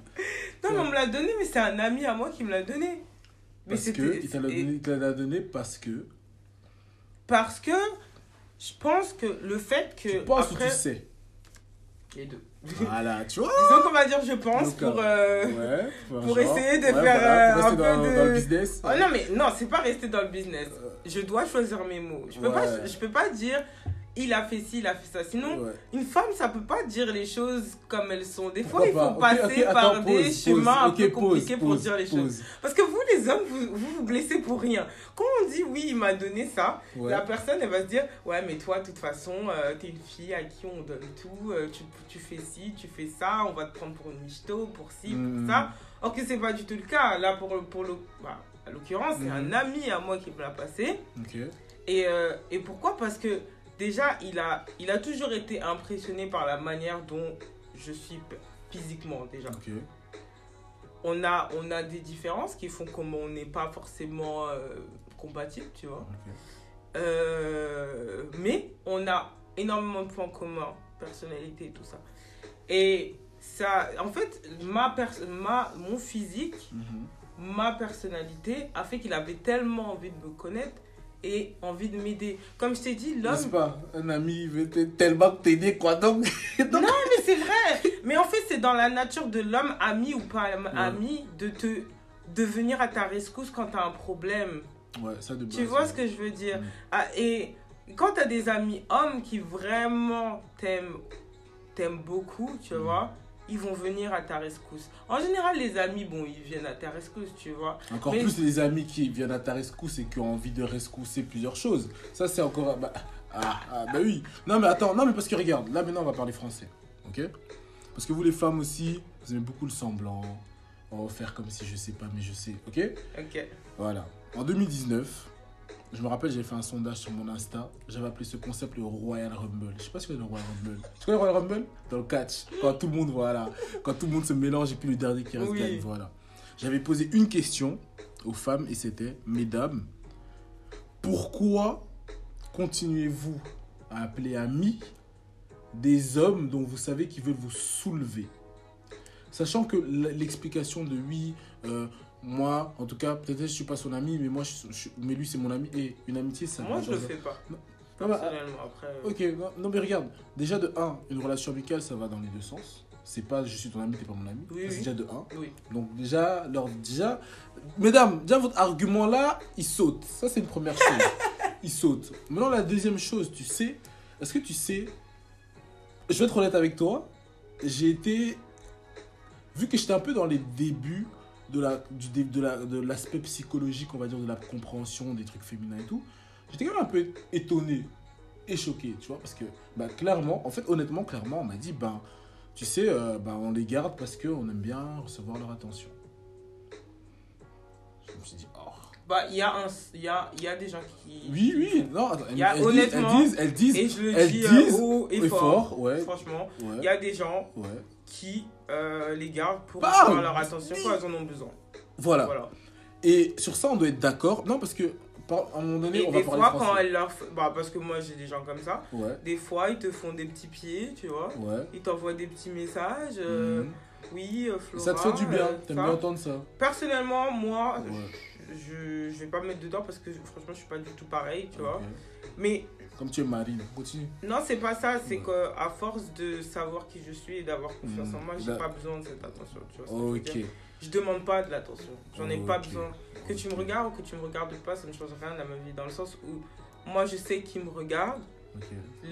Non, 0.63 0.69
mais 0.71 0.79
on 0.79 0.85
me 0.85 0.93
l'a 0.93 1.05
donné, 1.05 1.29
mais 1.37 1.45
c'est 1.45 1.59
un 1.59 1.77
ami 1.79 2.05
à 2.05 2.13
moi 2.13 2.29
qui 2.29 2.43
me 2.43 2.51
l'a 2.51 2.63
donné. 2.63 3.03
Mais 3.67 3.75
Parce 3.75 3.89
que, 3.91 4.19
il 4.23 4.29
te 4.29 4.37
l'a 4.37 4.49
et- 4.49 4.63
donné, 4.63 5.13
donné 5.13 5.41
parce 5.41 5.77
que. 5.77 6.05
Parce 7.27 7.59
que 7.59 7.71
je 8.59 8.71
pense 8.79 9.13
que 9.13 9.25
le 9.43 9.57
fait 9.57 9.95
que. 10.01 10.09
Tu 10.09 10.19
penses 10.21 10.51
après, 10.51 10.65
ou 10.67 10.69
tu 10.69 10.73
sais? 10.75 11.05
Les 12.15 12.25
deux. 12.25 12.41
Voilà, 12.63 13.23
tu 13.25 13.39
vois? 13.41 13.51
Disons 13.69 13.81
qu'on 13.83 13.93
va 13.93 14.05
dire 14.05 14.19
je 14.25 14.33
pense 14.33 14.75
Donc, 14.77 14.93
pour. 14.93 14.99
euh, 15.01 15.05
euh, 15.45 15.83
Ouais. 15.85 15.91
pour 16.09 16.21
genre, 16.27 16.39
essayer 16.39 16.77
de 16.79 16.85
ouais, 16.85 16.91
faire, 16.93 17.01
voilà, 17.01 17.57
euh, 17.57 17.61
un 17.61 17.69
dans, 17.73 17.75
peu 18.03 18.15
dans 18.15 18.23
le 18.23 18.29
de- 18.29 18.33
business. 18.35 18.81
Oh 18.83 18.87
non, 18.97 19.05
mais 19.11 19.27
non, 19.35 19.45
c'est 19.57 19.67
pas 19.67 19.77
rester 19.81 20.07
dans 20.07 20.21
le 20.21 20.27
business. 20.29 20.67
Je 21.05 21.21
dois 21.21 21.45
choisir 21.45 21.83
mes 21.85 21.99
mots. 21.99 22.25
Je 22.29 22.39
peux, 22.39 22.47
Ouais. 22.47 22.53
pas, 22.53 22.85
je 22.85 22.97
peux 22.97 23.09
pas 23.09 23.29
dire 23.29 23.63
il 24.17 24.33
a 24.33 24.43
fait 24.43 24.59
ci, 24.59 24.79
il 24.79 24.87
a 24.87 24.95
fait 24.95 25.07
ça. 25.11 25.23
Sinon, 25.23 25.57
Ouais. 25.59 25.71
une 25.93 26.03
femme, 26.05 26.31
ça 26.35 26.49
peut 26.49 26.61
pas 26.63 26.83
dire 26.83 27.11
les 27.11 27.25
choses 27.25 27.77
comme 27.87 28.11
elles 28.11 28.25
sont. 28.25 28.49
Des 28.49 28.63
fois, 28.63 28.81
Pourquoi 28.81 28.87
il 28.87 28.93
faut 28.93 29.19
pas 29.19 29.35
passer 29.35 29.63
par 29.63 29.77
attends, 29.91 30.01
des 30.03 30.23
pause, 30.23 30.43
chemins 30.45 30.83
un 30.85 30.89
peu 30.91 31.09
pause, 31.09 31.21
compliqués 31.23 31.57
pour 31.57 31.75
dire 31.75 31.97
les 31.97 32.05
choses. 32.07 32.41
Parce 32.61 32.73
que 32.73 32.81
vous, 32.81 32.99
les 33.13 33.29
hommes, 33.29 33.43
vous 33.47 33.67
vous, 33.75 33.87
vous 33.97 34.03
blessez 34.03 34.39
pour 34.39 34.61
rien. 34.61 34.85
Quand 35.15 35.23
on 35.43 35.49
dit 35.49 35.63
oui, 35.63 35.85
il 35.89 35.95
m'a 35.95 36.13
donné 36.13 36.47
ça, 36.47 36.81
Ouais. 36.95 37.11
la 37.11 37.21
personne, 37.21 37.59
elle 37.61 37.69
va 37.69 37.81
se 37.81 37.87
dire 37.87 38.05
Ouais, 38.25 38.41
mais 38.45 38.57
toi, 38.57 38.79
de 38.79 38.85
toute 38.87 38.97
façon, 38.97 39.33
euh, 39.49 39.73
t'es 39.79 39.89
une 39.89 39.99
fille 39.99 40.33
à 40.33 40.43
qui 40.43 40.65
on 40.65 40.81
donne 40.81 40.99
tout, 41.21 41.51
euh, 41.51 41.67
tu, 41.71 41.83
tu 42.09 42.19
fais 42.19 42.37
ci, 42.37 42.73
tu 42.77 42.87
fais 42.87 43.07
ça, 43.19 43.43
on 43.47 43.53
va 43.53 43.65
te 43.65 43.77
prendre 43.77 43.93
pour 43.95 44.11
une 44.11 44.19
michto, 44.23 44.67
pour 44.67 44.89
ci, 44.91 45.13
pour 45.13 45.47
ça. 45.47 45.69
Or 46.01 46.13
que 46.13 46.21
c'est 46.25 46.37
pas 46.37 46.53
du 46.53 46.63
tout 46.65 46.75
le 46.75 46.87
cas. 46.87 47.17
Là, 47.17 47.33
pour, 47.37 47.49
pour 47.65 47.83
le. 47.83 47.95
Bah, 48.23 48.37
à 48.65 48.69
l'occurrence, 48.71 49.15
c'est 49.19 49.25
Mhm. 49.29 49.31
un 49.31 49.53
ami 49.53 49.89
à 49.89 49.97
moi 49.99 50.17
qui 50.17 50.29
me 50.29 50.39
l'a 50.41 50.49
passé. 50.49 50.99
Et, 51.87 52.05
euh, 52.05 52.33
et 52.51 52.59
pourquoi? 52.59 52.97
Parce 52.97 53.17
que 53.17 53.39
déjà, 53.77 54.17
il 54.21 54.39
a, 54.39 54.65
il 54.79 54.89
a 54.91 54.97
toujours 54.97 55.31
été 55.33 55.61
impressionné 55.61 56.27
par 56.27 56.45
la 56.45 56.57
manière 56.57 57.01
dont 57.03 57.37
je 57.75 57.91
suis 57.91 58.19
physiquement, 58.71 59.25
déjà. 59.31 59.49
On 61.03 61.23
a, 61.23 61.49
on 61.55 61.71
a 61.71 61.83
des 61.83 61.99
différences 61.99 62.55
qui 62.55 62.69
font 62.69 62.85
qu'on 62.85 63.29
n'est 63.29 63.45
pas 63.45 63.71
forcément 63.71 64.47
euh, 64.49 64.75
compatibles, 65.17 65.69
tu 65.75 65.87
vois. 65.87 66.05
Euh, 66.95 68.23
mais 68.39 68.73
on 68.85 69.07
a 69.07 69.31
énormément 69.55 70.03
de 70.03 70.11
points 70.11 70.29
communs, 70.29 70.73
personnalité 70.99 71.65
et 71.65 71.71
tout 71.71 71.83
ça. 71.83 71.99
Et 72.69 73.15
ça, 73.39 73.89
en 73.99 74.11
fait, 74.11 74.41
ma, 74.63 74.95
ma 75.27 75.71
mon 75.77 75.97
physique, 75.97 76.69
Mhm. 76.71 77.07
ma 77.55 77.73
personnalité 77.73 78.67
a 78.73 78.83
fait 78.83 78.99
qu'il 78.99 79.13
avait 79.13 79.35
tellement 79.35 79.91
envie 79.93 80.09
de 80.09 80.27
me 80.27 80.33
connaître 80.33 80.81
et 81.23 81.55
envie 81.61 81.89
de 81.89 81.97
m'aider. 82.01 82.39
Comme 82.57 82.75
je 82.75 82.81
t'ai 82.81 82.95
dit, 82.95 83.15
l'homme. 83.15 83.33
N'est-ce 83.33 83.47
pas? 83.47 83.79
Un 83.93 84.09
ami 84.09 84.47
veut 84.47 84.69
tellement 84.69 85.31
t'aider, 85.31 85.77
quoi. 85.77 85.95
Donc, 85.95 86.23
donc 86.59 86.71
Non, 86.71 86.81
mais 86.81 87.23
c'est 87.23 87.35
vrai. 87.35 87.81
Mais 88.03 88.17
en 88.17 88.23
fait, 88.23 88.37
c'est 88.47 88.59
dans 88.59 88.73
la 88.73 88.89
nature 88.89 89.27
de 89.27 89.39
l'homme, 89.41 89.75
ami 89.79 90.13
ou 90.13 90.19
pas 90.21 90.47
ami, 90.75 91.25
de 91.37 91.49
te 91.49 91.67
de 92.35 92.43
venir 92.43 92.79
à 92.81 92.87
ta 92.89 93.03
rescousse 93.03 93.49
quand 93.49 93.67
tu 93.67 93.77
as 93.77 93.85
un 93.85 93.91
problème. 93.91 94.61
Ouais, 95.01 95.13
ça 95.19 95.33
de. 95.35 95.45
Tu 95.45 95.63
vois 95.65 95.85
ce 95.85 95.93
que 95.93 96.05
je 96.07 96.15
veux 96.15 96.31
dire? 96.31 96.59
Mm. 96.59 96.63
Ah, 96.91 97.05
Et 97.15 97.55
quand 97.95 98.13
tu 98.13 98.19
as 98.21 98.25
des 98.25 98.49
amis 98.49 98.83
hommes 98.89 99.21
qui 99.21 99.39
vraiment 99.39 100.41
t'aiment 100.57 100.97
t'aiment 101.73 101.99
beaucoup, 102.03 102.51
tu 102.61 102.73
Mm. 102.73 102.77
vois, 102.77 103.11
ils 103.49 103.57
vont 103.59 103.73
venir 103.73 104.13
à 104.13 104.21
ta 104.21 104.37
rescousse. 104.39 104.89
En 105.07 105.19
général, 105.19 105.57
les 105.57 105.77
amis, 105.77 106.05
bon, 106.05 106.25
ils 106.25 106.43
viennent 106.43 106.65
à 106.65 106.73
ta 106.73 106.89
rescousse, 106.89 107.29
tu 107.37 107.51
vois. 107.51 107.79
Encore 107.93 108.13
Mais- 108.13 108.21
plus 108.23 108.37
les 108.39 108.59
amis 108.59 108.85
qui 108.85 109.09
viennent 109.09 109.31
à 109.31 109.39
ta 109.39 109.53
rescousse 109.53 109.99
et 109.99 110.05
qui 110.05 110.19
ont 110.19 110.33
envie 110.33 110.51
de 110.51 110.63
rescousser 110.63 111.23
plusieurs 111.23 111.55
choses. 111.55 111.89
Ça, 112.13 112.27
c'est 112.27 112.41
encore. 112.41 112.77
Bah, 112.77 112.93
ah, 113.33 113.59
ah, 113.71 113.85
bah 113.91 113.99
oui. 114.01 114.23
Non, 114.45 114.59
mais 114.59 114.67
attends, 114.67 114.93
non, 114.95 115.05
mais 115.05 115.13
parce 115.13 115.27
que 115.27 115.35
regarde, 115.35 115.69
là 115.69 115.83
maintenant, 115.83 116.01
on 116.01 116.05
va 116.05 116.13
parler 116.13 116.31
français. 116.33 116.67
Ok? 117.07 117.21
Parce 117.93 118.05
que 118.05 118.13
vous, 118.13 118.23
les 118.23 118.31
femmes 118.31 118.59
aussi, 118.59 119.01
vous 119.25 119.31
aimez 119.31 119.41
beaucoup 119.41 119.65
le 119.65 119.71
semblant. 119.71 120.21
On 120.91 121.03
va 121.05 121.09
faire 121.13 121.33
comme 121.33 121.49
si 121.49 121.65
je 121.65 121.75
sais 121.75 121.91
pas, 121.91 122.05
mais 122.15 122.21
je 122.21 122.33
sais. 122.33 122.55
Ok? 122.67 122.79
Ok. 123.17 123.45
Voilà. 123.77 124.05
En 124.35 124.43
2019, 124.43 125.27
je 125.93 126.01
me 126.01 126.07
rappelle, 126.07 126.31
j'avais 126.31 126.43
fait 126.43 126.55
un 126.55 126.61
sondage 126.61 126.97
sur 126.97 127.11
mon 127.11 127.27
Insta. 127.29 127.71
J'avais 127.87 128.07
appelé 128.07 128.25
ce 128.25 128.37
concept 128.37 128.77
le 128.77 128.83
Royal 128.83 129.31
Rumble. 129.33 129.73
Je 129.77 129.83
sais 129.83 129.89
pas 129.89 129.99
si 129.99 130.07
tu 130.07 130.13
connais 130.13 130.25
le 130.25 130.29
Royal 130.29 130.45
Rumble. 130.63 130.79
Tu 130.99 131.05
connais 131.05 131.17
le 131.17 131.23
Royal 131.23 131.35
Rumble? 131.37 131.65
Dans 131.89 131.97
le 131.97 132.03
catch. 132.03 132.45
Quand 132.61 132.73
tout 132.73 132.87
le 132.87 132.93
monde, 132.95 133.09
voilà. 133.09 133.49
Quand 133.83 133.93
tout 133.93 134.05
le 134.05 134.11
monde 134.13 134.25
se 134.25 134.33
mélange 134.33 134.73
et 134.73 134.75
puis 134.75 134.89
le 134.89 134.95
dernier 134.97 135.23
qui 135.23 135.37
reste 135.37 135.51
Oui. 135.51 135.59
gagne. 135.59 135.79
Voilà. 135.79 136.11
J'avais 136.57 136.79
posé 136.79 137.09
une 137.13 137.29
question 137.29 137.79
aux 138.25 138.33
femmes 138.33 138.65
et 138.69 138.73
c'était 138.75 139.17
Mesdames, 139.25 139.85
pourquoi 141.01 141.85
continuez-vous 142.53 143.39
à 143.89 144.01
appeler 144.03 144.35
amis 144.35 144.79
des 145.73 146.17
hommes 146.17 146.49
dont 146.49 146.63
vous 146.63 146.77
savez 146.77 147.07
qu'ils 147.07 147.23
veulent 147.23 147.35
vous 147.35 147.51
soulever? 147.51 148.27
Sachant 149.31 149.63
que 149.63 149.77
l'explication 149.77 150.83
de 150.83 150.95
oui, 151.07 151.33
euh, 151.65 151.87
moi, 152.23 152.73
en 152.77 152.85
tout 152.85 152.97
cas, 152.97 153.15
peut-être 153.15 153.41
je 153.41 153.45
suis 153.47 153.63
pas 153.63 153.75
son 153.77 153.93
ami, 153.93 154.17
mais 154.19 154.27
moi, 154.29 154.43
je, 154.43 154.71
je- 154.71 154.89
mais 154.97 155.13
lui 155.15 155.25
c'est 155.27 155.37
mon 155.37 155.51
ami 155.51 155.69
et 155.75 155.95
une 156.07 156.17
amitié, 156.17 156.47
ça. 156.47 156.63
Moi, 156.63 156.81
je 156.81 156.91
le 156.91 156.97
fais 156.97 157.15
pas. 157.17 157.37
Non, 157.99 158.07
bah, 158.07 158.21
après. 158.63 158.87
euh, 158.87 159.09
Ok, 159.09 159.19
non, 159.39 159.49
non, 159.57 159.69
mais 159.69 159.79
regarde, 159.79 160.07
déjà 160.35 160.59
de 160.59 160.71
1, 160.75 160.99
une 161.09 161.19
relation 161.23 161.51
amicale, 161.51 161.81
ça 161.81 161.95
va 161.95 162.07
dans 162.07 162.19
les 162.19 162.27
deux 162.27 162.41
sens. 162.41 162.85
C'est 163.03 163.21
pas 163.25 163.43
je 163.45 163.55
suis 163.55 163.69
ton 163.69 163.79
ami, 163.79 163.95
t'es 163.95 164.05
pas 164.05 164.13
mon 164.13 164.27
ami. 164.29 164.41
Oui, 164.51 164.63
c'est 164.67 164.69
oui. 164.69 164.77
déjà 164.79 164.93
de 164.93 165.03
1. 165.03 165.25
Oui. 165.39 165.51
Donc 165.71 165.95
déjà, 165.95 166.41
alors 166.43 166.67
déjà, 166.69 167.19
mesdames, 167.77 168.19
déjà 168.21 168.37
votre 168.37 168.57
argument 168.57 169.05
là, 169.07 169.39
il 169.57 169.63
saute. 169.63 170.03
Ça 170.03 170.27
c'est 170.29 170.41
une 170.41 170.45
première 170.47 170.77
chose. 170.77 171.03
il 171.63 171.71
saute. 171.71 172.11
Maintenant 172.29 172.49
la 172.49 172.61
deuxième 172.61 172.97
chose, 172.99 173.31
tu 173.31 173.43
sais, 173.45 173.79
est-ce 174.21 174.33
que 174.33 174.39
tu 174.39 174.53
sais, 174.53 174.85
je 176.09 176.19
vais 176.19 176.25
être 176.25 176.35
honnête 176.37 176.53
avec 176.55 176.75
toi, 176.75 177.07
j'ai 177.63 177.89
été, 177.89 178.37
vu 179.55 179.67
que 179.67 179.77
j'étais 179.77 179.93
un 179.93 179.99
peu 179.99 180.13
dans 180.13 180.25
les 180.25 180.37
débuts 180.37 181.07
de 181.49 181.59
la, 181.61 181.83
du, 181.91 182.23
de 182.23 182.41
la, 182.41 182.57
de 182.57 182.79
l'aspect 182.79 183.19
psychologique, 183.19 183.89
on 183.93 183.97
va 183.97 184.07
dire, 184.07 184.17
de 184.19 184.27
la 184.27 184.35
compréhension 184.35 185.13
des 185.13 185.23
trucs 185.25 185.43
féminins 185.43 185.77
et 185.77 185.85
tout, 185.85 186.01
j'étais 186.51 186.65
quand 186.65 186.73
même 186.75 186.81
un 186.83 186.85
peu 186.85 187.07
étonné 187.31 187.85
et 188.47 188.55
choqué, 188.57 188.95
tu 188.99 189.07
vois, 189.07 189.19
parce 189.19 189.33
que, 189.33 189.45
bah, 189.75 189.87
clairement, 189.89 190.45
en 190.45 190.51
fait, 190.51 190.63
honnêtement, 190.67 191.03
clairement, 191.03 191.41
on 191.41 191.43
m'a 191.43 191.55
dit, 191.57 191.73
ben, 191.73 192.01
tu 192.55 192.65
sais, 192.65 192.87
euh, 192.87 193.17
ben, 193.19 193.33
on 193.35 193.51
les 193.51 193.65
garde 193.65 193.97
parce 193.97 194.15
qu'on 194.17 194.49
aime 194.49 194.61
bien 194.61 194.99
recevoir 195.03 195.37
leur 195.37 195.51
attention. 195.51 195.89
Je 198.07 198.17
me 198.19 198.23
suis 198.23 198.37
dit, 198.37 198.47
oh. 198.55 198.69
Bah, 199.07 199.21
il 199.29 199.35
y, 199.37 199.41
a 199.41 199.53
un- 199.55 199.67
il 199.93 200.01
y, 200.01 200.07
a, 200.09 200.29
il 200.37 200.43
y 200.43 200.47
a 200.47 200.55
des 200.57 200.67
gens 200.67 200.79
qui. 201.05 201.29
Oui, 201.31 201.53
oui, 201.55 201.85
non, 201.93 202.09
attends, 202.09 202.25
y 202.35 202.43
a 202.43 202.55
elles, 202.55 202.57
disent, 202.57 202.65
honnêtement- 202.67 203.19
elles 203.19 203.23
disent, 203.23 203.35
elles 203.39 203.53
disent, 203.53 203.75
Et 203.77 203.89
je 203.89 204.01
le 204.01 204.17
elles 204.17 204.31
dis 204.31 204.45
euh, 204.45 204.49
disent 204.49 204.79
haut 204.81 205.07
et 205.09 205.15
et 205.17 205.29
fort. 205.29 205.39
fort, 205.69 205.79
ouais. 205.79 206.01
Franchement, 206.01 206.49
il 206.59 206.65
ouais, 206.71 206.83
y 206.83 206.87
a 206.89 206.97
des 206.97 207.13
gens 207.13 207.49
ouais. 207.55 207.67
Qui 208.07 208.47
euh, 208.71 209.13
les 209.15 209.29
gardent 209.29 209.61
pour 209.67 209.83
recevoir 209.83 210.21
leur 210.21 210.35
attention 210.37 210.75
quand 210.83 210.93
elles 210.95 211.05
en 211.05 211.13
ont 211.13 211.21
besoin. 211.23 211.49
Voilà. 211.99 212.25
Voilà. 212.25 212.49
Et 213.03 213.35
sur 213.37 213.55
ça, 213.55 213.67
on 213.69 213.75
doit 213.75 213.89
être 213.89 213.99
d'accord. 213.99 214.43
Non, 214.47 214.57
parce 214.57 214.73
que, 214.73 214.83
à 215.29 215.57
un 215.57 215.61
moment 215.61 215.77
donné, 215.79 215.99
Et 215.99 216.07
on 216.07 216.11
va 216.11 216.17
des 216.19 216.23
parler 216.23 216.41
fois, 216.41 216.49
français. 216.51 216.65
quand 216.65 216.77
elles 216.77 216.91
leur. 216.91 217.11
Bah, 217.35 217.51
parce 217.53 217.69
que 217.69 217.77
moi, 217.79 217.99
j'ai 217.99 218.15
des 218.15 218.25
gens 218.27 218.43
comme 218.43 218.59
ça. 218.61 218.81
Ouais, 218.91 219.17
Des 219.23 219.35
fois, 219.37 219.69
ils 219.69 219.77
te 219.77 219.91
font 219.91 220.13
des 220.13 220.25
petits 220.25 220.47
pieds, 220.47 220.93
tu 220.99 221.07
vois. 221.07 221.27
ouais. 221.37 221.63
Ils 221.73 221.81
t'envoient 221.81 222.13
des 222.13 222.25
petits 222.27 222.49
messages. 222.49 223.15
euh, 223.19 223.63
Mhm. 223.63 223.71
Oui, 224.13 224.47
euh, 224.49 224.57
Flora. 224.57 224.85
ça 224.85 224.93
te 224.93 224.99
fait 224.99 225.11
du 225.13 225.25
bien, 225.25 225.39
euh, 225.47 225.57
t'aimes 225.67 225.75
bien 225.77 225.89
entendre 225.91 226.17
ça. 226.17 226.41
Personnellement, 226.57 227.29
moi, 227.31 227.77
Ouais. 227.85 227.91
Je, 228.49 229.09
je 229.11 229.17
vais 229.19 229.27
pas 229.27 229.41
me 229.41 229.47
mettre 229.47 229.59
dedans 229.59 229.81
parce 229.81 229.99
que 229.99 230.11
franchement, 230.11 230.53
je 230.53 230.57
suis 230.59 230.67
pas 230.67 230.77
du 230.77 230.89
tout 230.91 231.05
pareil, 231.05 231.49
tu 231.53 231.59
vois. 231.59 231.81
Mais 232.37 232.65
Comme 232.97 233.09
tu 233.09 233.21
es 233.21 233.23
marine, 233.23 233.61
continue. 233.75 234.07
non, 234.23 234.37
c'est 234.45 234.57
pas 234.57 234.75
ça. 234.75 234.99
C'est 234.99 235.17
Ouais. 235.17 235.23
que 235.23 235.49
à 235.57 235.69
force 235.69 236.11
de 236.13 236.41
savoir 236.41 236.87
qui 236.87 237.01
je 237.05 237.11
suis 237.11 237.37
et 237.37 237.43
d'avoir 237.43 237.71
confiance 237.79 238.09
en 238.13 238.19
Mhm. 238.19 238.25
moi, 238.25 238.35
j'ai 238.37 238.51
Là- 238.51 238.55
pas 238.57 238.67
besoin 238.69 238.99
de 238.99 239.05
cette 239.05 239.23
attention, 239.23 239.59
tu 239.75 239.81
vois. 239.83 239.99
veux 240.11 240.17
Ok. 240.19 240.37
Je 240.81 240.89
demande 240.89 241.25
pas 241.25 241.41
de 241.41 241.49
l'attention. 241.49 241.91
J'en 242.15 242.29
ai 242.29 242.37
pas 242.37 242.59
besoin. 242.59 242.91
Que 243.27 243.33
tu 243.33 243.49
me 243.49 243.55
regardes 243.55 243.87
ou 243.87 243.97
que 243.97 244.07
tu 244.07 244.15
me 244.15 244.21
regardes 244.21 244.55
pas, 244.57 244.75
ça 244.75 244.87
ne 244.87 244.93
change 244.93 245.09
rien 245.19 245.31
à 245.31 245.43
ma 245.43 245.55
vie. 245.55 245.73
Dans 245.75 245.85
le 245.85 245.91
sens 245.91 246.15
où 246.23 246.41
moi, 246.89 247.05
je 247.05 247.15
sais 247.17 247.41
qui 247.41 247.59
me 247.59 247.69
regarde. 247.69 248.21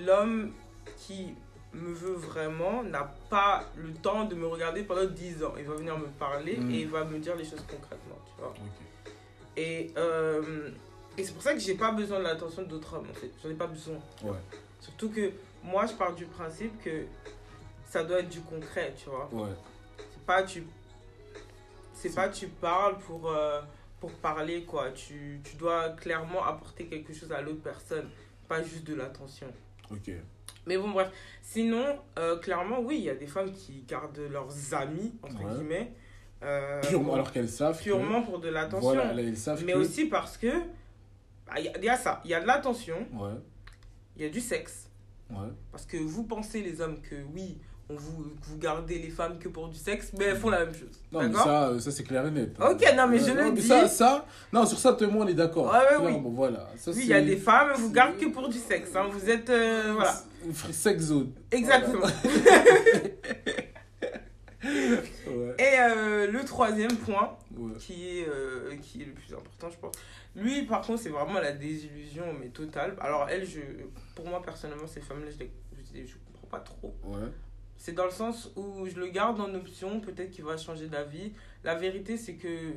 L'homme 0.06 0.52
qui 0.98 1.34
me 1.74 1.92
veut 1.92 2.14
vraiment 2.14 2.84
n'a 2.84 3.14
pas 3.30 3.66
le 3.76 3.92
temps 3.94 4.26
de 4.26 4.36
me 4.36 4.48
regarder 4.48 4.84
pendant 4.84 5.06
10 5.06 5.44
ans. 5.44 5.54
Il 5.58 5.66
va 5.66 5.76
venir 5.76 5.98
me 5.98 6.06
parler 6.08 6.56
Mm. 6.58 6.72
et 6.72 6.82
il 6.82 6.88
va 6.88 7.04
me 7.04 7.18
dire 7.20 7.36
les 7.36 7.44
choses 7.44 7.64
concrètement, 7.70 8.18
tu 8.26 8.42
vois. 8.42 8.54
Et, 9.58 9.92
euh, 9.98 10.70
et 11.18 11.24
c'est 11.24 11.34
pour 11.34 11.42
ça 11.42 11.54
que 11.54 11.60
j'ai 11.60 11.76
pas 11.76 11.92
besoin 11.92 12.20
de 12.20 12.24
l'attention 12.24 12.64
d'autres 12.64 12.94
hommes, 12.96 13.08
en 13.10 13.14
fait. 13.14 13.32
J'en 13.44 13.50
ai 13.50 13.54
pas 13.54 13.68
besoin. 13.68 13.98
Ouais. 14.24 14.38
Surtout 14.82 15.10
que 15.10 15.32
moi, 15.64 15.86
je 15.86 15.94
pars 15.94 16.14
du 16.14 16.26
principe 16.26 16.82
que 16.84 17.06
ça 17.90 18.04
doit 18.04 18.20
être 18.20 18.30
du 18.30 18.42
concret, 18.42 18.94
tu 18.98 19.10
vois. 19.10 19.30
Ouais. 19.32 19.52
C'est 19.98 20.26
pas 20.26 20.44
tu 20.44 20.64
c'est 21.94 22.14
pas 22.14 22.28
tu 22.30 22.48
parles 22.48 22.98
pour 23.00 23.30
euh, 23.32 23.62
pour 24.00 24.12
parler, 24.16 24.64
quoi. 24.66 24.92
Tu, 24.92 25.40
tu 25.44 25.56
dois 25.56 25.90
clairement 25.90 26.44
apporter 26.44 26.86
quelque 26.86 27.14
chose 27.14 27.32
à 27.32 27.42
l'autre 27.42 27.62
personne, 27.62 28.10
pas 28.48 28.62
juste 28.62 28.84
de 28.84 28.94
l'attention. 28.96 29.48
Ok. 29.90 30.12
Mais 30.68 30.78
bon, 30.78 30.90
bref. 30.92 31.10
Sinon, 31.42 31.98
euh, 32.20 32.38
clairement, 32.38 32.80
oui, 32.82 32.98
il 32.98 33.04
y 33.06 33.10
a 33.10 33.16
des 33.16 33.28
femmes 33.28 33.52
qui 33.54 33.84
gardent 33.88 34.18
leurs 34.30 34.74
amis, 34.74 35.14
entre 35.24 35.44
Ouais. 35.44 35.54
guillemets. 35.56 35.94
Euh, 36.46 36.82
Purement, 36.82 37.06
pour- 37.06 37.14
alors 37.16 37.32
qu'elles 37.32 37.50
savent. 37.50 37.78
que- 37.78 37.84
purement 37.84 38.22
pour 38.22 38.40
de 38.40 38.50
l'attention. 38.50 38.80
Voilà, 38.94 39.14
elles 39.18 39.38
savent 39.38 39.64
mais 39.66 39.74
que- 39.74 39.78
aussi 39.80 40.06
parce 40.06 40.38
que. 40.38 40.48
bah, 41.48 41.54
Il 41.60 41.66
y, 41.66 41.68
a- 41.70 41.78
il 41.78 41.84
y 41.84 41.90
a 41.90 41.98
ça. 41.98 42.22
Il 42.26 42.32
y 42.32 42.34
a 42.34 42.42
de 42.42 42.48
l'attention, 42.48 42.98
Ouais, 43.14 43.32
il 44.18 44.24
y 44.24 44.26
a 44.26 44.30
du 44.30 44.40
sexe. 44.42 44.90
ouais. 45.32 45.38
Parce 45.72 45.86
que 45.86 45.98
vous 45.98 46.24
pensez, 46.24 46.62
les 46.62 46.82
hommes, 46.82 47.00
que 47.02 47.16
oui, 47.34 47.58
on 47.88 47.96
vous, 47.96 48.26
vous 48.42 48.58
gardez 48.58 48.98
les 48.98 49.10
femmes 49.12 49.38
que 49.38 49.48
pour 49.48 49.68
du 49.70 49.78
sexe, 49.78 50.12
mais 50.18 50.26
elles 50.26 50.38
font 50.38 50.50
la 50.50 50.66
même 50.66 50.74
chose. 50.74 51.00
Non, 51.12 51.22
mais 51.22 51.34
ça, 51.36 51.68
euh, 51.70 51.80
ça 51.80 51.92
c'est 51.92 52.02
clair 52.04 52.26
et 52.26 52.32
net. 52.32 52.50
Ok, 52.60 52.84
non, 52.98 53.06
mais 53.08 53.20
je 53.20 53.32
le 53.32 53.44
non, 53.44 53.52
dis. 53.52 53.62
Ça, 53.62 53.88
ça, 53.88 54.26
non, 54.52 54.66
sur 54.66 54.80
ça, 54.80 54.98
et 55.00 55.06
moi, 55.06 55.24
on 55.24 55.28
est 55.28 55.36
d'accord. 55.36 55.66
Ouais, 55.68 55.78
ouais, 55.80 55.98
oui. 56.00 56.08
Clairement, 56.08 56.30
voilà. 56.32 56.68
Ça, 56.78 56.90
Oui, 56.92 57.02
il 57.04 57.08
y 57.10 57.14
a 57.14 57.22
des 57.22 57.38
femmes, 57.38 57.74
vous 57.78 57.92
gardent 57.92 58.18
que 58.18 58.26
pour 58.26 58.50
du 58.50 58.58
sexe. 58.58 58.96
hein. 58.96 59.06
Vous 59.12 59.30
êtes. 59.30 59.50
euh, 59.52 59.92
voilà. 59.94 60.16
Sex 60.72 61.04
zone. 61.04 61.32
Exactement. 61.52 62.08
Et 65.66 65.80
euh, 65.80 66.28
le 66.32 66.44
troisième 66.46 66.96
point, 66.98 67.36
ouais. 67.58 67.74
qui 67.80 68.20
est, 68.20 68.28
euh, 68.30 68.76
qui 68.78 69.02
est 69.02 69.06
le 69.06 69.14
plus 69.14 69.34
important, 69.34 69.70
je 69.70 69.78
pense. 69.78 69.96
Lui, 70.36 70.64
par 70.64 70.82
contre, 70.82 71.02
c'est 71.02 71.10
vraiment 71.10 71.40
la 71.40 71.54
désillusion, 71.54 72.26
mais 72.40 72.50
totale. 72.50 72.96
Alors, 73.00 73.28
elle, 73.30 73.46
je, 73.48 73.62
pour 74.16 74.28
moi, 74.28 74.42
personnellement, 74.44 74.86
ces 74.88 75.02
femmes-là, 75.02 75.32
je, 75.32 75.38
je 76.06 76.14
comprends 76.26 76.48
pas 76.48 76.60
trop. 76.60 76.94
Ouais. 77.06 77.30
C'est 77.78 77.94
dans 77.94 78.06
le 78.06 78.12
sens 78.12 78.52
où 78.56 78.86
je 78.86 78.96
le 79.00 79.08
garde 79.08 79.40
en 79.40 79.54
option, 79.56 80.00
peut-être 80.02 80.32
qu'il 80.32 80.44
va 80.44 80.58
changer 80.58 80.88
d'avis. 80.88 81.32
La 81.64 81.76
vérité, 81.76 82.18
c'est 82.18 82.36
que, 82.36 82.74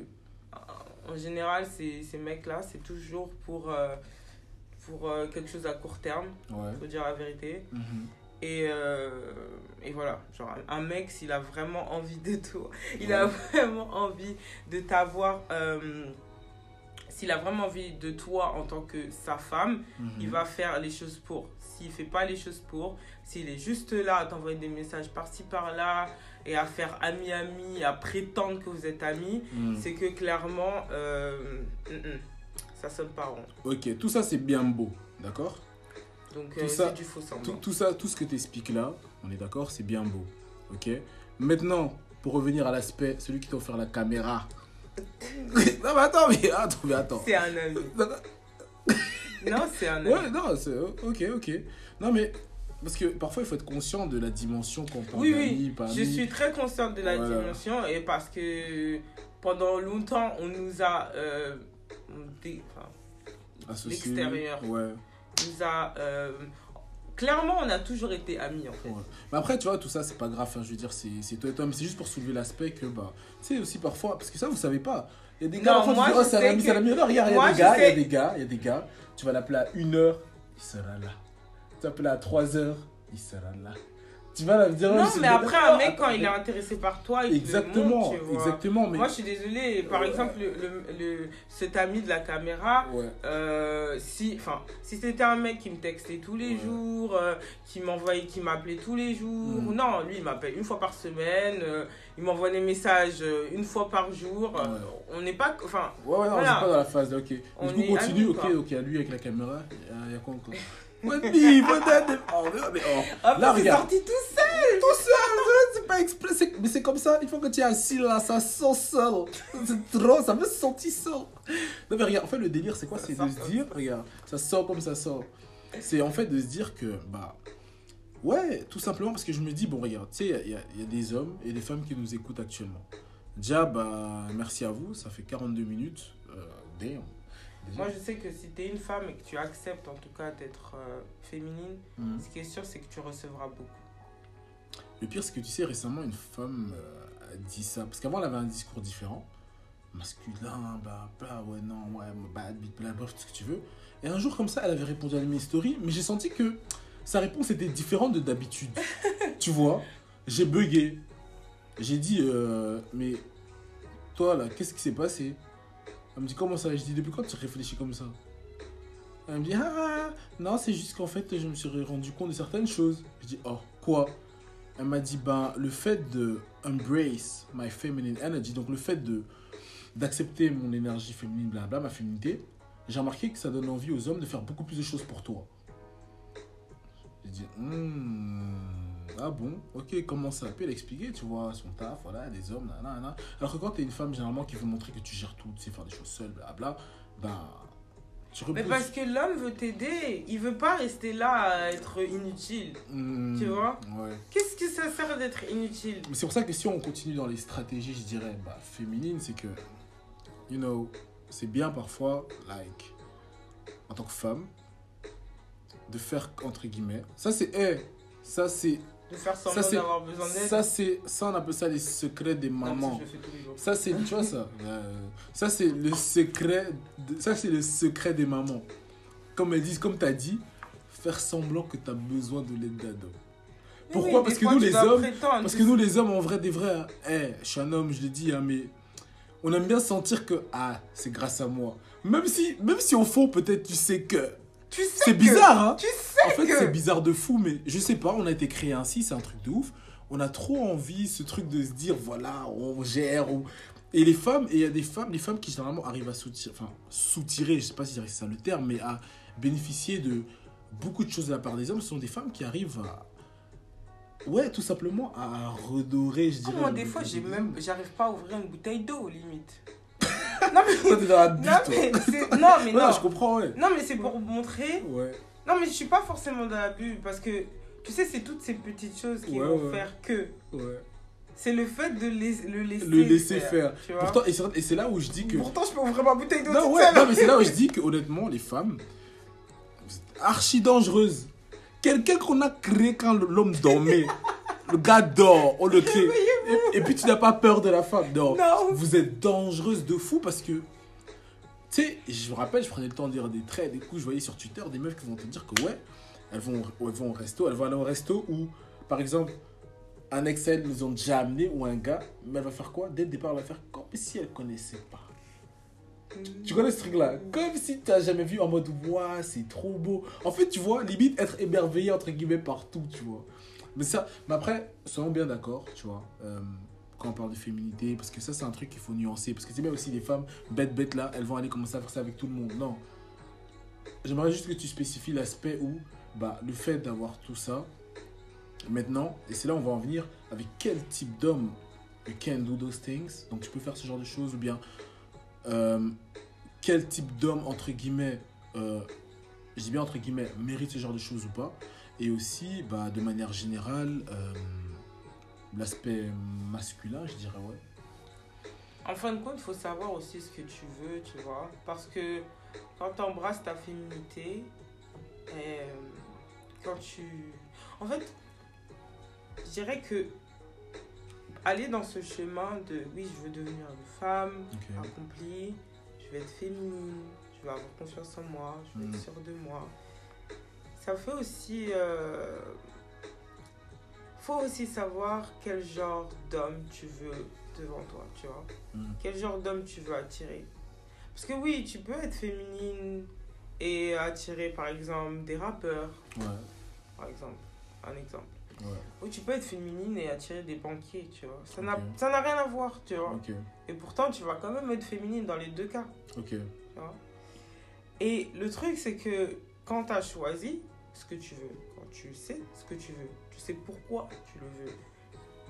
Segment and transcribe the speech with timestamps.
[1.07, 3.95] en général, ces, ces mecs-là, c'est toujours pour, euh,
[4.85, 6.71] pour quelque chose à court terme, Ouais.
[6.79, 7.63] faut dire la vérité.
[7.71, 8.07] Mhm.
[8.41, 9.09] Et, euh,
[9.83, 12.69] et voilà, genre un mec, s'il a vraiment envie de toi,
[12.99, 14.35] il a vraiment envie
[14.71, 16.05] de t'avoir, euh,
[17.09, 20.09] s'il a vraiment envie de toi en tant que sa femme, Mhm.
[20.21, 21.49] il va faire les choses pour.
[21.59, 25.43] S'il fait pas les choses pour, s'il est juste là à t'envoyer des messages par-ci
[25.43, 26.07] par-là
[26.45, 29.75] et à faire ami-ami, à prétendre que vous êtes amis, Mhm.
[29.77, 32.19] c'est que clairement, euh, mm,
[32.81, 33.45] ça sonne pas rond.
[33.65, 35.57] Ok, tout ça c'est bien beau, d'accord?
[36.33, 38.93] Donc Tout euh, ça- du faux tout, tout ça, tout ce que tu expliques là,
[39.23, 40.23] on est d'accord, c'est bien beau,
[40.73, 40.89] ok?
[41.39, 44.47] Maintenant, pour revenir à l'aspect, celui qui t'a offert la caméra.
[44.97, 45.53] non
[45.95, 47.21] mais attends, mais attends, mais attends.
[47.25, 47.77] C'est un ami.
[49.49, 50.09] Non, c'est un ami.
[50.09, 51.51] Ouais, non, c'est ok, ok.
[52.01, 52.31] Non mais
[52.83, 56.03] parce que parfois il faut être conscient de la dimension qu'on parle Oui, oui, je
[56.03, 57.39] suis très consciente de la Voilà.
[57.41, 58.97] dimension et parce que
[59.41, 61.09] pendant longtemps, on nous a.
[61.15, 61.55] euh,
[62.09, 64.63] enfin, l'extérieur.
[64.65, 64.89] Ouais.
[65.47, 65.93] Nous a.
[65.97, 66.31] euh,
[67.15, 68.89] clairement, on a toujours été amis en fait.
[68.89, 69.01] Ouais.
[69.31, 70.49] Mais après, tu vois, tout ça, c'est pas grave.
[70.55, 71.65] hein, je veux dire, c'est toi et toi.
[71.65, 74.47] Mais c'est juste pour soulever l'aspect que, bah, tu sais, aussi parfois, parce que ça,
[74.47, 75.09] vous savez pas.
[75.41, 76.57] Il y a des gars, Non, moi, tu dis, je oh, c'est un sais ami,
[76.57, 76.89] que- c'est un ami.
[76.95, 78.47] Non, regarde, il y a des gars, il y a des gars, il y a
[78.47, 78.87] des gars.
[79.15, 80.19] Tu vas l'appeler à 1 heure,
[80.57, 81.09] il sera là.
[81.79, 82.77] Tu vas l'appeler à 3 heures,
[83.13, 83.71] il sera là.
[84.35, 87.21] Tu vas la dire, Non, mais après, un mec, quand il est intéressé par toi,
[87.25, 88.33] il te le Exactement, montre, tu vois.
[88.35, 88.87] exactement.
[88.87, 88.97] Mais...
[88.99, 89.83] Moi, je suis désolée.
[89.83, 90.07] Par Ouais.
[90.09, 93.05] exemple, le, le, le- cet ami de la caméra, Ouais.
[93.25, 96.59] euh, si, enfin, si c'était un mec qui me textait tous les Ouais.
[96.63, 99.73] jours, euh, qui m'envoyait, qui m'appelait tous les jours, Mm.
[99.73, 101.83] non, lui, il m'appelle une fois par semaine, euh,
[102.17, 104.53] il m'envoie des messages une fois par jour.
[105.13, 106.53] On n'est pas, enfin, Ouais, ouais, non, Voilà.
[106.59, 107.13] c'est pas dans la phase.
[107.13, 107.33] Ok.
[107.59, 108.21] On du coup, continue.
[108.23, 109.59] amis, ok, ok, à lui avec la caméra.
[110.07, 110.53] Il y a quoi encore?
[111.03, 112.23] Ouais, bim, peut-être.
[112.35, 113.01] Oh, mais, mais, oh.
[113.23, 114.79] après, Là, c'est sorti tout seul.
[114.79, 117.97] Tout seul, c'est pas exprès, mais c'est comme ça, une fois que tu es assis
[117.99, 119.25] là, ça sent seul.
[119.65, 121.13] C'est trop, ça me sentir seul.
[121.89, 122.99] Non mais regarde, en fait le délire c'est quoi?
[122.99, 125.23] C'est de se dire, regarde, ça sort comme ça sort.
[125.79, 127.35] C'est en fait de se dire que, bah,
[128.23, 130.57] ouais, tout simplement parce que je me dis, bon regarde, tu sais, il y il
[130.57, 132.85] y, il y a des hommes et des femmes qui nous écoutent actuellement.
[133.37, 136.13] Déjà, bah, merci à vous, ça fait 42 minutes.
[136.29, 136.43] Euh,
[136.79, 137.01] damn.
[137.75, 140.09] Moi, je sais que si tu es une femme et que tu acceptes en tout
[140.09, 142.19] cas d'être euh, féminine, Mhm.
[142.21, 143.63] ce qui est sûr, c'est que tu recevras beaucoup.
[145.01, 147.85] Le pire, c'est que tu sais, récemment, une femme euh, a dit ça.
[147.85, 149.25] Parce qu'avant, elle avait un discours différent.
[149.93, 152.05] Masculin, bah, bla, ouais, non, ouais,
[152.53, 153.59] bit, bla, bref, tout ce que tu veux.
[154.03, 156.57] Et un jour, comme ça, elle avait répondu à mes stories, mais j'ai senti que
[157.05, 158.69] sa réponse était différente de d'habitude.
[159.39, 159.81] tu vois?
[160.27, 160.99] J'ai bugué.
[161.79, 163.13] J'ai dit, euh, mais
[164.15, 165.33] toi, là, qu'est-ce qui s'est passé?
[166.19, 166.75] Elle me dit, comment ça?
[166.75, 168.03] Je dis, depuis quand tu réfléchis comme ça?
[169.29, 172.27] Elle me dit, ah, ah, non, c'est juste qu'en fait, je me suis rendu compte
[172.27, 173.05] de certaines choses.
[173.21, 174.05] Je dis, oh, quoi?
[174.77, 179.23] Elle m'a dit ben le fait de embrace my feminine energy donc le fait de
[179.97, 182.41] d'accepter mon énergie féminine blabla ma féminité
[182.87, 185.21] j'ai remarqué que ça donne envie aux hommes de faire beaucoup plus de choses pour
[185.21, 185.45] toi.
[187.23, 188.55] J'ai dit Hmm,
[189.21, 189.53] ah bon?
[189.73, 193.15] Ok comment ça a expliqué tu vois son taf voilà des hommes nanana.
[193.39, 195.63] alors que quand t'es une femme généralement qui veut montrer que tu gères tout tu
[195.63, 196.77] sais faire des choses seule blabla
[197.21, 197.37] ben
[198.31, 201.31] tu Mais reposes- parce que l'homme veut t'aider, il veut pas rester là
[201.65, 202.73] à être inutile.
[202.87, 203.79] Hmm, tu vois?
[203.97, 204.15] ouais.
[204.29, 206.03] Qu'est-ce que ça sert d'être inutile?
[206.07, 209.19] Mais c'est pour ça que si on continue dans les stratégies, je dirais, bah, féminines,
[209.19, 209.47] c'est que,
[210.51, 210.87] you know,
[211.31, 212.93] c'est bien parfois, like,
[213.89, 214.45] en tant que femme,
[215.91, 217.79] de faire, entre guillemets, ça c'est, eh,
[218.21, 218.79] ça c'est,
[219.11, 221.79] De faire Ça, semblant c'est- d'avoir besoin d'aide ça c'est, ça on appelle ça les
[221.79, 223.01] secrets des mamans.
[223.55, 224.81] Ça c'est, tu vois ça, euh,
[225.33, 228.61] ça c'est le secret, de- ça c'est le secret des mamans.
[229.35, 230.37] Comme elles disent, comme tu as dit,
[230.89, 233.11] faire semblant que tu as besoin de l'aide d'un homme.
[233.91, 234.19] Pourquoi?
[234.19, 235.41] Oui, Parce que nous, les hommes, prétendre.
[235.41, 237.91] Parce que nous, les hommes, en vrai, des vrais, hein, eh, je suis un homme,
[237.91, 238.65] je le dis, hein, mais
[239.43, 241.75] on aime bien sentir que, ah, c'est grâce à moi.
[242.03, 244.29] Même si, même si au fond, peut-être, tu sais que.
[244.69, 246.57] Tu sais C'est bizarre, hein Tu sais En fait, que...
[246.57, 249.19] c'est bizarre de fou, mais je sais pas, on a été créé ainsi, c'est un
[249.19, 249.71] truc de ouf.
[250.11, 253.31] On a trop envie, ce truc de se dire, voilà, on gère.
[253.31, 253.43] on-
[253.93, 256.13] Et les femmes, et il y a des femmes, les femmes qui généralement arrivent à
[256.13, 258.99] soutirer, enfin, soutirer, je sais pas si c'est ça le terme, mais à
[259.39, 260.23] bénéficier de
[260.81, 263.05] beaucoup de choses de la part des hommes, ce sont des femmes qui arrivent à.
[264.27, 266.59] Ouais, tout simplement à redorer, je dirais.
[266.59, 267.53] moi, le- des fois, j'ai même...
[267.57, 269.61] J'arrive pas à ouvrir une bouteille d'eau, limite.
[270.53, 270.75] Non, mais...
[270.75, 272.37] Toi, t'es dans la bite, Non, mais c'est...
[272.37, 273.53] Non, mais Ouais, je comprends, ouais.
[273.57, 274.83] Non, mais c'est pour montrer...
[274.89, 275.11] Ouais.
[275.47, 277.29] Non, mais je suis pas forcément dans la bulle, parce que...
[277.83, 279.71] Tu sais, c'est toutes ces petites choses qui Ouais, vont ouais.
[279.71, 280.27] faire que...
[280.53, 280.79] Ouais.
[281.35, 283.73] C'est le fait de lais- le laisser, Le laisser faire.
[283.99, 285.37] Pourtant, et c'est et c'est là où je dis que.
[285.37, 287.51] Pourtant, je peux ouvrir ma bouteille d'eau Non, ouais, non, mais c'est là où je
[287.51, 288.77] dis que honnêtement, les femmes,
[290.21, 291.27] archi dangereuses.
[291.81, 294.05] Quelqu'un qu'on a créé quand l'homme dormait?
[294.71, 296.09] Le gars dort, on le crée.
[296.49, 298.05] Et, et puis tu n'as pas peur de la femme.
[298.13, 298.35] Non.
[298.35, 298.73] Non.
[298.73, 300.61] Vous êtes dangereuse de fou parce que.
[301.71, 303.99] Tu sais, je me rappelle, je prenais le temps de dire des traits, des coups,
[303.99, 305.77] je voyais sur Twitter des meufs qui vont te dire que ouais,
[306.31, 308.47] elles vont, elles vont au resto, elles vont aller au resto où,
[308.87, 309.33] par exemple,
[310.11, 312.89] un ex elles nous ont déjà amené ou un gars, mais elle va faire quoi?
[312.89, 314.99] Dès le départ, elle va faire comme si elle connaissait pas.
[316.43, 317.19] Tu connais ce truc-là?
[317.31, 320.03] Comme si tu n'as jamais vu en mode Waouh, c'est trop beau.
[320.25, 323.23] En fait, tu vois, limite être émerveillé entre guillemets partout, tu vois.
[323.75, 326.39] Mais ça, mais après, soyons bien d'accord, tu vois, euh,
[326.97, 329.33] quand on parle de féminité, parce que ça, c'est un truc qu'il faut nuancer.
[329.33, 331.81] Parce que c'est bien aussi les femmes bêtes, bêtes là, elles vont aller commencer à
[331.81, 332.53] faire ça avec tout le monde.
[332.57, 332.75] Non.
[334.03, 335.79] J'aimerais juste que tu spécifies l'aspect où,
[336.15, 337.65] bah, le fait d'avoir tout ça,
[338.69, 341.51] maintenant, et c'est là où on va en venir, avec quel type d'homme
[342.07, 343.25] you can do those things?
[343.29, 344.59] Donc, tu peux faire ce genre de choses, ou bien
[345.47, 345.89] euh,
[346.61, 348.19] quel type d'homme, entre guillemets,
[348.55, 348.81] euh,
[349.55, 351.53] je dis bien entre guillemets, mérite ce genre de choses ou pas?
[351.99, 354.33] Et aussi, bah, de manière générale, euh,
[355.57, 356.03] l'aspect
[356.49, 357.57] masculin, je dirais, ouais.
[358.85, 361.49] En fin de compte, il faut savoir aussi ce que tu veux, tu vois.
[361.65, 362.21] Parce que
[362.77, 364.43] quand tu embrasses ta féminité,
[365.33, 365.67] euh,
[366.63, 367.03] quand tu...
[367.79, 368.11] En fait,
[369.45, 370.05] je dirais que
[371.45, 374.43] aller dans ce chemin de oui, je veux devenir une femme
[374.77, 375.53] accomplie,
[376.03, 377.03] je vais être féminine,
[377.37, 378.93] je vais avoir confiance en moi, je vais Mm.
[378.93, 379.67] être sûre de moi.
[380.89, 381.67] Ça fait aussi...
[381.71, 382.39] euh,
[384.21, 387.25] faut aussi savoir quel genre d'homme tu veux
[387.59, 388.43] devant toi, tu vois.
[388.73, 388.91] Mm.
[388.99, 390.43] Quel genre d'homme tu veux attirer.
[391.13, 393.05] Parce que oui, tu peux être féminine
[393.59, 396.25] et attirer par exemple des rappeurs, Ouais,
[396.97, 397.37] par exemple.
[397.83, 398.23] Un exemple.
[398.61, 398.67] ouais,
[399.03, 401.41] Ou tu peux être féminine et attirer des banquiers, tu vois.
[401.45, 401.81] Ça n'a Ok.
[401.97, 403.11] ça n'a rien à voir, tu vois.
[403.11, 403.29] ok,
[403.67, 405.85] Et pourtant, tu vas quand même être féminine dans les deux cas.
[406.17, 406.25] ok.
[406.29, 406.39] tu
[406.75, 406.93] vois.
[407.99, 409.35] Et le truc, c'est que
[409.65, 410.61] quand tu as choisi
[410.93, 414.39] ce que tu veux, quand tu sais ce que tu veux, tu sais pourquoi tu
[414.39, 414.73] le veux,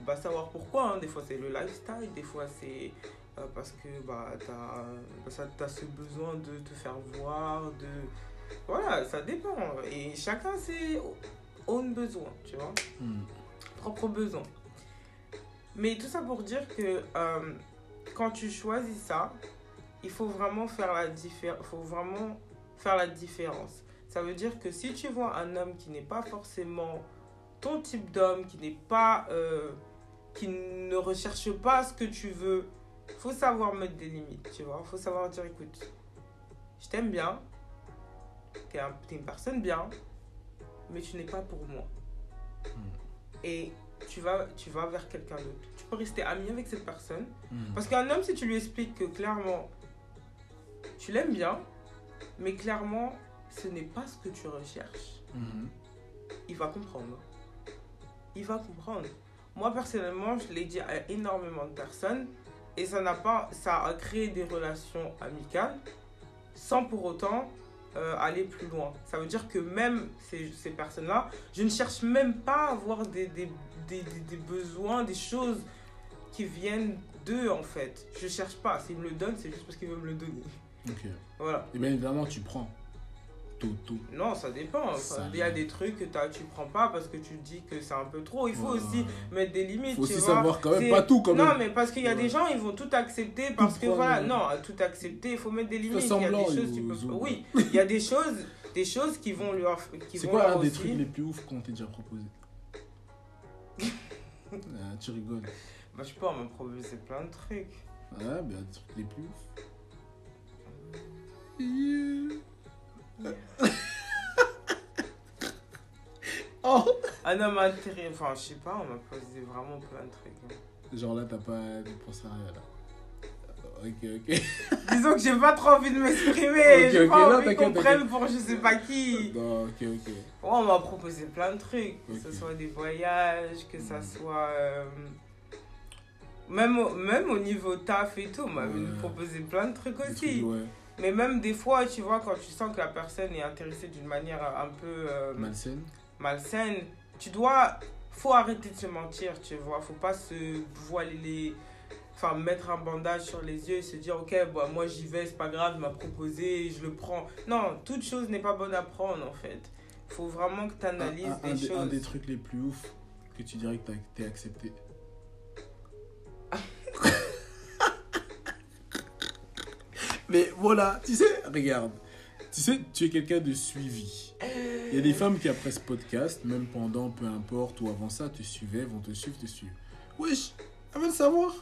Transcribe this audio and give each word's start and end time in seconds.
bah 0.06 0.16
savoir 0.16 0.50
pourquoi. 0.50 0.94
hein. 0.94 0.98
Des 1.00 1.08
fois, 1.08 1.24
c'est 1.28 1.38
le 1.38 1.50
lifestyle, 1.50 2.14
des 2.16 2.24
fois, 2.24 2.46
c'est 2.60 2.92
euh, 3.38 3.46
parce 3.54 3.72
que 3.72 3.88
bah, 4.06 4.28
tu 4.40 4.52
as, 5.64 5.68
ce 5.68 5.86
besoin 5.86 6.36
de 6.36 6.60
te 6.60 6.74
faire 6.74 6.98
voir, 7.18 7.64
de... 7.80 7.88
Voilà, 8.68 9.04
ça 9.06 9.22
dépend. 9.22 9.56
Et 9.92 10.16
chacun 10.16 10.58
ses 10.58 11.00
own 11.68 11.94
besoins, 11.94 12.32
tu 12.46 12.56
vois 12.56 12.74
Mm. 13.00 13.22
propres 13.78 14.08
besoins. 14.08 14.44
Mais 15.76 15.98
tout 15.98 16.08
ça 16.08 16.22
pour 16.22 16.44
dire 16.44 16.68
que 16.76 17.02
euh, 17.16 17.54
quand 18.16 18.32
tu 18.32 18.50
choisis 18.50 18.98
ça, 18.98 19.32
il 20.04 20.10
faut 20.10 20.26
vraiment 20.28 20.68
faire 20.68 20.94
la 20.94 21.08
différence. 21.08 21.66
faut 21.68 21.78
vraiment 21.78 22.38
faire 22.78 22.96
la 22.98 23.08
différence. 23.08 23.84
Ça 24.10 24.22
veut 24.24 24.34
dire 24.34 24.60
que 24.60 24.72
si 24.72 24.94
tu 24.94 25.08
vois 25.08 25.38
un 25.38 25.56
homme 25.56 25.76
qui 25.78 25.90
n'est 25.92 26.02
pas 26.02 26.22
forcément 26.24 27.02
ton 27.62 27.82
type 27.82 28.12
d'homme, 28.12 28.46
qui 28.46 28.58
n'est 28.58 28.78
pas, 28.88 29.28
euh, 29.30 29.72
qui 30.34 30.48
ne 30.48 30.96
recherche 30.96 31.52
pas 31.52 31.84
ce 31.84 31.94
que 31.94 32.06
tu 32.06 32.32
veux, 32.32 32.68
faut 33.20 33.32
savoir 33.32 33.74
mettre 33.74 33.96
des 33.96 34.10
limites, 34.10 34.50
tu 34.52 34.64
vois. 34.64 34.82
Faut 34.84 34.98
savoir 34.98 35.30
dire, 35.30 35.46
écoute, 35.46 35.92
je 36.82 36.88
t'aime 36.90 37.12
bien, 37.12 37.40
t'es 38.72 38.80
un- 38.80 38.96
une 39.12 39.24
personne 39.24 39.62
bien, 39.62 39.88
mais 40.90 41.02
tu 41.02 41.16
n'es 41.18 41.24
pas 41.24 41.42
pour 41.42 41.60
moi. 41.68 41.84
Et 43.44 43.72
tu 44.08 44.22
vas, 44.22 44.46
tu 44.58 44.70
vas 44.72 44.88
vers 44.88 45.08
quelqu'un 45.08 45.36
d'autre. 45.36 45.68
Tu 45.78 45.86
peux 45.86 45.96
rester 45.98 46.24
ami 46.24 46.50
avec 46.50 46.68
cette 46.68 46.86
personne. 46.86 47.26
Mm. 47.52 47.74
Parce 47.76 47.88
qu'un 47.88 48.10
homme, 48.10 48.24
si 48.24 48.34
tu 48.34 48.46
lui 48.46 48.56
expliques 48.56 48.96
que 48.96 49.04
clairement, 49.06 49.70
tu 50.98 51.12
l'aimes 51.12 51.34
bien, 51.34 51.60
mais 52.40 52.54
clairement, 52.56 53.14
ce 53.52 53.68
n'est 53.68 53.84
pas 53.84 54.06
ce 54.08 54.18
que 54.18 54.30
tu 54.34 54.48
recherches, 54.48 55.22
Mhm. 55.36 55.68
il 56.48 56.56
va 56.56 56.68
comprendre. 56.68 57.18
Il 58.36 58.46
va 58.46 58.58
comprendre. 58.58 59.08
Moi, 59.56 59.74
personnellement, 59.74 60.38
je 60.38 60.54
l'ai 60.54 60.66
dit 60.66 60.80
à 60.80 61.10
énormément 61.10 61.66
de 61.66 61.72
personnes, 61.72 62.28
et 62.78 62.86
ça 62.86 63.02
n'a 63.02 63.14
pas, 63.16 63.50
ça 63.52 63.84
a 63.86 63.94
créé 63.94 64.30
des 64.30 64.44
relations 64.44 65.12
amicales, 65.20 65.78
sans 66.56 66.86
pour 66.86 67.04
autant 67.06 67.50
euh, 67.98 68.16
aller 68.20 68.44
plus 68.44 68.68
loin. 68.68 68.94
Ça 69.06 69.18
veut 69.18 69.26
dire 69.26 69.48
que 69.48 69.58
même 69.58 70.10
ces, 70.30 70.52
ces 70.52 70.70
personnes-là, 70.70 71.30
je 71.54 71.64
ne 71.64 71.70
cherche 71.70 72.04
même 72.04 72.36
pas 72.36 72.68
à 72.68 72.72
avoir 72.74 73.02
des, 73.06 73.26
des, 73.28 73.50
des, 73.88 74.04
des- 74.04 74.20
des 74.30 74.36
besoins, 74.38 75.04
des 75.04 75.16
choses 75.16 75.60
qui 76.32 76.46
viennent 76.46 77.00
d'eux, 77.26 77.50
en 77.50 77.64
fait. 77.64 78.06
Je 78.22 78.28
cherche 78.28 78.56
pas. 78.58 78.80
S'ils 78.80 78.96
me 78.98 79.04
le 79.10 79.12
donnent, 79.16 79.36
c'est 79.38 79.50
juste 79.50 79.66
parce 79.66 79.76
qu'ils 79.76 79.90
veulent 79.90 80.00
me 80.02 80.06
le 80.10 80.14
donner. 80.14 80.44
Ok. 80.88 81.02
Voilà. 81.40 81.66
Et 81.74 81.80
bien 81.80 81.90
évidemment, 81.90 82.26
tu 82.28 82.42
prends. 82.42 82.70
Non, 84.14 84.36
ça 84.36 84.52
dépend. 84.52 84.96
Ça 84.96 85.28
il 85.34 85.40
y 85.40 85.42
a 85.42 85.52
des 85.52 85.68
trucs 85.68 85.98
que 85.98 86.04
tu 86.32 86.44
prends 86.54 86.68
pas 86.68 86.88
parce 86.90 87.08
que 87.08 87.18
tu 87.18 87.34
dis 87.44 87.62
que 87.70 87.82
c'est 87.82 87.94
un 87.94 88.06
peu 88.06 88.24
trop. 88.24 88.48
Il 88.48 88.56
faut 88.56 88.74
Ouais. 88.74 88.80
aussi 88.80 89.06
mettre 89.32 89.52
des 89.52 89.66
limites. 89.66 89.96
Faut 89.96 90.06
tu 90.08 90.14
aussi 90.14 90.22
vois. 90.26 90.36
savoir 90.36 90.62
quand 90.62 90.80
même, 90.80 90.90
pas 90.90 91.02
tout 91.04 91.22
quand 91.22 91.34
non, 91.36 91.46
même. 91.46 91.58
mais 91.60 91.70
parce 91.70 91.92
qu'il 91.92 92.04
y 92.04 92.08
a 92.08 92.16
Ouais. 92.16 92.22
des 92.22 92.30
gens, 92.30 92.48
ils 92.48 92.58
vont 92.60 92.74
tout 92.74 92.90
accepter 92.92 93.52
parce 93.58 93.78
que 93.78 93.88
voilà, 93.88 94.22
ouais. 94.22 94.28
non, 94.28 94.40
tout 94.64 94.76
accepter, 94.80 95.32
il 95.34 95.38
faut 95.38 95.52
mettre 95.52 95.70
des 95.70 95.80
limites. 95.80 96.04
Il 96.04 96.10
y 96.10 96.26
a 96.26 96.30
des 96.32 96.46
choses, 96.46 96.74
tu 96.74 96.82
peux... 96.84 96.94
ou- 96.94 97.20
Oui, 97.24 97.46
il 97.56 97.74
y 97.74 97.80
a 97.80 97.86
des 97.86 98.00
choses, 98.00 98.46
des 98.74 98.86
choses 98.86 99.18
qui 99.18 99.34
vont 99.34 99.52
leur, 99.52 99.78
qui 100.10 100.18
C'est 100.20 100.28
quoi 100.28 100.48
leur 100.48 100.58
un 100.58 100.62
des 100.62 100.72
trucs 100.72 100.96
les 100.98 101.06
plus 101.06 101.24
ouf 101.24 101.46
qu'on 101.46 101.62
t'ait 101.62 101.72
déjà 101.72 101.86
proposé? 101.86 102.24
Ah, 104.52 104.96
Tu 105.00 105.12
rigoles. 105.12 105.44
Bah, 105.96 106.04
je 106.04 106.14
peux 106.14 106.26
on 106.26 106.34
m'a 106.34 106.46
proposé 106.50 106.98
plein 107.06 107.24
de 107.24 107.30
trucs. 107.32 107.68
Ah, 108.14 108.42
ben 108.42 108.48
des 108.48 108.72
trucs 108.72 108.98
les 108.98 109.04
plus 109.04 109.24
ouf. 109.24 109.44
Oh 116.64 116.86
Un 117.24 117.40
homme 117.40 117.58
intérêt, 117.58 118.10
enfin, 118.12 118.34
je 118.36 118.40
sais 118.40 118.56
pas, 118.56 118.76
on 118.82 118.86
m'a 118.94 119.00
posé 119.10 119.40
vraiment 119.48 119.80
plein 119.80 120.04
de 120.04 120.12
trucs. 120.12 120.34
hein. 120.52 120.54
Genre 120.94 121.16
là, 121.16 121.24
t'as 121.30 121.38
pas 121.38 121.60
pensé 122.06 122.24
à 122.26 122.34
rien 122.34 122.52
là. 122.54 122.62
Ok, 123.82 124.04
ok. 124.04 124.42
Disons 124.92 125.14
que 125.14 125.20
j'ai 125.20 125.36
pas 125.40 125.54
trop 125.54 125.70
envie 125.70 125.92
de 125.92 126.00
m'exprimer. 126.00 126.50
Ok, 126.88 126.92
j'ai 126.92 127.04
ok, 127.06 127.10
pas 127.10 127.30
non, 127.30 127.38
envie 127.38 127.56
qu'on 127.56 127.72
prenne 127.72 128.08
pour 128.08 128.28
je 128.28 128.38
sais 128.38 128.58
pas 128.58 128.76
qui. 128.76 129.32
Non, 129.34 129.64
ok, 129.64 129.72
ok. 129.82 130.08
Ouais, 130.08 130.14
on 130.44 130.64
m'a 130.66 130.80
proposé 130.80 131.26
plein 131.28 131.54
de 131.54 131.60
trucs. 131.60 132.06
Que 132.06 132.18
ce 132.18 132.30
soit 132.32 132.54
des 132.56 132.68
voyages, 132.68 133.66
que 133.72 133.80
ça 133.80 134.02
soit. 134.02 134.50
euh, 134.50 134.84
Même, 136.50 136.78
au, 136.78 136.90
même 136.90 137.30
au 137.32 137.40
niveau 137.40 137.78
taf 137.78 138.18
et 138.18 138.30
tout, 138.32 138.42
on 138.44 138.50
m'a 138.50 138.66
Ouais. 138.66 138.98
proposé 139.00 139.40
plein 139.40 139.68
de 139.68 139.76
trucs 139.76 139.98
aussi. 140.02 140.40
trucs, 140.42 140.52
ouais. 140.52 140.66
Mais 141.00 141.12
même 141.12 141.40
des 141.40 141.54
fois, 141.54 141.86
tu 141.86 142.02
vois, 142.02 142.20
quand 142.20 142.36
tu 142.36 142.52
sens 142.52 142.72
que 142.74 142.78
la 142.82 142.88
personne 142.88 143.34
est 143.34 143.42
intéressée 143.44 143.88
d'une 143.88 144.06
manière 144.08 144.42
un 144.58 144.68
peu 144.68 145.08
euh, 145.10 145.34
Malsaine. 145.36 145.82
malsaine, 146.20 146.76
tu 147.20 147.30
dois. 147.30 147.80
Faut 148.12 148.34
arrêter 148.34 148.70
de 148.70 148.76
se 148.76 148.88
mentir, 148.88 149.40
tu 149.42 149.56
vois. 149.56 149.80
Faut 149.82 149.94
pas 149.94 150.14
se 150.14 150.62
voiler 150.88 151.14
les. 151.18 151.56
Enfin, 152.16 152.34
mettre 152.38 152.70
un 152.70 152.78
bandage 152.78 153.22
sur 153.22 153.42
les 153.42 153.70
yeux 153.70 153.78
et 153.78 153.82
se 153.82 153.96
dire, 153.96 154.18
ok, 154.20 154.36
bah, 154.54 154.68
moi 154.74 154.88
j'y 154.88 155.08
vais, 155.08 155.26
c'est 155.26 155.38
pas 155.38 155.48
grave, 155.48 155.76
il 155.76 155.80
m'a 155.80 155.90
proposé, 155.90 156.70
je 156.70 156.82
le 156.84 156.92
prends. 156.94 157.28
Non, 157.48 157.80
toute 157.86 158.04
chose 158.04 158.28
n'est 158.28 158.40
pas 158.42 158.52
bonne 158.54 158.74
à 158.74 158.82
prendre 158.82 159.26
en 159.26 159.32
fait. 159.34 159.62
Faut 160.10 160.28
vraiment 160.28 160.68
que 160.68 160.74
tu 160.74 160.86
analyses 160.86 161.28
un- 161.28 161.40
un 161.50 161.54
des 161.54 161.62
des, 161.62 161.68
choses. 161.68 161.78
un 161.78 161.86
des 161.86 162.02
trucs 162.02 162.28
les 162.28 162.36
plus 162.36 162.60
ouf 162.60 162.94
que 163.38 163.44
tu 163.44 163.56
dirais 163.56 163.78
que 163.78 163.94
t'es 164.16 164.26
accepté. 164.26 164.74
Mais 170.30 170.52
voilà, 170.58 171.02
tu 171.04 171.16
sais, 171.16 171.42
regarde. 171.46 171.92
Tu 172.52 172.62
sais, 172.62 172.80
tu 172.94 173.06
es 173.06 173.10
quelqu'un 173.10 173.40
de 173.40 173.54
suivi. 173.54 174.34
Il 174.92 174.96
y 174.96 175.00
a 175.00 175.02
des 175.02 175.14
femmes 175.14 175.38
qui, 175.38 175.50
après 175.50 175.72
ce 175.72 175.80
podcast, 175.80 176.44
même 176.46 176.66
pendant, 176.68 177.10
peu 177.10 177.26
importe, 177.26 177.80
ou 177.82 177.90
avant 177.90 178.10
ça, 178.10 178.30
te 178.30 178.42
suivaient, 178.42 178.86
vont 178.86 179.00
te 179.00 179.12
suivre, 179.12 179.38
te 179.40 179.46
suivre. 179.46 179.74
Wesh, 180.18 180.54
elles 180.96 181.02
veulent 181.02 181.12
savoir. 181.12 181.54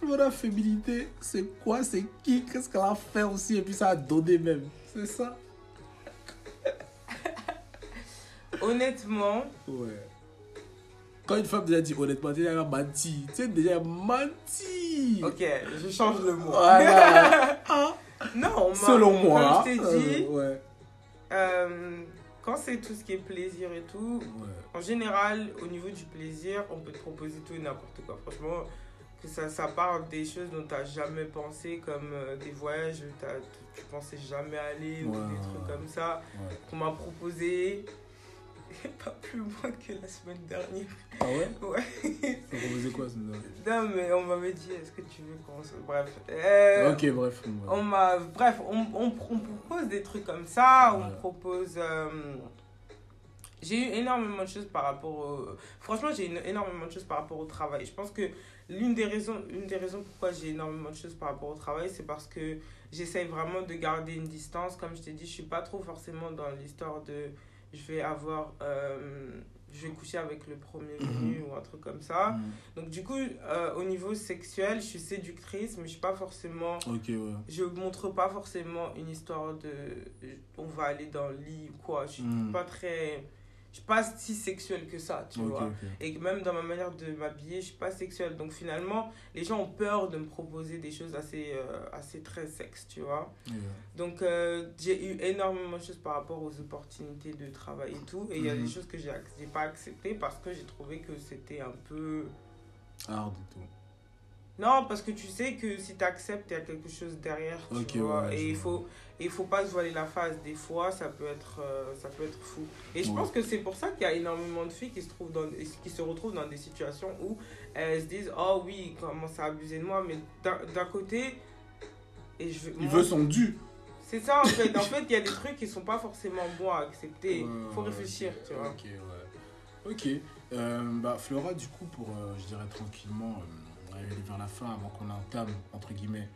Flora 0.00 0.30
Féminité, 0.30 1.08
c'est 1.20 1.44
quoi, 1.62 1.82
c'est 1.82 2.04
qui, 2.22 2.44
qu'est-ce 2.44 2.68
qu'elle 2.68 2.82
a 2.82 2.94
fait 2.94 3.22
aussi, 3.22 3.56
et 3.56 3.62
puis 3.62 3.74
ça 3.74 3.88
a 3.88 3.96
donné 3.96 4.38
même. 4.38 4.68
C'est 4.94 5.06
ça 5.06 5.36
Honnêtement, 8.60 9.44
Ouais. 9.68 9.98
Quand 11.26 11.36
une 11.36 11.44
femme 11.44 11.64
déjà 11.64 11.80
dit 11.80 11.94
honnêtement, 11.98 12.30
déjà 12.32 12.52
elle 12.52 12.58
a 12.58 12.64
menti. 12.64 13.24
Tu 13.28 13.34
sais, 13.34 13.48
déjà 13.48 13.72
elle 13.72 13.76
a 13.78 13.80
menti. 13.80 15.20
ok, 15.24 15.44
je 15.82 15.90
change 15.90 16.20
le 16.22 16.34
mot. 16.34 16.50
Voilà. 16.52 17.58
Ah, 17.68 17.94
non, 18.36 18.74
Selon 18.74 19.12
moi. 19.12 19.62
Comme 19.64 19.72
je 19.74 19.78
t'ai 19.80 19.84
euh, 19.84 19.98
dit, 19.98 20.24
ouais. 20.30 20.60
euh, 21.32 22.02
quand 22.42 22.56
c'est 22.56 22.76
tout 22.76 22.94
ce 22.94 23.02
qui 23.04 23.14
est 23.14 23.18
plaisir 23.18 23.72
et 23.72 23.82
tout, 23.90 24.22
Ouais. 24.22 24.46
En 24.74 24.80
général, 24.82 25.48
au 25.62 25.66
niveau 25.66 25.88
du 25.88 26.04
plaisir, 26.04 26.64
on 26.70 26.78
peut 26.78 26.92
te 26.92 26.98
proposer 26.98 27.38
tout 27.46 27.54
et 27.54 27.58
n'importe 27.58 27.98
quoi. 28.06 28.18
Franchement, 28.22 28.64
que 29.22 29.26
ça, 29.26 29.48
ça 29.48 29.68
part 29.68 30.02
des 30.04 30.24
choses 30.24 30.50
dont 30.52 30.62
tu 30.68 30.74
n'as 30.74 30.84
jamais 30.84 31.24
pensé, 31.24 31.80
comme 31.84 32.10
euh, 32.12 32.36
des 32.36 32.50
voyages 32.50 33.00
où 33.00 33.24
tu 33.74 33.82
pensais 33.90 34.18
jamais 34.18 34.58
aller, 34.58 35.02
ou 35.04 35.12
des 35.12 35.40
trucs 35.40 35.66
comme 35.66 35.88
ça, 35.88 36.20
qu'on 36.68 36.76
m'a 36.76 36.90
proposé. 36.92 37.84
Pas 39.04 39.10
plus 39.22 39.38
loin 39.38 39.48
que 39.86 39.92
la 40.00 40.08
semaine 40.08 40.38
dernière. 40.48 40.86
Ah 41.20 41.24
ouais 41.26 41.48
Ouais. 41.68 41.82
Ça 42.50 42.56
proposait 42.56 42.90
quoi 42.90 43.06
nom 43.16 43.32
Non, 43.66 43.88
mais 43.94 44.12
on 44.12 44.22
m'avait 44.24 44.52
dit, 44.52 44.72
est-ce 44.72 44.92
que 44.92 45.02
tu 45.02 45.22
veux 45.22 45.36
qu'on 45.46 45.62
se. 45.62 45.74
Bref. 45.86 46.10
Euh, 46.30 46.92
Ok, 46.92 47.08
bref. 47.10 47.42
on 47.68 47.82
m'a. 47.82 48.18
Bref, 48.18 48.60
on, 48.68 48.86
on, 48.94 49.06
on 49.30 49.38
propose 49.38 49.88
des 49.88 50.02
trucs 50.02 50.24
comme 50.24 50.46
ça, 50.46 50.94
on 50.96 51.10
propose. 51.16 51.74
euh, 51.78 52.34
J'ai 53.62 53.78
eu 53.78 53.92
énormément 53.94 54.42
de 54.44 54.48
choses 54.48 54.66
par 54.66 54.84
rapport 54.84 55.16
au. 55.16 55.46
Franchement, 55.80 56.10
j'ai 56.14 56.30
eu 56.30 56.36
énormément 56.44 56.86
de 56.86 56.92
choses 56.92 57.04
par 57.04 57.18
rapport 57.18 57.38
au 57.38 57.46
travail. 57.46 57.86
Je 57.86 57.92
pense 57.92 58.10
que 58.10 58.28
l'une 58.68 58.94
des 58.94 59.06
raisons, 59.06 59.42
une 59.48 59.66
des 59.66 59.76
raisons 59.76 60.02
pourquoi 60.02 60.32
j'ai 60.32 60.50
énormément 60.50 60.90
de 60.90 60.96
choses 60.96 61.14
par 61.14 61.30
rapport 61.30 61.48
au 61.50 61.54
travail, 61.54 61.88
c'est 61.88 62.02
parce 62.06 62.26
que 62.26 62.58
j'essaye 62.92 63.26
vraiment 63.26 63.62
de 63.62 63.74
garder 63.74 64.14
une 64.14 64.26
distance. 64.28 64.76
Comme 64.76 64.94
je 64.96 65.02
t'ai 65.02 65.12
dit, 65.12 65.24
je 65.26 65.32
suis 65.32 65.42
pas 65.44 65.62
trop 65.62 65.80
forcément 65.80 66.30
dans 66.30 66.50
l'histoire 66.50 67.00
de. 67.02 67.30
Je 67.76 67.92
vais 67.92 68.00
avoir. 68.00 68.54
euh, 68.62 69.40
je 69.72 69.86
vais 69.88 69.92
coucher 69.92 70.16
avec 70.16 70.46
le 70.46 70.56
premier 70.56 70.96
venu 70.98 71.42
ou 71.46 71.54
un 71.54 71.60
truc 71.60 71.82
comme 71.82 72.00
ça. 72.00 72.30
Mm. 72.30 72.52
Donc, 72.80 72.88
du 72.90 73.02
coup, 73.02 73.18
euh, 73.18 73.74
au 73.74 73.82
niveau 73.84 74.14
sexuel, 74.14 74.80
je 74.80 74.86
suis 74.86 74.98
séductrice, 75.00 75.76
mais 75.76 75.84
je 75.84 75.90
suis 75.90 76.00
pas 76.00 76.14
forcément 76.14 76.78
Ok, 76.86 77.08
ouais. 77.08 77.32
je 77.48 77.62
montre 77.64 78.08
pas 78.08 78.30
forcément 78.30 78.94
une 78.94 79.10
histoire 79.10 79.52
de 79.54 79.68
on 80.56 80.64
va 80.66 80.84
aller 80.84 81.06
dans 81.06 81.28
le 81.28 81.36
lit 81.36 81.68
ou 81.68 81.76
quoi 81.82 82.06
je 82.06 82.12
suis 82.12 82.22
Mm. 82.22 82.52
pas 82.52 82.64
très 82.64 83.24
je 83.76 83.80
suis 83.82 83.86
pas 83.86 84.02
si 84.02 84.34
sexuelle 84.34 84.86
que 84.86 84.98
ça 84.98 85.28
tu 85.30 85.40
vois. 85.40 85.70
et 86.00 86.16
même 86.18 86.40
dans 86.40 86.54
ma 86.54 86.62
manière 86.62 86.90
de 86.92 87.12
m'habiller 87.12 87.60
je 87.60 87.66
suis 87.66 87.76
pas 87.76 87.90
sexuelle. 87.90 88.34
Donc 88.34 88.52
finalement 88.52 89.12
les 89.34 89.44
gens 89.44 89.60
ont 89.60 89.68
peur 89.68 90.08
de 90.08 90.16
me 90.16 90.24
proposer 90.24 90.78
des 90.78 90.90
choses 90.90 91.14
assez 91.14 91.52
euh, 91.52 91.84
assez 91.92 92.20
très 92.22 92.46
sexes 92.46 92.86
tu 92.88 93.02
vois. 93.02 93.30
Yeah. 93.46 93.56
donc 93.94 94.22
euh, 94.22 94.70
j'ai 94.78 95.04
eu 95.04 95.20
énormément 95.20 95.76
de 95.76 95.82
choses 95.82 95.98
par 95.98 96.14
rapport 96.14 96.42
aux 96.42 96.58
opportunités 96.58 97.34
de 97.34 97.50
travail 97.50 97.92
et 97.92 98.06
tout. 98.06 98.26
Et 98.30 98.38
il 98.38 98.46
y 98.46 98.50
a 98.50 98.56
des 98.56 98.66
choses 98.66 98.86
que 98.86 98.96
j'ai 98.96 99.12
pas 99.52 99.62
acceptées 99.62 100.14
parce 100.14 100.38
que 100.38 100.54
j'ai 100.54 100.64
trouvé 100.64 101.00
que 101.00 101.12
c'était 101.18 101.60
un 101.60 101.74
peu 101.86 102.24
Hard 103.08 103.34
et 103.34 103.54
tout. 103.54 103.60
Non, 104.58 104.86
parce 104.88 105.02
que 105.02 105.10
tu 105.10 105.26
sais 105.26 105.54
que 105.54 105.76
si 105.78 105.96
tu 105.96 106.04
acceptes, 106.04 106.50
il 106.50 106.54
y 106.54 106.56
a 106.56 106.60
quelque 106.62 106.88
chose 106.88 107.18
derrière, 107.20 107.58
tu 107.88 107.98
vois. 107.98 108.22
ouais, 108.26 108.38
et 108.40 108.48
il 108.50 108.56
faut, 108.56 108.86
il 109.20 109.28
faut 109.30 109.44
pas 109.44 109.66
se 109.66 109.70
voiler 109.72 109.90
la 109.90 110.06
face. 110.06 110.34
Des 110.42 110.54
fois, 110.54 110.90
ça 110.90 111.08
peut 111.08 111.26
être, 111.26 111.60
euh, 111.60 111.94
ça 112.00 112.08
peut 112.08 112.24
être 112.24 112.38
fou. 112.38 112.62
Et 112.94 113.02
je 113.04 113.10
Ouais. 113.10 113.16
pense 113.16 113.30
que 113.30 113.42
c'est 113.42 113.58
pour 113.58 113.76
ça 113.76 113.88
qu'il 113.88 114.02
y 114.02 114.06
a 114.06 114.12
énormément 114.14 114.64
de 114.64 114.70
filles 114.72 114.90
qui 114.90 115.02
se, 115.02 115.10
trouvent 115.10 115.30
dans, 115.32 115.46
qui 115.82 115.90
se 115.90 116.00
retrouvent 116.02 116.32
dans 116.34 116.46
des 116.48 116.56
situations 116.56 117.10
où 117.22 117.36
elles 117.74 118.00
se 118.00 118.06
disent 118.06 118.32
Oh 118.36 118.62
oui, 118.64 118.92
il 118.92 118.94
commence 118.94 119.38
à 119.38 119.44
abuser 119.46 119.78
de 119.78 119.84
moi. 119.84 120.02
Mais 120.06 120.16
d'un 120.42 120.84
côté, 120.86 121.38
et 122.40 122.50
je, 122.50 122.70
Il 122.70 122.86
moi, 122.86 122.94
veut 122.94 123.04
son 123.04 123.24
dû. 123.24 123.58
c'est 124.06 124.20
ça 124.20 124.40
en 124.42 124.44
fait. 124.46 124.74
En 124.76 124.80
fait, 124.80 125.02
il 125.08 125.12
y 125.12 125.16
a 125.16 125.20
des 125.20 125.24
trucs 125.30 125.56
qui 125.56 125.66
sont 125.66 125.82
pas 125.82 125.98
forcément 125.98 126.42
bons 126.58 126.70
à 126.72 126.78
accepter. 126.80 127.40
Il 127.40 127.44
Ouais, 127.44 127.74
faut 127.74 127.82
réfléchir, 127.82 128.32
tu 128.46 128.54
vois. 128.54 128.68
Ok, 128.70 128.84
ouais. 128.84 129.92
Ok. 129.92 130.08
Euh, 130.52 130.80
bah, 131.02 131.16
Flora, 131.18 131.52
du 131.54 131.66
coup, 131.68 131.84
pour, 131.86 132.08
euh, 132.10 132.34
je 132.38 132.46
dirais 132.46 132.64
tranquillement, 132.70 133.34
aller 133.98 134.22
vers 134.26 134.38
la 134.38 134.46
fin, 134.46 134.66
avant 134.66 134.88
qu'on 134.90 135.10
entame, 135.10 135.54
entre 135.72 135.92
guillemets, 135.92 136.28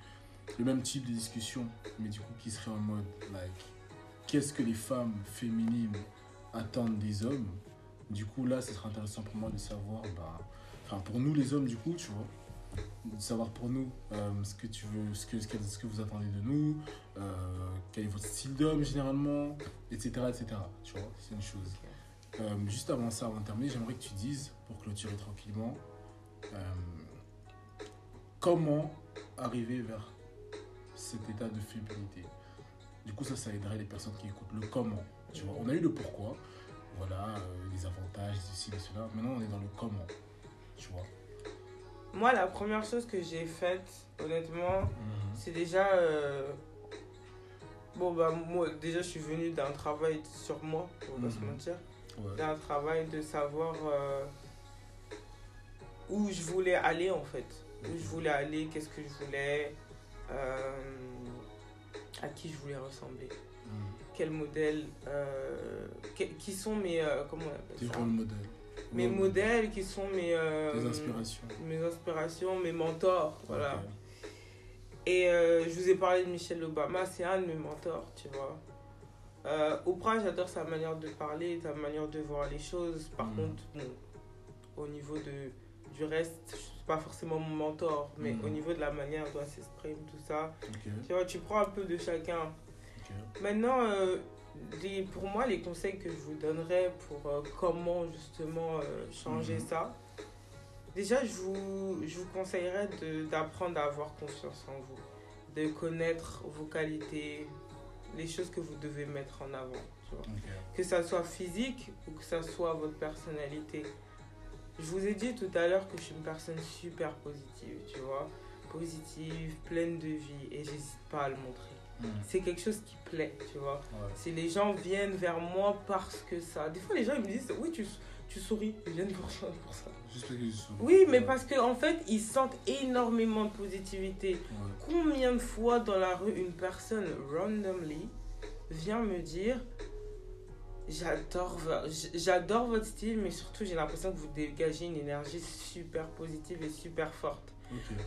le 0.58 0.64
même 0.64 0.82
type 0.82 1.06
de 1.06 1.12
discussion, 1.12 1.66
mais 1.98 2.08
du 2.08 2.20
coup, 2.20 2.32
qui 2.40 2.50
serait 2.50 2.70
en 2.70 2.78
mode, 2.78 3.04
like, 3.32 3.50
qu'est-ce 4.26 4.52
que 4.52 4.62
les 4.62 4.74
femmes 4.74 5.14
féminines 5.26 5.96
attendent 6.52 6.98
des 6.98 7.24
hommes? 7.24 7.48
Du 8.10 8.26
coup, 8.26 8.46
là, 8.46 8.60
ce 8.60 8.72
serait 8.72 8.88
intéressant 8.88 9.22
pour 9.22 9.36
moi 9.36 9.50
de 9.50 9.58
savoir, 9.58 10.02
bah, 10.16 10.40
enfin, 10.86 10.98
pour 11.00 11.20
nous, 11.20 11.34
les 11.34 11.54
hommes, 11.54 11.66
du 11.66 11.76
coup, 11.76 11.94
tu 11.94 12.10
vois, 12.10 12.26
de 13.04 13.20
savoir 13.20 13.48
pour 13.50 13.68
nous 13.68 13.90
euh, 14.12 14.30
ce 14.42 14.54
que 14.54 14.66
tu 14.66 14.86
veux, 14.86 15.14
ce 15.14 15.26
que, 15.26 15.40
ce 15.40 15.48
que, 15.48 15.58
ce 15.62 15.78
que 15.78 15.86
vous 15.86 16.00
attendez 16.00 16.26
de 16.26 16.40
nous, 16.40 16.76
euh, 17.16 17.70
quel 17.92 18.04
est 18.04 18.08
votre 18.08 18.26
style 18.26 18.54
d'homme 18.54 18.84
généralement, 18.84 19.56
etc., 19.90 20.10
etc. 20.28 20.46
Tu 20.82 20.92
vois, 20.92 21.08
c'est 21.18 21.34
une 21.34 21.42
chose. 21.42 21.70
Euh, 22.40 22.54
juste 22.68 22.90
avant 22.90 23.10
ça, 23.10 23.26
avant 23.26 23.40
de 23.40 23.44
terminer, 23.46 23.70
j'aimerais 23.70 23.94
que 23.94 24.02
tu 24.02 24.14
dises, 24.14 24.52
pour 24.66 24.78
clôturer 24.80 25.16
tranquillement, 25.16 25.76
comment 28.40 28.90
arriver 29.38 29.80
vers 29.80 30.10
cet 30.94 31.28
état 31.28 31.44
de 31.46 31.60
fébrilité? 31.60 32.24
Du 33.06 33.12
coup, 33.12 33.24
ça, 33.24 33.36
ça 33.36 33.50
aiderait 33.52 33.78
les 33.78 33.84
personnes 33.84 34.14
qui 34.18 34.26
écoutent 34.28 34.52
le 34.60 34.66
comment. 34.66 35.02
Tu 35.32 35.42
vois, 35.44 35.54
on 35.58 35.68
a 35.68 35.72
eu 35.72 35.80
le 35.80 35.90
pourquoi, 35.90 36.36
voilà, 36.98 37.34
euh, 37.36 37.38
les 37.72 37.86
avantages, 37.86 38.36
ceci, 38.36 38.70
cela. 38.70 39.08
Maintenant, 39.14 39.34
on 39.38 39.40
est 39.42 39.46
dans 39.48 39.58
le 39.58 39.68
comment. 39.76 40.06
Tu 40.76 40.88
vois. 40.90 41.04
Moi, 42.12 42.32
la 42.32 42.46
première 42.46 42.84
chose 42.84 43.06
que 43.06 43.22
j'ai 43.22 43.46
faite, 43.46 43.88
honnêtement, 44.22 44.80
Mhm. 44.82 44.88
c'est 45.36 45.52
déjà. 45.52 45.86
euh, 45.94 46.50
Bon, 47.96 48.12
bah, 48.12 48.30
moi, 48.30 48.68
déjà, 48.80 48.98
je 49.02 49.08
suis 49.08 49.20
venue 49.20 49.50
d'un 49.50 49.72
travail 49.72 50.22
sur 50.24 50.62
moi, 50.62 50.88
on 51.12 51.20
va 51.20 51.26
pas 51.28 51.34
se 51.34 51.40
Mhm. 51.40 51.46
mentir. 51.50 51.74
Ouais. 52.18 52.36
D'un 52.36 52.54
travail 52.54 53.06
de 53.08 53.20
savoir 53.20 53.74
euh, 53.84 54.24
où 56.08 56.30
je 56.30 56.40
voulais 56.44 56.76
aller, 56.76 57.10
en 57.10 57.22
fait. 57.24 57.44
Où 57.84 57.96
je 57.98 58.06
voulais 58.08 58.28
aller, 58.30 58.66
qu'est-ce 58.66 58.88
que 58.88 59.00
je 59.02 59.24
voulais, 59.24 59.74
euh, 60.30 60.72
à 62.22 62.28
qui 62.28 62.50
je 62.50 62.56
voulais 62.58 62.76
ressembler. 62.76 63.28
Mhm. 63.66 63.72
Quel 64.14 64.30
modèle, 64.30 64.84
euh, 65.06 65.86
que- 66.18 66.24
qui 66.24 66.52
sont 66.52 66.76
mes. 66.76 67.00
euh, 67.00 67.24
comment 67.30 67.44
on 67.46 67.48
appelle 67.54 67.76
Tes 67.78 67.86
ça? 67.86 67.98
rôles 67.98 68.08
modèles. 68.08 68.36
Mes 68.92 69.06
Ouais. 69.06 69.12
modèles, 69.14 69.70
qui 69.70 69.82
sont 69.82 70.06
mes. 70.08 70.32
Tes 70.72 70.86
inspirations. 70.86 71.42
Mes 71.64 71.78
inspirations, 71.78 72.58
mes 72.58 72.72
mentors. 72.72 73.40
Voilà. 73.46 73.82
Et 75.06 75.24
je 75.28 75.70
vous 75.70 75.88
ai 75.88 75.94
parlé 75.94 76.24
de 76.24 76.30
Michelle 76.30 76.62
Obama, 76.62 77.06
c'est 77.06 77.24
un 77.24 77.40
de 77.40 77.46
mes 77.46 77.54
mentors, 77.54 78.04
tu 78.14 78.28
vois. 78.28 78.58
Euh, 79.46 79.78
Oprah, 79.86 80.20
j'adore 80.20 80.48
sa 80.50 80.64
manière 80.64 80.96
de 80.96 81.08
parler, 81.08 81.58
sa 81.62 81.72
manière 81.72 82.06
de 82.08 82.20
voir 82.20 82.50
les 82.50 82.58
choses. 82.58 83.08
Par 83.16 83.26
Mhm. 83.28 83.36
contre, 83.36 83.62
bon, 83.74 84.82
au 84.82 84.86
niveau 84.86 85.16
de, 85.16 85.50
du 85.96 86.04
reste, 86.04 86.54
pas 86.86 86.98
forcément 86.98 87.38
mon 87.38 87.54
mentor, 87.56 88.10
mais 88.18 88.32
Mhm. 88.32 88.44
au 88.44 88.48
niveau 88.48 88.72
de 88.72 88.80
la 88.80 88.90
manière 88.90 89.24
dont 89.32 89.40
elle 89.40 89.46
s'exprime, 89.46 89.96
tout 90.10 90.22
ça, 90.26 90.52
tu 91.06 91.12
vois, 91.12 91.24
tu 91.24 91.38
prends 91.38 91.60
un 91.60 91.64
peu 91.66 91.84
de 91.84 91.96
chacun. 91.96 92.52
Maintenant, 93.40 93.80
euh, 93.82 94.16
les- 94.82 95.02
pour 95.02 95.24
moi, 95.28 95.46
les 95.46 95.60
conseils 95.60 95.98
que 95.98 96.10
je 96.10 96.16
vous 96.16 96.34
donnerais 96.34 96.92
pour 97.08 97.30
euh, 97.30 97.42
comment 97.58 98.10
justement 98.12 98.78
euh, 98.78 99.06
changer 99.12 99.54
Mhm. 99.54 99.66
ça, 99.68 99.94
Déjà, 100.92 101.24
je 101.24 101.34
vous, 101.34 102.02
je 102.04 102.18
vous 102.18 102.26
conseillerais 102.34 102.88
d'apprendre 103.30 103.78
à 103.78 103.84
avoir 103.84 104.12
confiance 104.16 104.66
en 104.68 104.72
vous, 104.80 105.54
de 105.54 105.68
connaître 105.68 106.42
vos 106.46 106.64
qualités, 106.64 107.46
les 108.16 108.26
choses 108.26 108.50
que 108.50 108.58
vous 108.58 108.74
devez 108.74 109.06
mettre 109.06 109.40
en 109.42 109.54
avant. 109.54 109.70
tu 110.08 110.16
vois. 110.16 110.24
Ok. 110.26 110.42
Que 110.76 110.82
ça 110.82 111.04
soit 111.04 111.22
physique 111.22 111.92
ou 112.08 112.10
que 112.10 112.24
ça 112.24 112.42
soit 112.42 112.72
votre 112.74 112.98
personnalité. 112.98 113.84
Je 114.80 114.86
vous 114.86 115.06
ai 115.06 115.14
dit 115.14 115.34
tout 115.34 115.50
à 115.54 115.66
l'heure 115.68 115.86
que 115.88 115.96
je 115.98 116.02
suis 116.04 116.14
une 116.14 116.22
personne 116.22 116.58
super 116.58 117.12
positive, 117.16 117.78
tu 117.92 118.00
vois. 118.00 118.28
Positive, 118.72 119.54
pleine 119.66 119.98
de 119.98 120.06
vie 120.08 120.48
et 120.52 120.58
j'hésite 120.64 120.98
pas 121.10 121.22
à 121.24 121.28
le 121.28 121.36
montrer. 121.36 121.70
Mhm. 122.00 122.08
C'est 122.26 122.40
quelque 122.40 122.60
chose 122.60 122.80
qui 122.86 122.94
plaît, 123.10 123.34
tu 123.52 123.58
vois. 123.58 123.80
Ouais. 123.92 124.08
Si 124.14 124.30
les 124.30 124.48
gens 124.48 124.72
viennent 124.72 125.16
vers 125.16 125.38
moi 125.40 125.76
parce 125.86 126.24
que 126.28 126.40
ça. 126.40 126.68
Des 126.70 126.80
fois, 126.80 126.94
les 126.96 127.04
gens 127.04 127.14
ils 127.16 127.20
me 127.22 127.26
disent 127.26 127.52
Oui, 127.60 127.70
tu, 127.72 127.84
tu 128.28 128.38
souris. 128.40 128.74
Ils 128.86 128.92
viennent 128.94 129.12
pour 129.12 129.30
ça. 129.30 129.46
pour 129.64 129.74
ça. 129.74 129.90
Juste 130.12 130.26
parce 130.28 130.38
que 130.40 130.46
je 130.46 130.50
souris. 130.52 130.78
Oui, 130.80 131.04
mais 131.08 131.18
Ouais. 131.18 131.26
parce 131.26 131.44
qu'en 131.44 131.70
en 131.70 131.74
fait, 131.74 131.98
ils 132.08 132.20
sentent 132.20 132.56
énormément 132.66 133.44
de 133.46 133.50
positivité. 133.50 134.34
Ouais. 134.34 134.38
Combien 134.88 135.32
de 135.32 135.38
fois 135.38 135.80
dans 135.80 135.98
la 135.98 136.16
rue, 136.16 136.32
une 136.32 136.52
personne 136.52 137.06
randomly 137.36 138.08
vient 138.70 139.02
me 139.02 139.18
dire 139.18 139.58
J'adore 140.90 141.56
j'adore 142.14 142.66
votre 142.66 142.84
style, 142.84 143.18
mais 143.18 143.30
surtout, 143.30 143.64
j'ai 143.64 143.74
l'impression 143.74 144.12
que 144.12 144.16
vous 144.16 144.32
dégagez 144.34 144.86
une 144.86 144.96
énergie 144.96 145.40
super 145.40 146.06
positive 146.08 146.62
et 146.62 146.68
super 146.68 147.14
forte. 147.14 147.54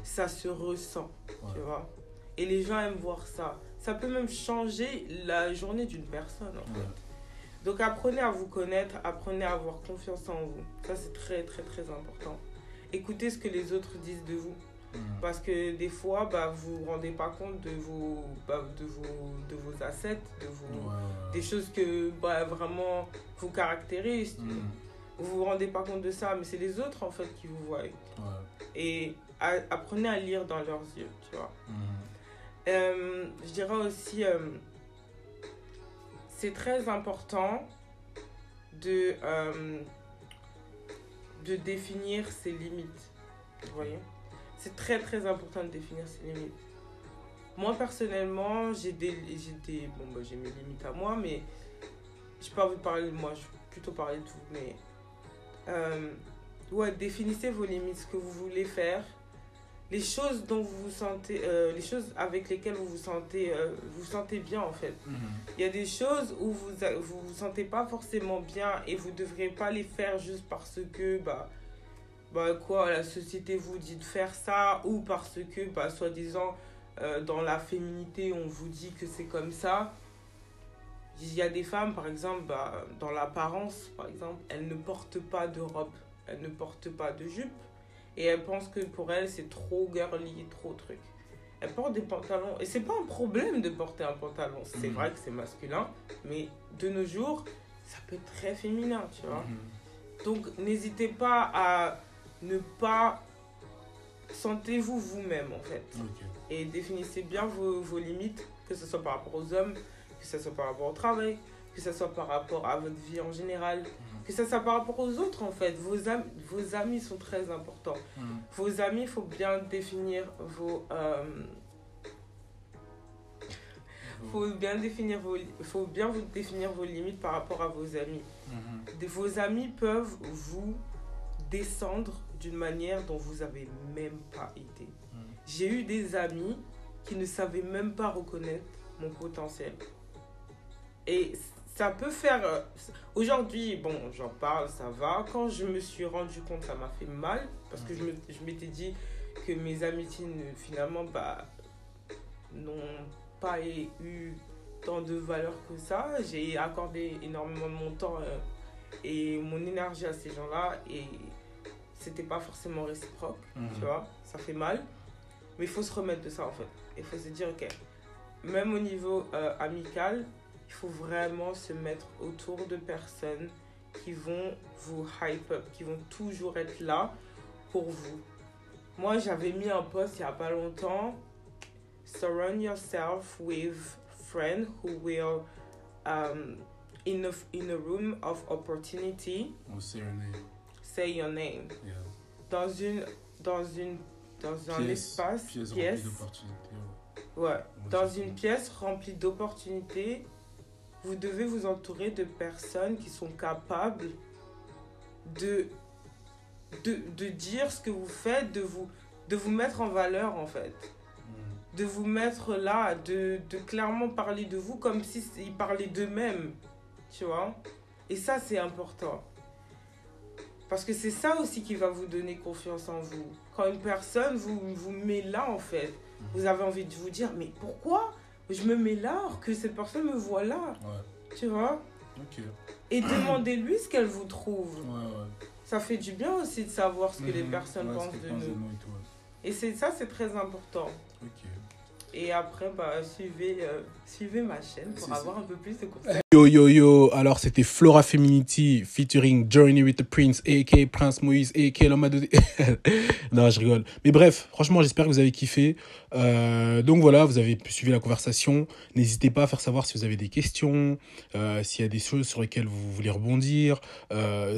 Ça 0.03 0.27
se 0.27 0.49
ressent, 0.49 1.09
tu 1.53 1.59
vois. 1.59 1.89
Et 2.37 2.45
les 2.45 2.61
gens 2.63 2.79
aiment 2.79 2.99
voir 2.99 3.25
ça. 3.25 3.59
Ça 3.79 3.93
peut 3.93 4.11
même 4.11 4.27
changer 4.27 5.07
la 5.25 5.53
journée 5.53 5.85
d'une 5.85 6.03
personne, 6.03 6.57
en 6.57 6.73
fait. 6.73 6.79
Ouais. 6.79 6.85
Donc 7.63 7.79
apprenez 7.79 8.19
à 8.19 8.29
vous 8.29 8.47
connaître, 8.47 8.95
apprenez 9.03 9.45
à 9.45 9.53
avoir 9.53 9.81
confiance 9.87 10.27
en 10.27 10.45
vous. 10.45 10.63
Ça 10.85 10.95
c'est 10.95 11.13
très 11.13 11.43
très 11.43 11.63
très 11.63 11.83
important. 11.83 12.37
Écoutez 12.91 13.29
ce 13.29 13.37
que 13.37 13.47
les 13.47 13.71
autres 13.71 13.97
disent 13.99 14.25
de 14.25 14.35
vous. 14.35 14.55
Mhm. 14.93 14.99
Parce 15.21 15.39
que 15.39 15.75
des 15.75 15.89
fois, 15.89 16.29
bah, 16.31 16.53
vous 16.55 16.79
vous 16.79 16.85
rendez 16.85 17.11
pas 17.11 17.29
compte 17.29 17.59
de 17.61 17.71
vos, 17.71 18.23
bah, 18.47 18.63
de 18.79 18.85
vos, 18.85 19.03
de 19.49 19.55
vos 19.55 19.83
assets, 19.83 20.19
de 20.39 20.47
vos, 20.47 20.89
Ouais, 20.89 21.31
des 21.31 21.41
choses 21.41 21.71
que 21.73 22.09
bah, 22.21 22.43
vraiment 22.43 23.09
vous 23.37 23.49
caractérisent. 23.49 24.37
Mhm. 24.39 24.61
Vous 25.19 25.37
vous 25.37 25.45
rendez 25.45 25.67
pas 25.67 25.83
compte 25.83 26.01
de 26.01 26.11
ça, 26.11 26.35
mais 26.35 26.43
c'est 26.43 26.57
les 26.57 26.79
autres 26.79 27.03
en 27.03 27.11
fait 27.11 27.27
qui 27.39 27.47
vous 27.47 27.63
voient. 27.67 27.79
Ouais. 27.79 27.89
Et 28.75 29.15
apprenez 29.39 30.09
à 30.09 30.19
lire 30.19 30.45
dans 30.45 30.59
leurs 30.59 30.83
yeux, 30.97 31.09
tu 31.29 31.35
vois. 31.35 31.51
Mhm. 31.67 31.75
Euh, 32.67 33.25
je 33.45 33.51
dirais 33.51 33.75
aussi, 33.75 34.23
euh, 34.23 34.37
c'est 36.29 36.53
très 36.53 36.87
important 36.87 37.67
de, 38.81 39.15
euh, 39.23 39.79
de 41.45 41.55
définir 41.57 42.29
ses 42.31 42.51
limites. 42.51 43.11
Vous 43.63 43.75
voyez 43.75 43.99
C'est 44.63 44.75
très 44.77 44.99
très 44.99 45.25
important 45.25 45.61
de 45.65 45.67
définir 45.69 46.05
ses 46.07 46.25
limites. 46.25 46.53
Moi 47.57 47.75
personnellement, 47.77 48.71
j'ai 48.73 48.93
des, 48.93 49.11
des, 49.11 49.89
bon, 49.97 50.05
bah, 50.15 50.21
j'ai 50.27 50.37
mes 50.37 50.49
limites 50.51 50.85
à 50.85 50.91
moi, 50.93 51.17
mais 51.21 51.41
je 52.41 52.49
pas 52.49 52.65
envie 52.65 52.77
de 52.77 52.81
parler 52.81 53.03
de 53.03 53.11
moi, 53.11 53.33
je 53.35 53.41
vais 53.41 53.47
plutôt 53.71 53.91
parler 53.91 54.19
de 54.19 54.23
vous. 54.23 54.45
Mais 54.53 54.73
euh, 55.67 56.11
ouais, 56.71 56.91
définissez 56.93 57.49
vos 57.49 57.65
limites, 57.65 57.97
ce 57.97 58.07
que 58.07 58.15
vous 58.15 58.31
voulez 58.31 58.63
faire, 58.63 59.03
les 59.91 59.99
choses 60.01 60.45
dont 60.45 60.63
vous 60.63 60.83
vous 60.85 60.91
sentez, 60.91 61.41
euh, 61.43 61.73
les 61.73 61.81
choses 61.81 62.13
avec 62.15 62.47
lesquelles 62.49 62.73
vous 62.75 62.85
vous 62.87 62.97
sentez, 62.97 63.53
euh, 63.53 63.73
vous 63.83 63.99
vous 63.99 64.05
sentez 64.11 64.39
bien 64.39 64.61
en 64.61 64.71
fait. 64.71 64.95
Mhm. 65.05 65.15
Il 65.57 65.61
y 65.65 65.67
a 65.67 65.69
des 65.71 65.85
choses 65.85 66.33
où 66.39 66.51
vous 66.53 66.83
a- 66.85 66.93
vous 66.95 67.19
vous 67.19 67.33
sentez 67.35 67.65
pas 67.65 67.85
forcément 67.85 68.39
bien 68.39 68.71
et 68.87 68.95
vous 68.95 69.11
devrez 69.11 69.49
pas 69.49 69.69
les 69.71 69.83
faire 69.83 70.17
juste 70.17 70.45
parce 70.49 70.79
que 70.93 71.17
bah 71.19 71.49
bah 72.33 72.53
quoi 72.55 72.89
la 72.91 73.03
société 73.03 73.55
vous 73.57 73.77
dit 73.77 73.95
de 73.95 74.03
faire 74.03 74.33
ça 74.33 74.81
ou 74.85 75.01
parce 75.01 75.39
que 75.53 75.65
bah 75.69 75.89
soi-disant 75.89 76.55
euh, 77.01 77.21
dans 77.21 77.41
la 77.41 77.59
féminité 77.59 78.33
on 78.33 78.47
vous 78.47 78.69
dit 78.69 78.91
que 78.93 79.05
c'est 79.05 79.25
comme 79.25 79.51
ça? 79.51 79.93
Il 81.21 81.33
y 81.35 81.41
a 81.43 81.49
des 81.49 81.63
femmes 81.63 81.93
par 81.93 82.07
exemple 82.07 82.43
bah, 82.47 82.85
dans 82.99 83.11
l'apparence 83.11 83.89
par 83.95 84.07
exemple 84.07 84.41
elles 84.49 84.67
ne 84.67 84.73
portent 84.73 85.19
pas 85.19 85.47
de 85.47 85.61
robe, 85.61 85.91
elles 86.27 86.41
ne 86.41 86.47
portent 86.47 86.89
pas 86.89 87.11
de 87.11 87.27
jupe 87.27 87.53
et 88.17 88.25
elles 88.25 88.43
pensent 88.43 88.67
que 88.69 88.79
pour 88.79 89.11
elles 89.11 89.29
c'est 89.29 89.49
trop 89.49 89.89
girly, 89.93 90.45
trop 90.49 90.73
truc. 90.73 90.99
Elles 91.61 91.71
portent 91.73 91.93
des 91.93 92.01
pantalons 92.01 92.59
et 92.59 92.65
c'est 92.65 92.81
pas 92.81 92.93
un 93.01 93.05
problème 93.05 93.61
de 93.61 93.69
porter 93.69 94.03
un 94.03 94.13
pantalon. 94.13 94.61
C'est 94.65 94.87
Mhm. 94.87 94.93
vrai 94.95 95.11
que 95.11 95.19
c'est 95.19 95.31
masculin, 95.31 95.87
mais 96.25 96.49
de 96.79 96.89
nos 96.89 97.05
jours, 97.05 97.45
ça 97.85 97.97
peut 98.07 98.15
être 98.15 98.25
très 98.35 98.53
féminin, 98.55 99.07
tu 99.15 99.25
vois. 99.27 99.43
Mhm. 99.47 100.25
Donc 100.25 100.57
n'hésitez 100.57 101.07
pas 101.07 101.51
à 101.53 101.99
ne 102.43 102.57
pas 102.79 103.21
sentez-vous 104.31 104.99
vous-même 104.99 105.51
en 105.53 105.59
fait 105.59 105.83
et 106.49 106.65
définissez 106.65 107.21
bien 107.23 107.45
vos, 107.45 107.81
vos 107.81 107.99
limites, 107.99 108.47
que 108.67 108.75
ce 108.75 108.85
soit 108.85 109.01
par 109.01 109.13
rapport 109.17 109.35
aux 109.35 109.53
hommes, 109.53 109.73
que 110.19 110.25
ce 110.25 110.37
soit 110.39 110.51
par 110.51 110.67
rapport 110.67 110.87
au 110.87 110.93
travail, 110.93 111.37
que 111.75 111.81
ce 111.81 111.91
soit 111.91 112.13
par 112.13 112.27
rapport 112.27 112.65
à 112.67 112.77
votre 112.77 112.95
vie 113.09 113.19
en 113.21 113.31
général, 113.31 113.79
Mhm. 113.79 114.23
que 114.25 114.33
ce 114.33 114.45
soit 114.45 114.59
par 114.59 114.79
rapport 114.79 114.99
aux 114.99 115.17
autres 115.19 115.43
en 115.43 115.51
fait. 115.51 115.71
Vos, 115.73 116.07
am- 116.07 116.25
vos 116.49 116.75
amis 116.75 116.99
sont 116.99 117.17
très 117.17 117.49
importants. 117.49 117.97
Mhm. 118.17 118.23
Vos 118.55 118.81
amis, 118.81 119.01
il 119.03 119.07
faut 119.07 119.21
bien 119.23 119.57
définir 119.59 120.25
vos. 120.39 120.85
euh, 120.91 121.23
faut 124.31 124.47
bien 124.51 124.75
définir 124.77 125.19
vos, 125.19 125.35
faut 125.63 125.85
bien 125.85 126.07
vous 126.07 126.21
définir 126.21 126.71
vos 126.71 126.85
limites 126.85 127.19
par 127.19 127.33
rapport 127.33 127.61
à 127.61 127.67
vos 127.67 127.95
amis. 127.97 128.21
Mhm. 128.49 129.07
Vos 129.07 129.37
amis 129.39 129.67
peuvent 129.67 130.15
vous 130.31 130.73
descendre 131.51 132.13
d'une 132.43 132.57
manière 132.57 133.05
dont 133.05 133.17
vous 133.17 133.41
avez 133.41 133.67
même 133.95 134.19
pas 134.33 134.51
été. 134.55 134.83
Mhm. 135.13 135.19
J'ai 135.47 135.67
eu 135.69 135.83
des 135.83 136.13
amis 136.15 136.57
qui 137.05 137.15
ne 137.15 137.25
savaient 137.25 137.61
même 137.61 137.93
pas 137.93 138.09
reconnaître 138.09 138.65
mon 138.99 139.09
potentiel. 139.09 139.73
Et 141.07 141.33
ça 141.75 141.91
peut 141.91 142.09
faire... 142.11 142.43
euh, 142.45 142.61
Aujourd'hui, 143.15 143.77
bon, 143.77 143.95
j'en 144.11 144.29
parle, 144.29 144.67
ça 144.69 144.89
va. 144.89 145.25
Quand 145.31 145.47
je 145.47 145.65
me 145.65 145.79
suis 145.79 146.05
rendu 146.05 146.41
compte, 146.41 146.63
ça 146.63 146.75
m'a 146.75 146.89
fait 146.99 147.05
mal. 147.05 147.47
Parce 147.69 147.83
que 147.83 147.93
je 147.93 148.03
je 148.29 148.43
m'étais 148.45 148.67
dit 148.67 148.93
que 149.45 149.53
mes 149.53 149.83
amitiés, 149.83 150.27
finalement, 150.55 151.03
bah, 151.05 151.45
n'ont 152.53 153.05
pas 153.39 153.57
eu 153.65 154.33
tant 154.83 155.01
de 155.01 155.15
valeur 155.15 155.53
que 155.67 155.77
ça. 155.77 156.09
J'ai 156.29 156.57
accordé 156.57 157.17
énormément 157.21 157.67
de 157.67 157.73
mon 157.73 157.91
temps 157.91 158.17
euh, 158.19 158.37
et 159.03 159.39
mon 159.39 159.61
énergie 159.65 160.05
à 160.05 160.13
ces 160.13 160.29
gens-là. 160.31 160.81
Et 160.89 161.05
c'était 161.99 162.23
pas 162.23 162.39
forcément 162.39 162.83
réciproque 162.85 163.37
Mhm. 163.55 163.69
tu 163.75 163.81
vois, 163.81 164.05
ça 164.25 164.37
fait 164.37 164.53
mal. 164.53 164.83
Mais 165.59 165.65
il 165.65 165.71
faut 165.71 165.83
se 165.83 165.93
remettre 165.93 166.21
de 166.21 166.29
ça 166.29 166.45
en 166.47 166.51
fait. 166.51 166.67
Il 166.97 167.03
faut 167.03 167.17
se 167.17 167.29
dire, 167.29 167.47
ok, 167.49 167.67
même 168.43 168.73
au 168.73 168.79
niveau 168.79 169.23
euh, 169.33 169.55
amical, 169.59 170.25
il 170.67 170.73
faut 170.73 170.87
vraiment 170.89 171.53
se 171.53 171.73
mettre 171.73 172.07
autour 172.21 172.65
de 172.67 172.77
personnes 172.77 173.49
qui 174.03 174.13
vont 174.13 174.55
vous 174.79 175.07
hype 175.21 175.51
up, 175.51 175.63
qui 175.73 175.83
vont 175.83 175.99
toujours 176.09 176.57
être 176.57 176.79
là 176.79 177.13
pour 177.71 177.83
vous. 177.83 178.19
Moi, 178.97 179.17
j'avais 179.19 179.51
mis 179.51 179.69
un 179.69 179.83
post 179.83 180.15
il 180.17 180.23
n'y 180.23 180.27
a 180.27 180.31
pas 180.31 180.49
longtemps. 180.51 181.15
Surround 182.05 182.61
yourself 182.61 183.37
with 183.39 183.97
friends 184.31 184.67
who 184.83 184.89
will, 185.03 185.43
um, 186.05 186.57
in, 187.07 187.23
a, 187.25 187.31
in 187.55 187.69
a 187.69 187.75
room 187.77 188.17
of 188.23 188.43
opportunity. 188.49 189.53
Say 190.93 191.11
your 191.11 191.29
name 191.29 191.67
Yeah. 191.85 191.93
dans 192.49 192.69
une 192.69 193.05
dans 193.41 193.63
une 193.65 193.97
dans 194.39 194.69
un 194.69 194.77
Pièce- 194.77 194.89
espace 194.91 195.43
Pièce 195.45 195.71
pièce 195.73 196.03
d'opportunités. 196.03 196.75
ouais. 197.37 197.59
dans 197.89 198.07
une 198.07 198.33
pièce 198.35 198.69
remplie 198.69 199.13
d'opportunités 199.13 200.25
vous 201.03 201.15
devez 201.15 201.45
vous 201.45 201.65
entourer 201.65 202.11
de 202.11 202.23
personnes 202.23 202.97
qui 202.97 203.09
sont 203.09 203.27
capables 203.31 204.09
de 205.39 205.67
de, 206.83 206.97
de 207.17 207.27
dire 207.29 207.71
ce 207.71 207.79
que 207.81 207.91
vous 207.91 208.07
faites 208.07 208.51
de 208.51 208.61
vous 208.61 208.89
de 209.29 209.35
vous 209.35 209.51
mettre 209.51 209.81
en 209.81 209.89
valeur 209.89 210.35
en 210.35 210.47
fait 210.47 210.73
Mhm. 211.29 211.77
de 211.79 211.85
vous 211.85 212.05
mettre 212.05 212.55
là 212.55 212.95
de, 212.95 213.39
de 213.49 213.57
clairement 213.59 214.09
parler 214.09 214.45
de 214.45 214.57
vous 214.57 214.75
comme 214.75 215.03
si 215.03 215.23
ils 215.37 215.53
parlaient 215.53 215.87
d'eux-mêmes 215.87 216.53
tu 217.11 217.23
vois 217.25 217.55
et 218.09 218.15
ça 218.15 218.39
c'est 218.39 218.57
important 218.57 219.23
parce 220.73 220.85
que 220.85 220.93
c'est 220.93 221.11
ça 221.11 221.39
aussi 221.39 221.61
qui 221.61 221.75
va 221.75 221.89
vous 221.89 222.07
donner 222.07 222.35
confiance 222.37 222.89
en 222.89 222.99
vous 222.99 223.27
quand 223.55 223.67
une 223.67 223.77
personne 223.77 224.35
vous 224.37 224.59
vous 224.73 224.89
met 224.89 225.21
là 225.21 225.47
en 225.51 225.59
fait 225.59 225.93
vous 226.33 226.47
avez 226.47 226.63
envie 226.63 226.83
de 226.85 226.95
vous 226.95 227.11
dire 227.11 227.29
mais 227.37 227.51
pourquoi 227.59 228.11
je 228.49 228.63
me 228.63 228.75
mets 228.75 228.95
là 228.95 229.11
alors 229.11 229.39
que 229.39 229.53
cette 229.53 229.75
personne 229.75 230.05
me 230.07 230.15
voit 230.17 230.43
là? 230.43 230.57
Ouais. 230.81 231.35
tu 231.37 231.45
vois? 231.45 231.79
Et 232.89 233.01
demandez-lui 233.01 233.77
ce 233.77 233.87
qu'elle 233.87 234.07
vous 234.07 234.25
trouve 234.25 234.79
Ouais, 234.79 235.05
ouais. 235.05 235.47
ça 235.63 235.79
fait 235.79 235.97
du 235.97 236.13
bien 236.13 236.33
aussi 236.37 236.63
de 236.65 236.71
savoir 236.71 237.13
ce 237.13 237.21
que 237.21 237.31
les 237.31 237.43
Mhm. 237.43 237.51
personnes 237.51 237.93
pensent 237.93 238.11
de 238.11 238.29
nous 238.29 238.57
et 239.43 239.51
c'est 239.51 239.75
ça 239.75 239.91
c'est 239.95 240.07
très 240.07 240.35
important 240.35 240.89
Ok. 241.21 241.43
Et 242.15 242.31
après, 242.31 242.71
bah, 242.77 243.01
suivez, 243.03 243.57
euh, 243.61 243.81
suivez 244.05 244.43
ma 244.43 244.61
chaîne 244.61 244.93
pour 244.93 245.11
avoir 245.11 245.39
un 245.39 245.41
peu 245.41 245.55
plus 245.55 245.79
de 245.79 245.87
conseils. 245.87 246.21
Yo 246.31 246.45
yo 246.45 246.67
yo, 246.67 247.09
alors 247.11 247.39
c'était 247.39 247.63
Flora 247.63 248.03
Feminity 248.03 248.83
featuring 248.85 249.51
Journey 249.51 249.81
with 249.81 249.95
the 249.95 250.03
Prince, 250.03 250.43
a.k.a. 250.45 250.85
Prince 250.85 251.23
Moïse, 251.23 251.51
a.k.a. 251.55 251.89
l'homme 251.89 252.03
non, 253.31 253.49
je 253.49 253.59
rigole. 253.59 253.83
Mais 254.05 254.11
bref, 254.11 254.47
franchement, 254.51 254.83
j'espère 254.83 255.05
que 255.05 255.09
vous 255.09 255.17
avez 255.17 255.31
kiffé. 255.31 255.75
Euh, 256.13 256.83
donc 256.83 257.01
voilà, 257.01 257.25
vous 257.25 257.39
avez 257.39 257.57
suivi 257.67 257.91
la 257.91 257.99
conversation. 257.99 258.67
N'hésitez 258.95 259.31
pas 259.31 259.43
à 259.43 259.47
faire 259.47 259.61
savoir 259.61 259.87
si 259.87 259.97
vous 259.97 260.03
avez 260.03 260.15
des 260.15 260.29
questions, 260.29 260.99
euh, 261.33 261.63
s'il 261.63 261.81
y 261.83 261.85
a 261.85 261.89
des 261.89 261.99
choses 261.99 262.27
sur 262.27 262.41
lesquelles 262.41 262.67
vous 262.67 262.91
voulez 262.91 263.09
rebondir, 263.09 263.81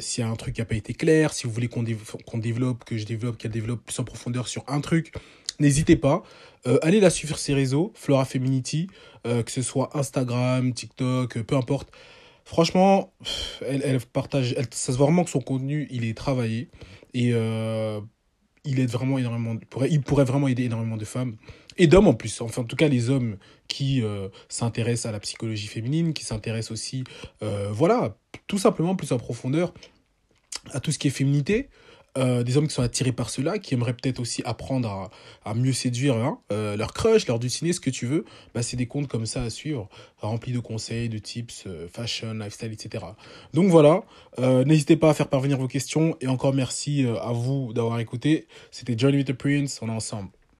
s'il 0.01 0.25
y 0.25 0.27
a 0.27 0.29
un 0.29 0.35
truc 0.35 0.55
qui 0.55 0.61
n'a 0.61 0.65
pas 0.65 0.75
été 0.75 0.93
clair, 0.93 1.33
si 1.33 1.47
vous 1.47 1.53
voulez 1.53 1.69
qu'on 1.69 1.85
qu'on 2.25 2.37
développe, 2.37 2.83
que 2.83 2.97
je 2.97 3.05
développe, 3.05 3.37
qu'elle 3.37 3.51
développe 3.51 3.85
plus 3.85 3.97
en 3.99 4.03
profondeur 4.03 4.49
sur 4.49 4.65
un 4.67 4.81
truc. 4.81 5.13
N'hésitez 5.59 5.95
pas. 5.95 6.23
Euh, 6.67 6.79
allez 6.81 6.99
la 6.99 7.09
suivre 7.09 7.35
sur 7.35 7.39
ses 7.39 7.53
réseaux, 7.53 7.91
Flora 7.95 8.25
Feminity, 8.25 8.87
euh, 9.27 9.43
que 9.43 9.51
ce 9.51 9.61
soit 9.61 9.95
Instagram, 9.97 10.73
TikTok, 10.73 11.37
euh, 11.37 11.43
peu 11.43 11.55
importe. 11.55 11.91
Franchement, 12.43 13.13
elle, 13.65 13.81
elle 13.83 13.99
partage, 13.99 14.53
elle, 14.57 14.67
ça 14.71 14.91
se 14.91 14.97
voit 14.97 15.07
vraiment 15.07 15.23
que 15.23 15.29
son 15.29 15.41
contenu, 15.41 15.87
il 15.89 16.05
est 16.05 16.15
travaillé 16.15 16.69
et 17.13 17.29
il 17.29 18.79
aide 18.79 18.89
vraiment 18.89 19.17
énormément, 19.17 19.55
pourrait, 19.69 19.89
il 19.89 20.01
pourrait 20.01 20.25
vraiment 20.25 20.47
aider 20.47 20.65
énormément 20.65 20.97
de 20.97 21.05
femmes 21.05 21.37
et 21.77 21.87
d'hommes 21.87 22.07
en 22.07 22.13
plus. 22.13 22.41
Enfin, 22.41 22.61
en 22.61 22.65
tout 22.65 22.75
cas, 22.75 22.87
les 22.87 23.09
hommes 23.09 23.37
qui 23.67 24.03
s'intéressent 24.47 25.07
à 25.07 25.11
la 25.11 25.19
psychologie 25.19 25.65
féminine, 25.65 26.13
qui 26.13 26.23
s'intéressent 26.23 26.71
aussi, 26.71 27.03
voilà, 27.41 28.15
tout 28.45 28.59
simplement 28.59 28.95
plus 28.95 29.11
en 29.11 29.17
profondeur 29.17 29.73
à 30.71 30.79
tout 30.79 30.91
ce 30.91 30.99
qui 30.99 31.07
est 31.07 31.11
féminité. 31.11 31.69
Euh, 32.17 32.43
des 32.43 32.55
hommes 32.55 32.67
qui 32.67 32.73
sont 32.73 32.81
attirés 32.81 33.11
par 33.11 33.29
cela, 33.29 33.59
qui 33.59 33.73
aimeraient 33.73 33.93
peut-être 33.93 34.19
aussi 34.21 34.41
apprendre 34.45 35.09
à, 35.43 35.53
mieux 35.53 35.73
séduire 35.73 36.15
hein, 36.15 36.39
euh, 36.51 36.77
leur 36.77 36.93
crush, 36.93 37.27
leur 37.27 37.39
dulciné, 37.39 37.73
ce 37.73 37.81
que 37.81 37.89
tu 37.89 38.05
veux, 38.05 38.23
bah, 38.53 38.61
c'est 38.63 38.77
des 38.77 38.85
comptes 38.85 39.07
comme 39.07 39.25
ça 39.25 39.43
à 39.43 39.49
suivre, 39.49 39.89
remplis 40.19 40.53
de 40.53 40.59
conseils, 40.59 41.09
de 41.09 41.17
tips, 41.17 41.63
euh, 41.67 41.87
fashion, 41.91 42.33
lifestyle, 42.33 42.71
etc. 42.71 43.03
Donc 43.53 43.69
voilà, 43.69 44.03
euh, 44.39 44.63
n'hésitez 44.63 44.95
pas 44.95 45.09
à 45.09 45.13
faire 45.13 45.27
parvenir 45.27 45.57
vos 45.57 45.67
questions 45.67 46.15
et 46.21 46.27
encore 46.27 46.53
merci 46.53 47.05
à 47.21 47.33
vous 47.33 47.73
d'avoir 47.73 47.99
écouté. 47.99 48.47
C'était 48.71 48.97
Johnny 48.97 49.17
with 49.17 49.27
the 49.27 49.33
Prince, 49.33 49.79
on 49.81 49.89
est 49.89 49.91
ensemble. 49.91 50.29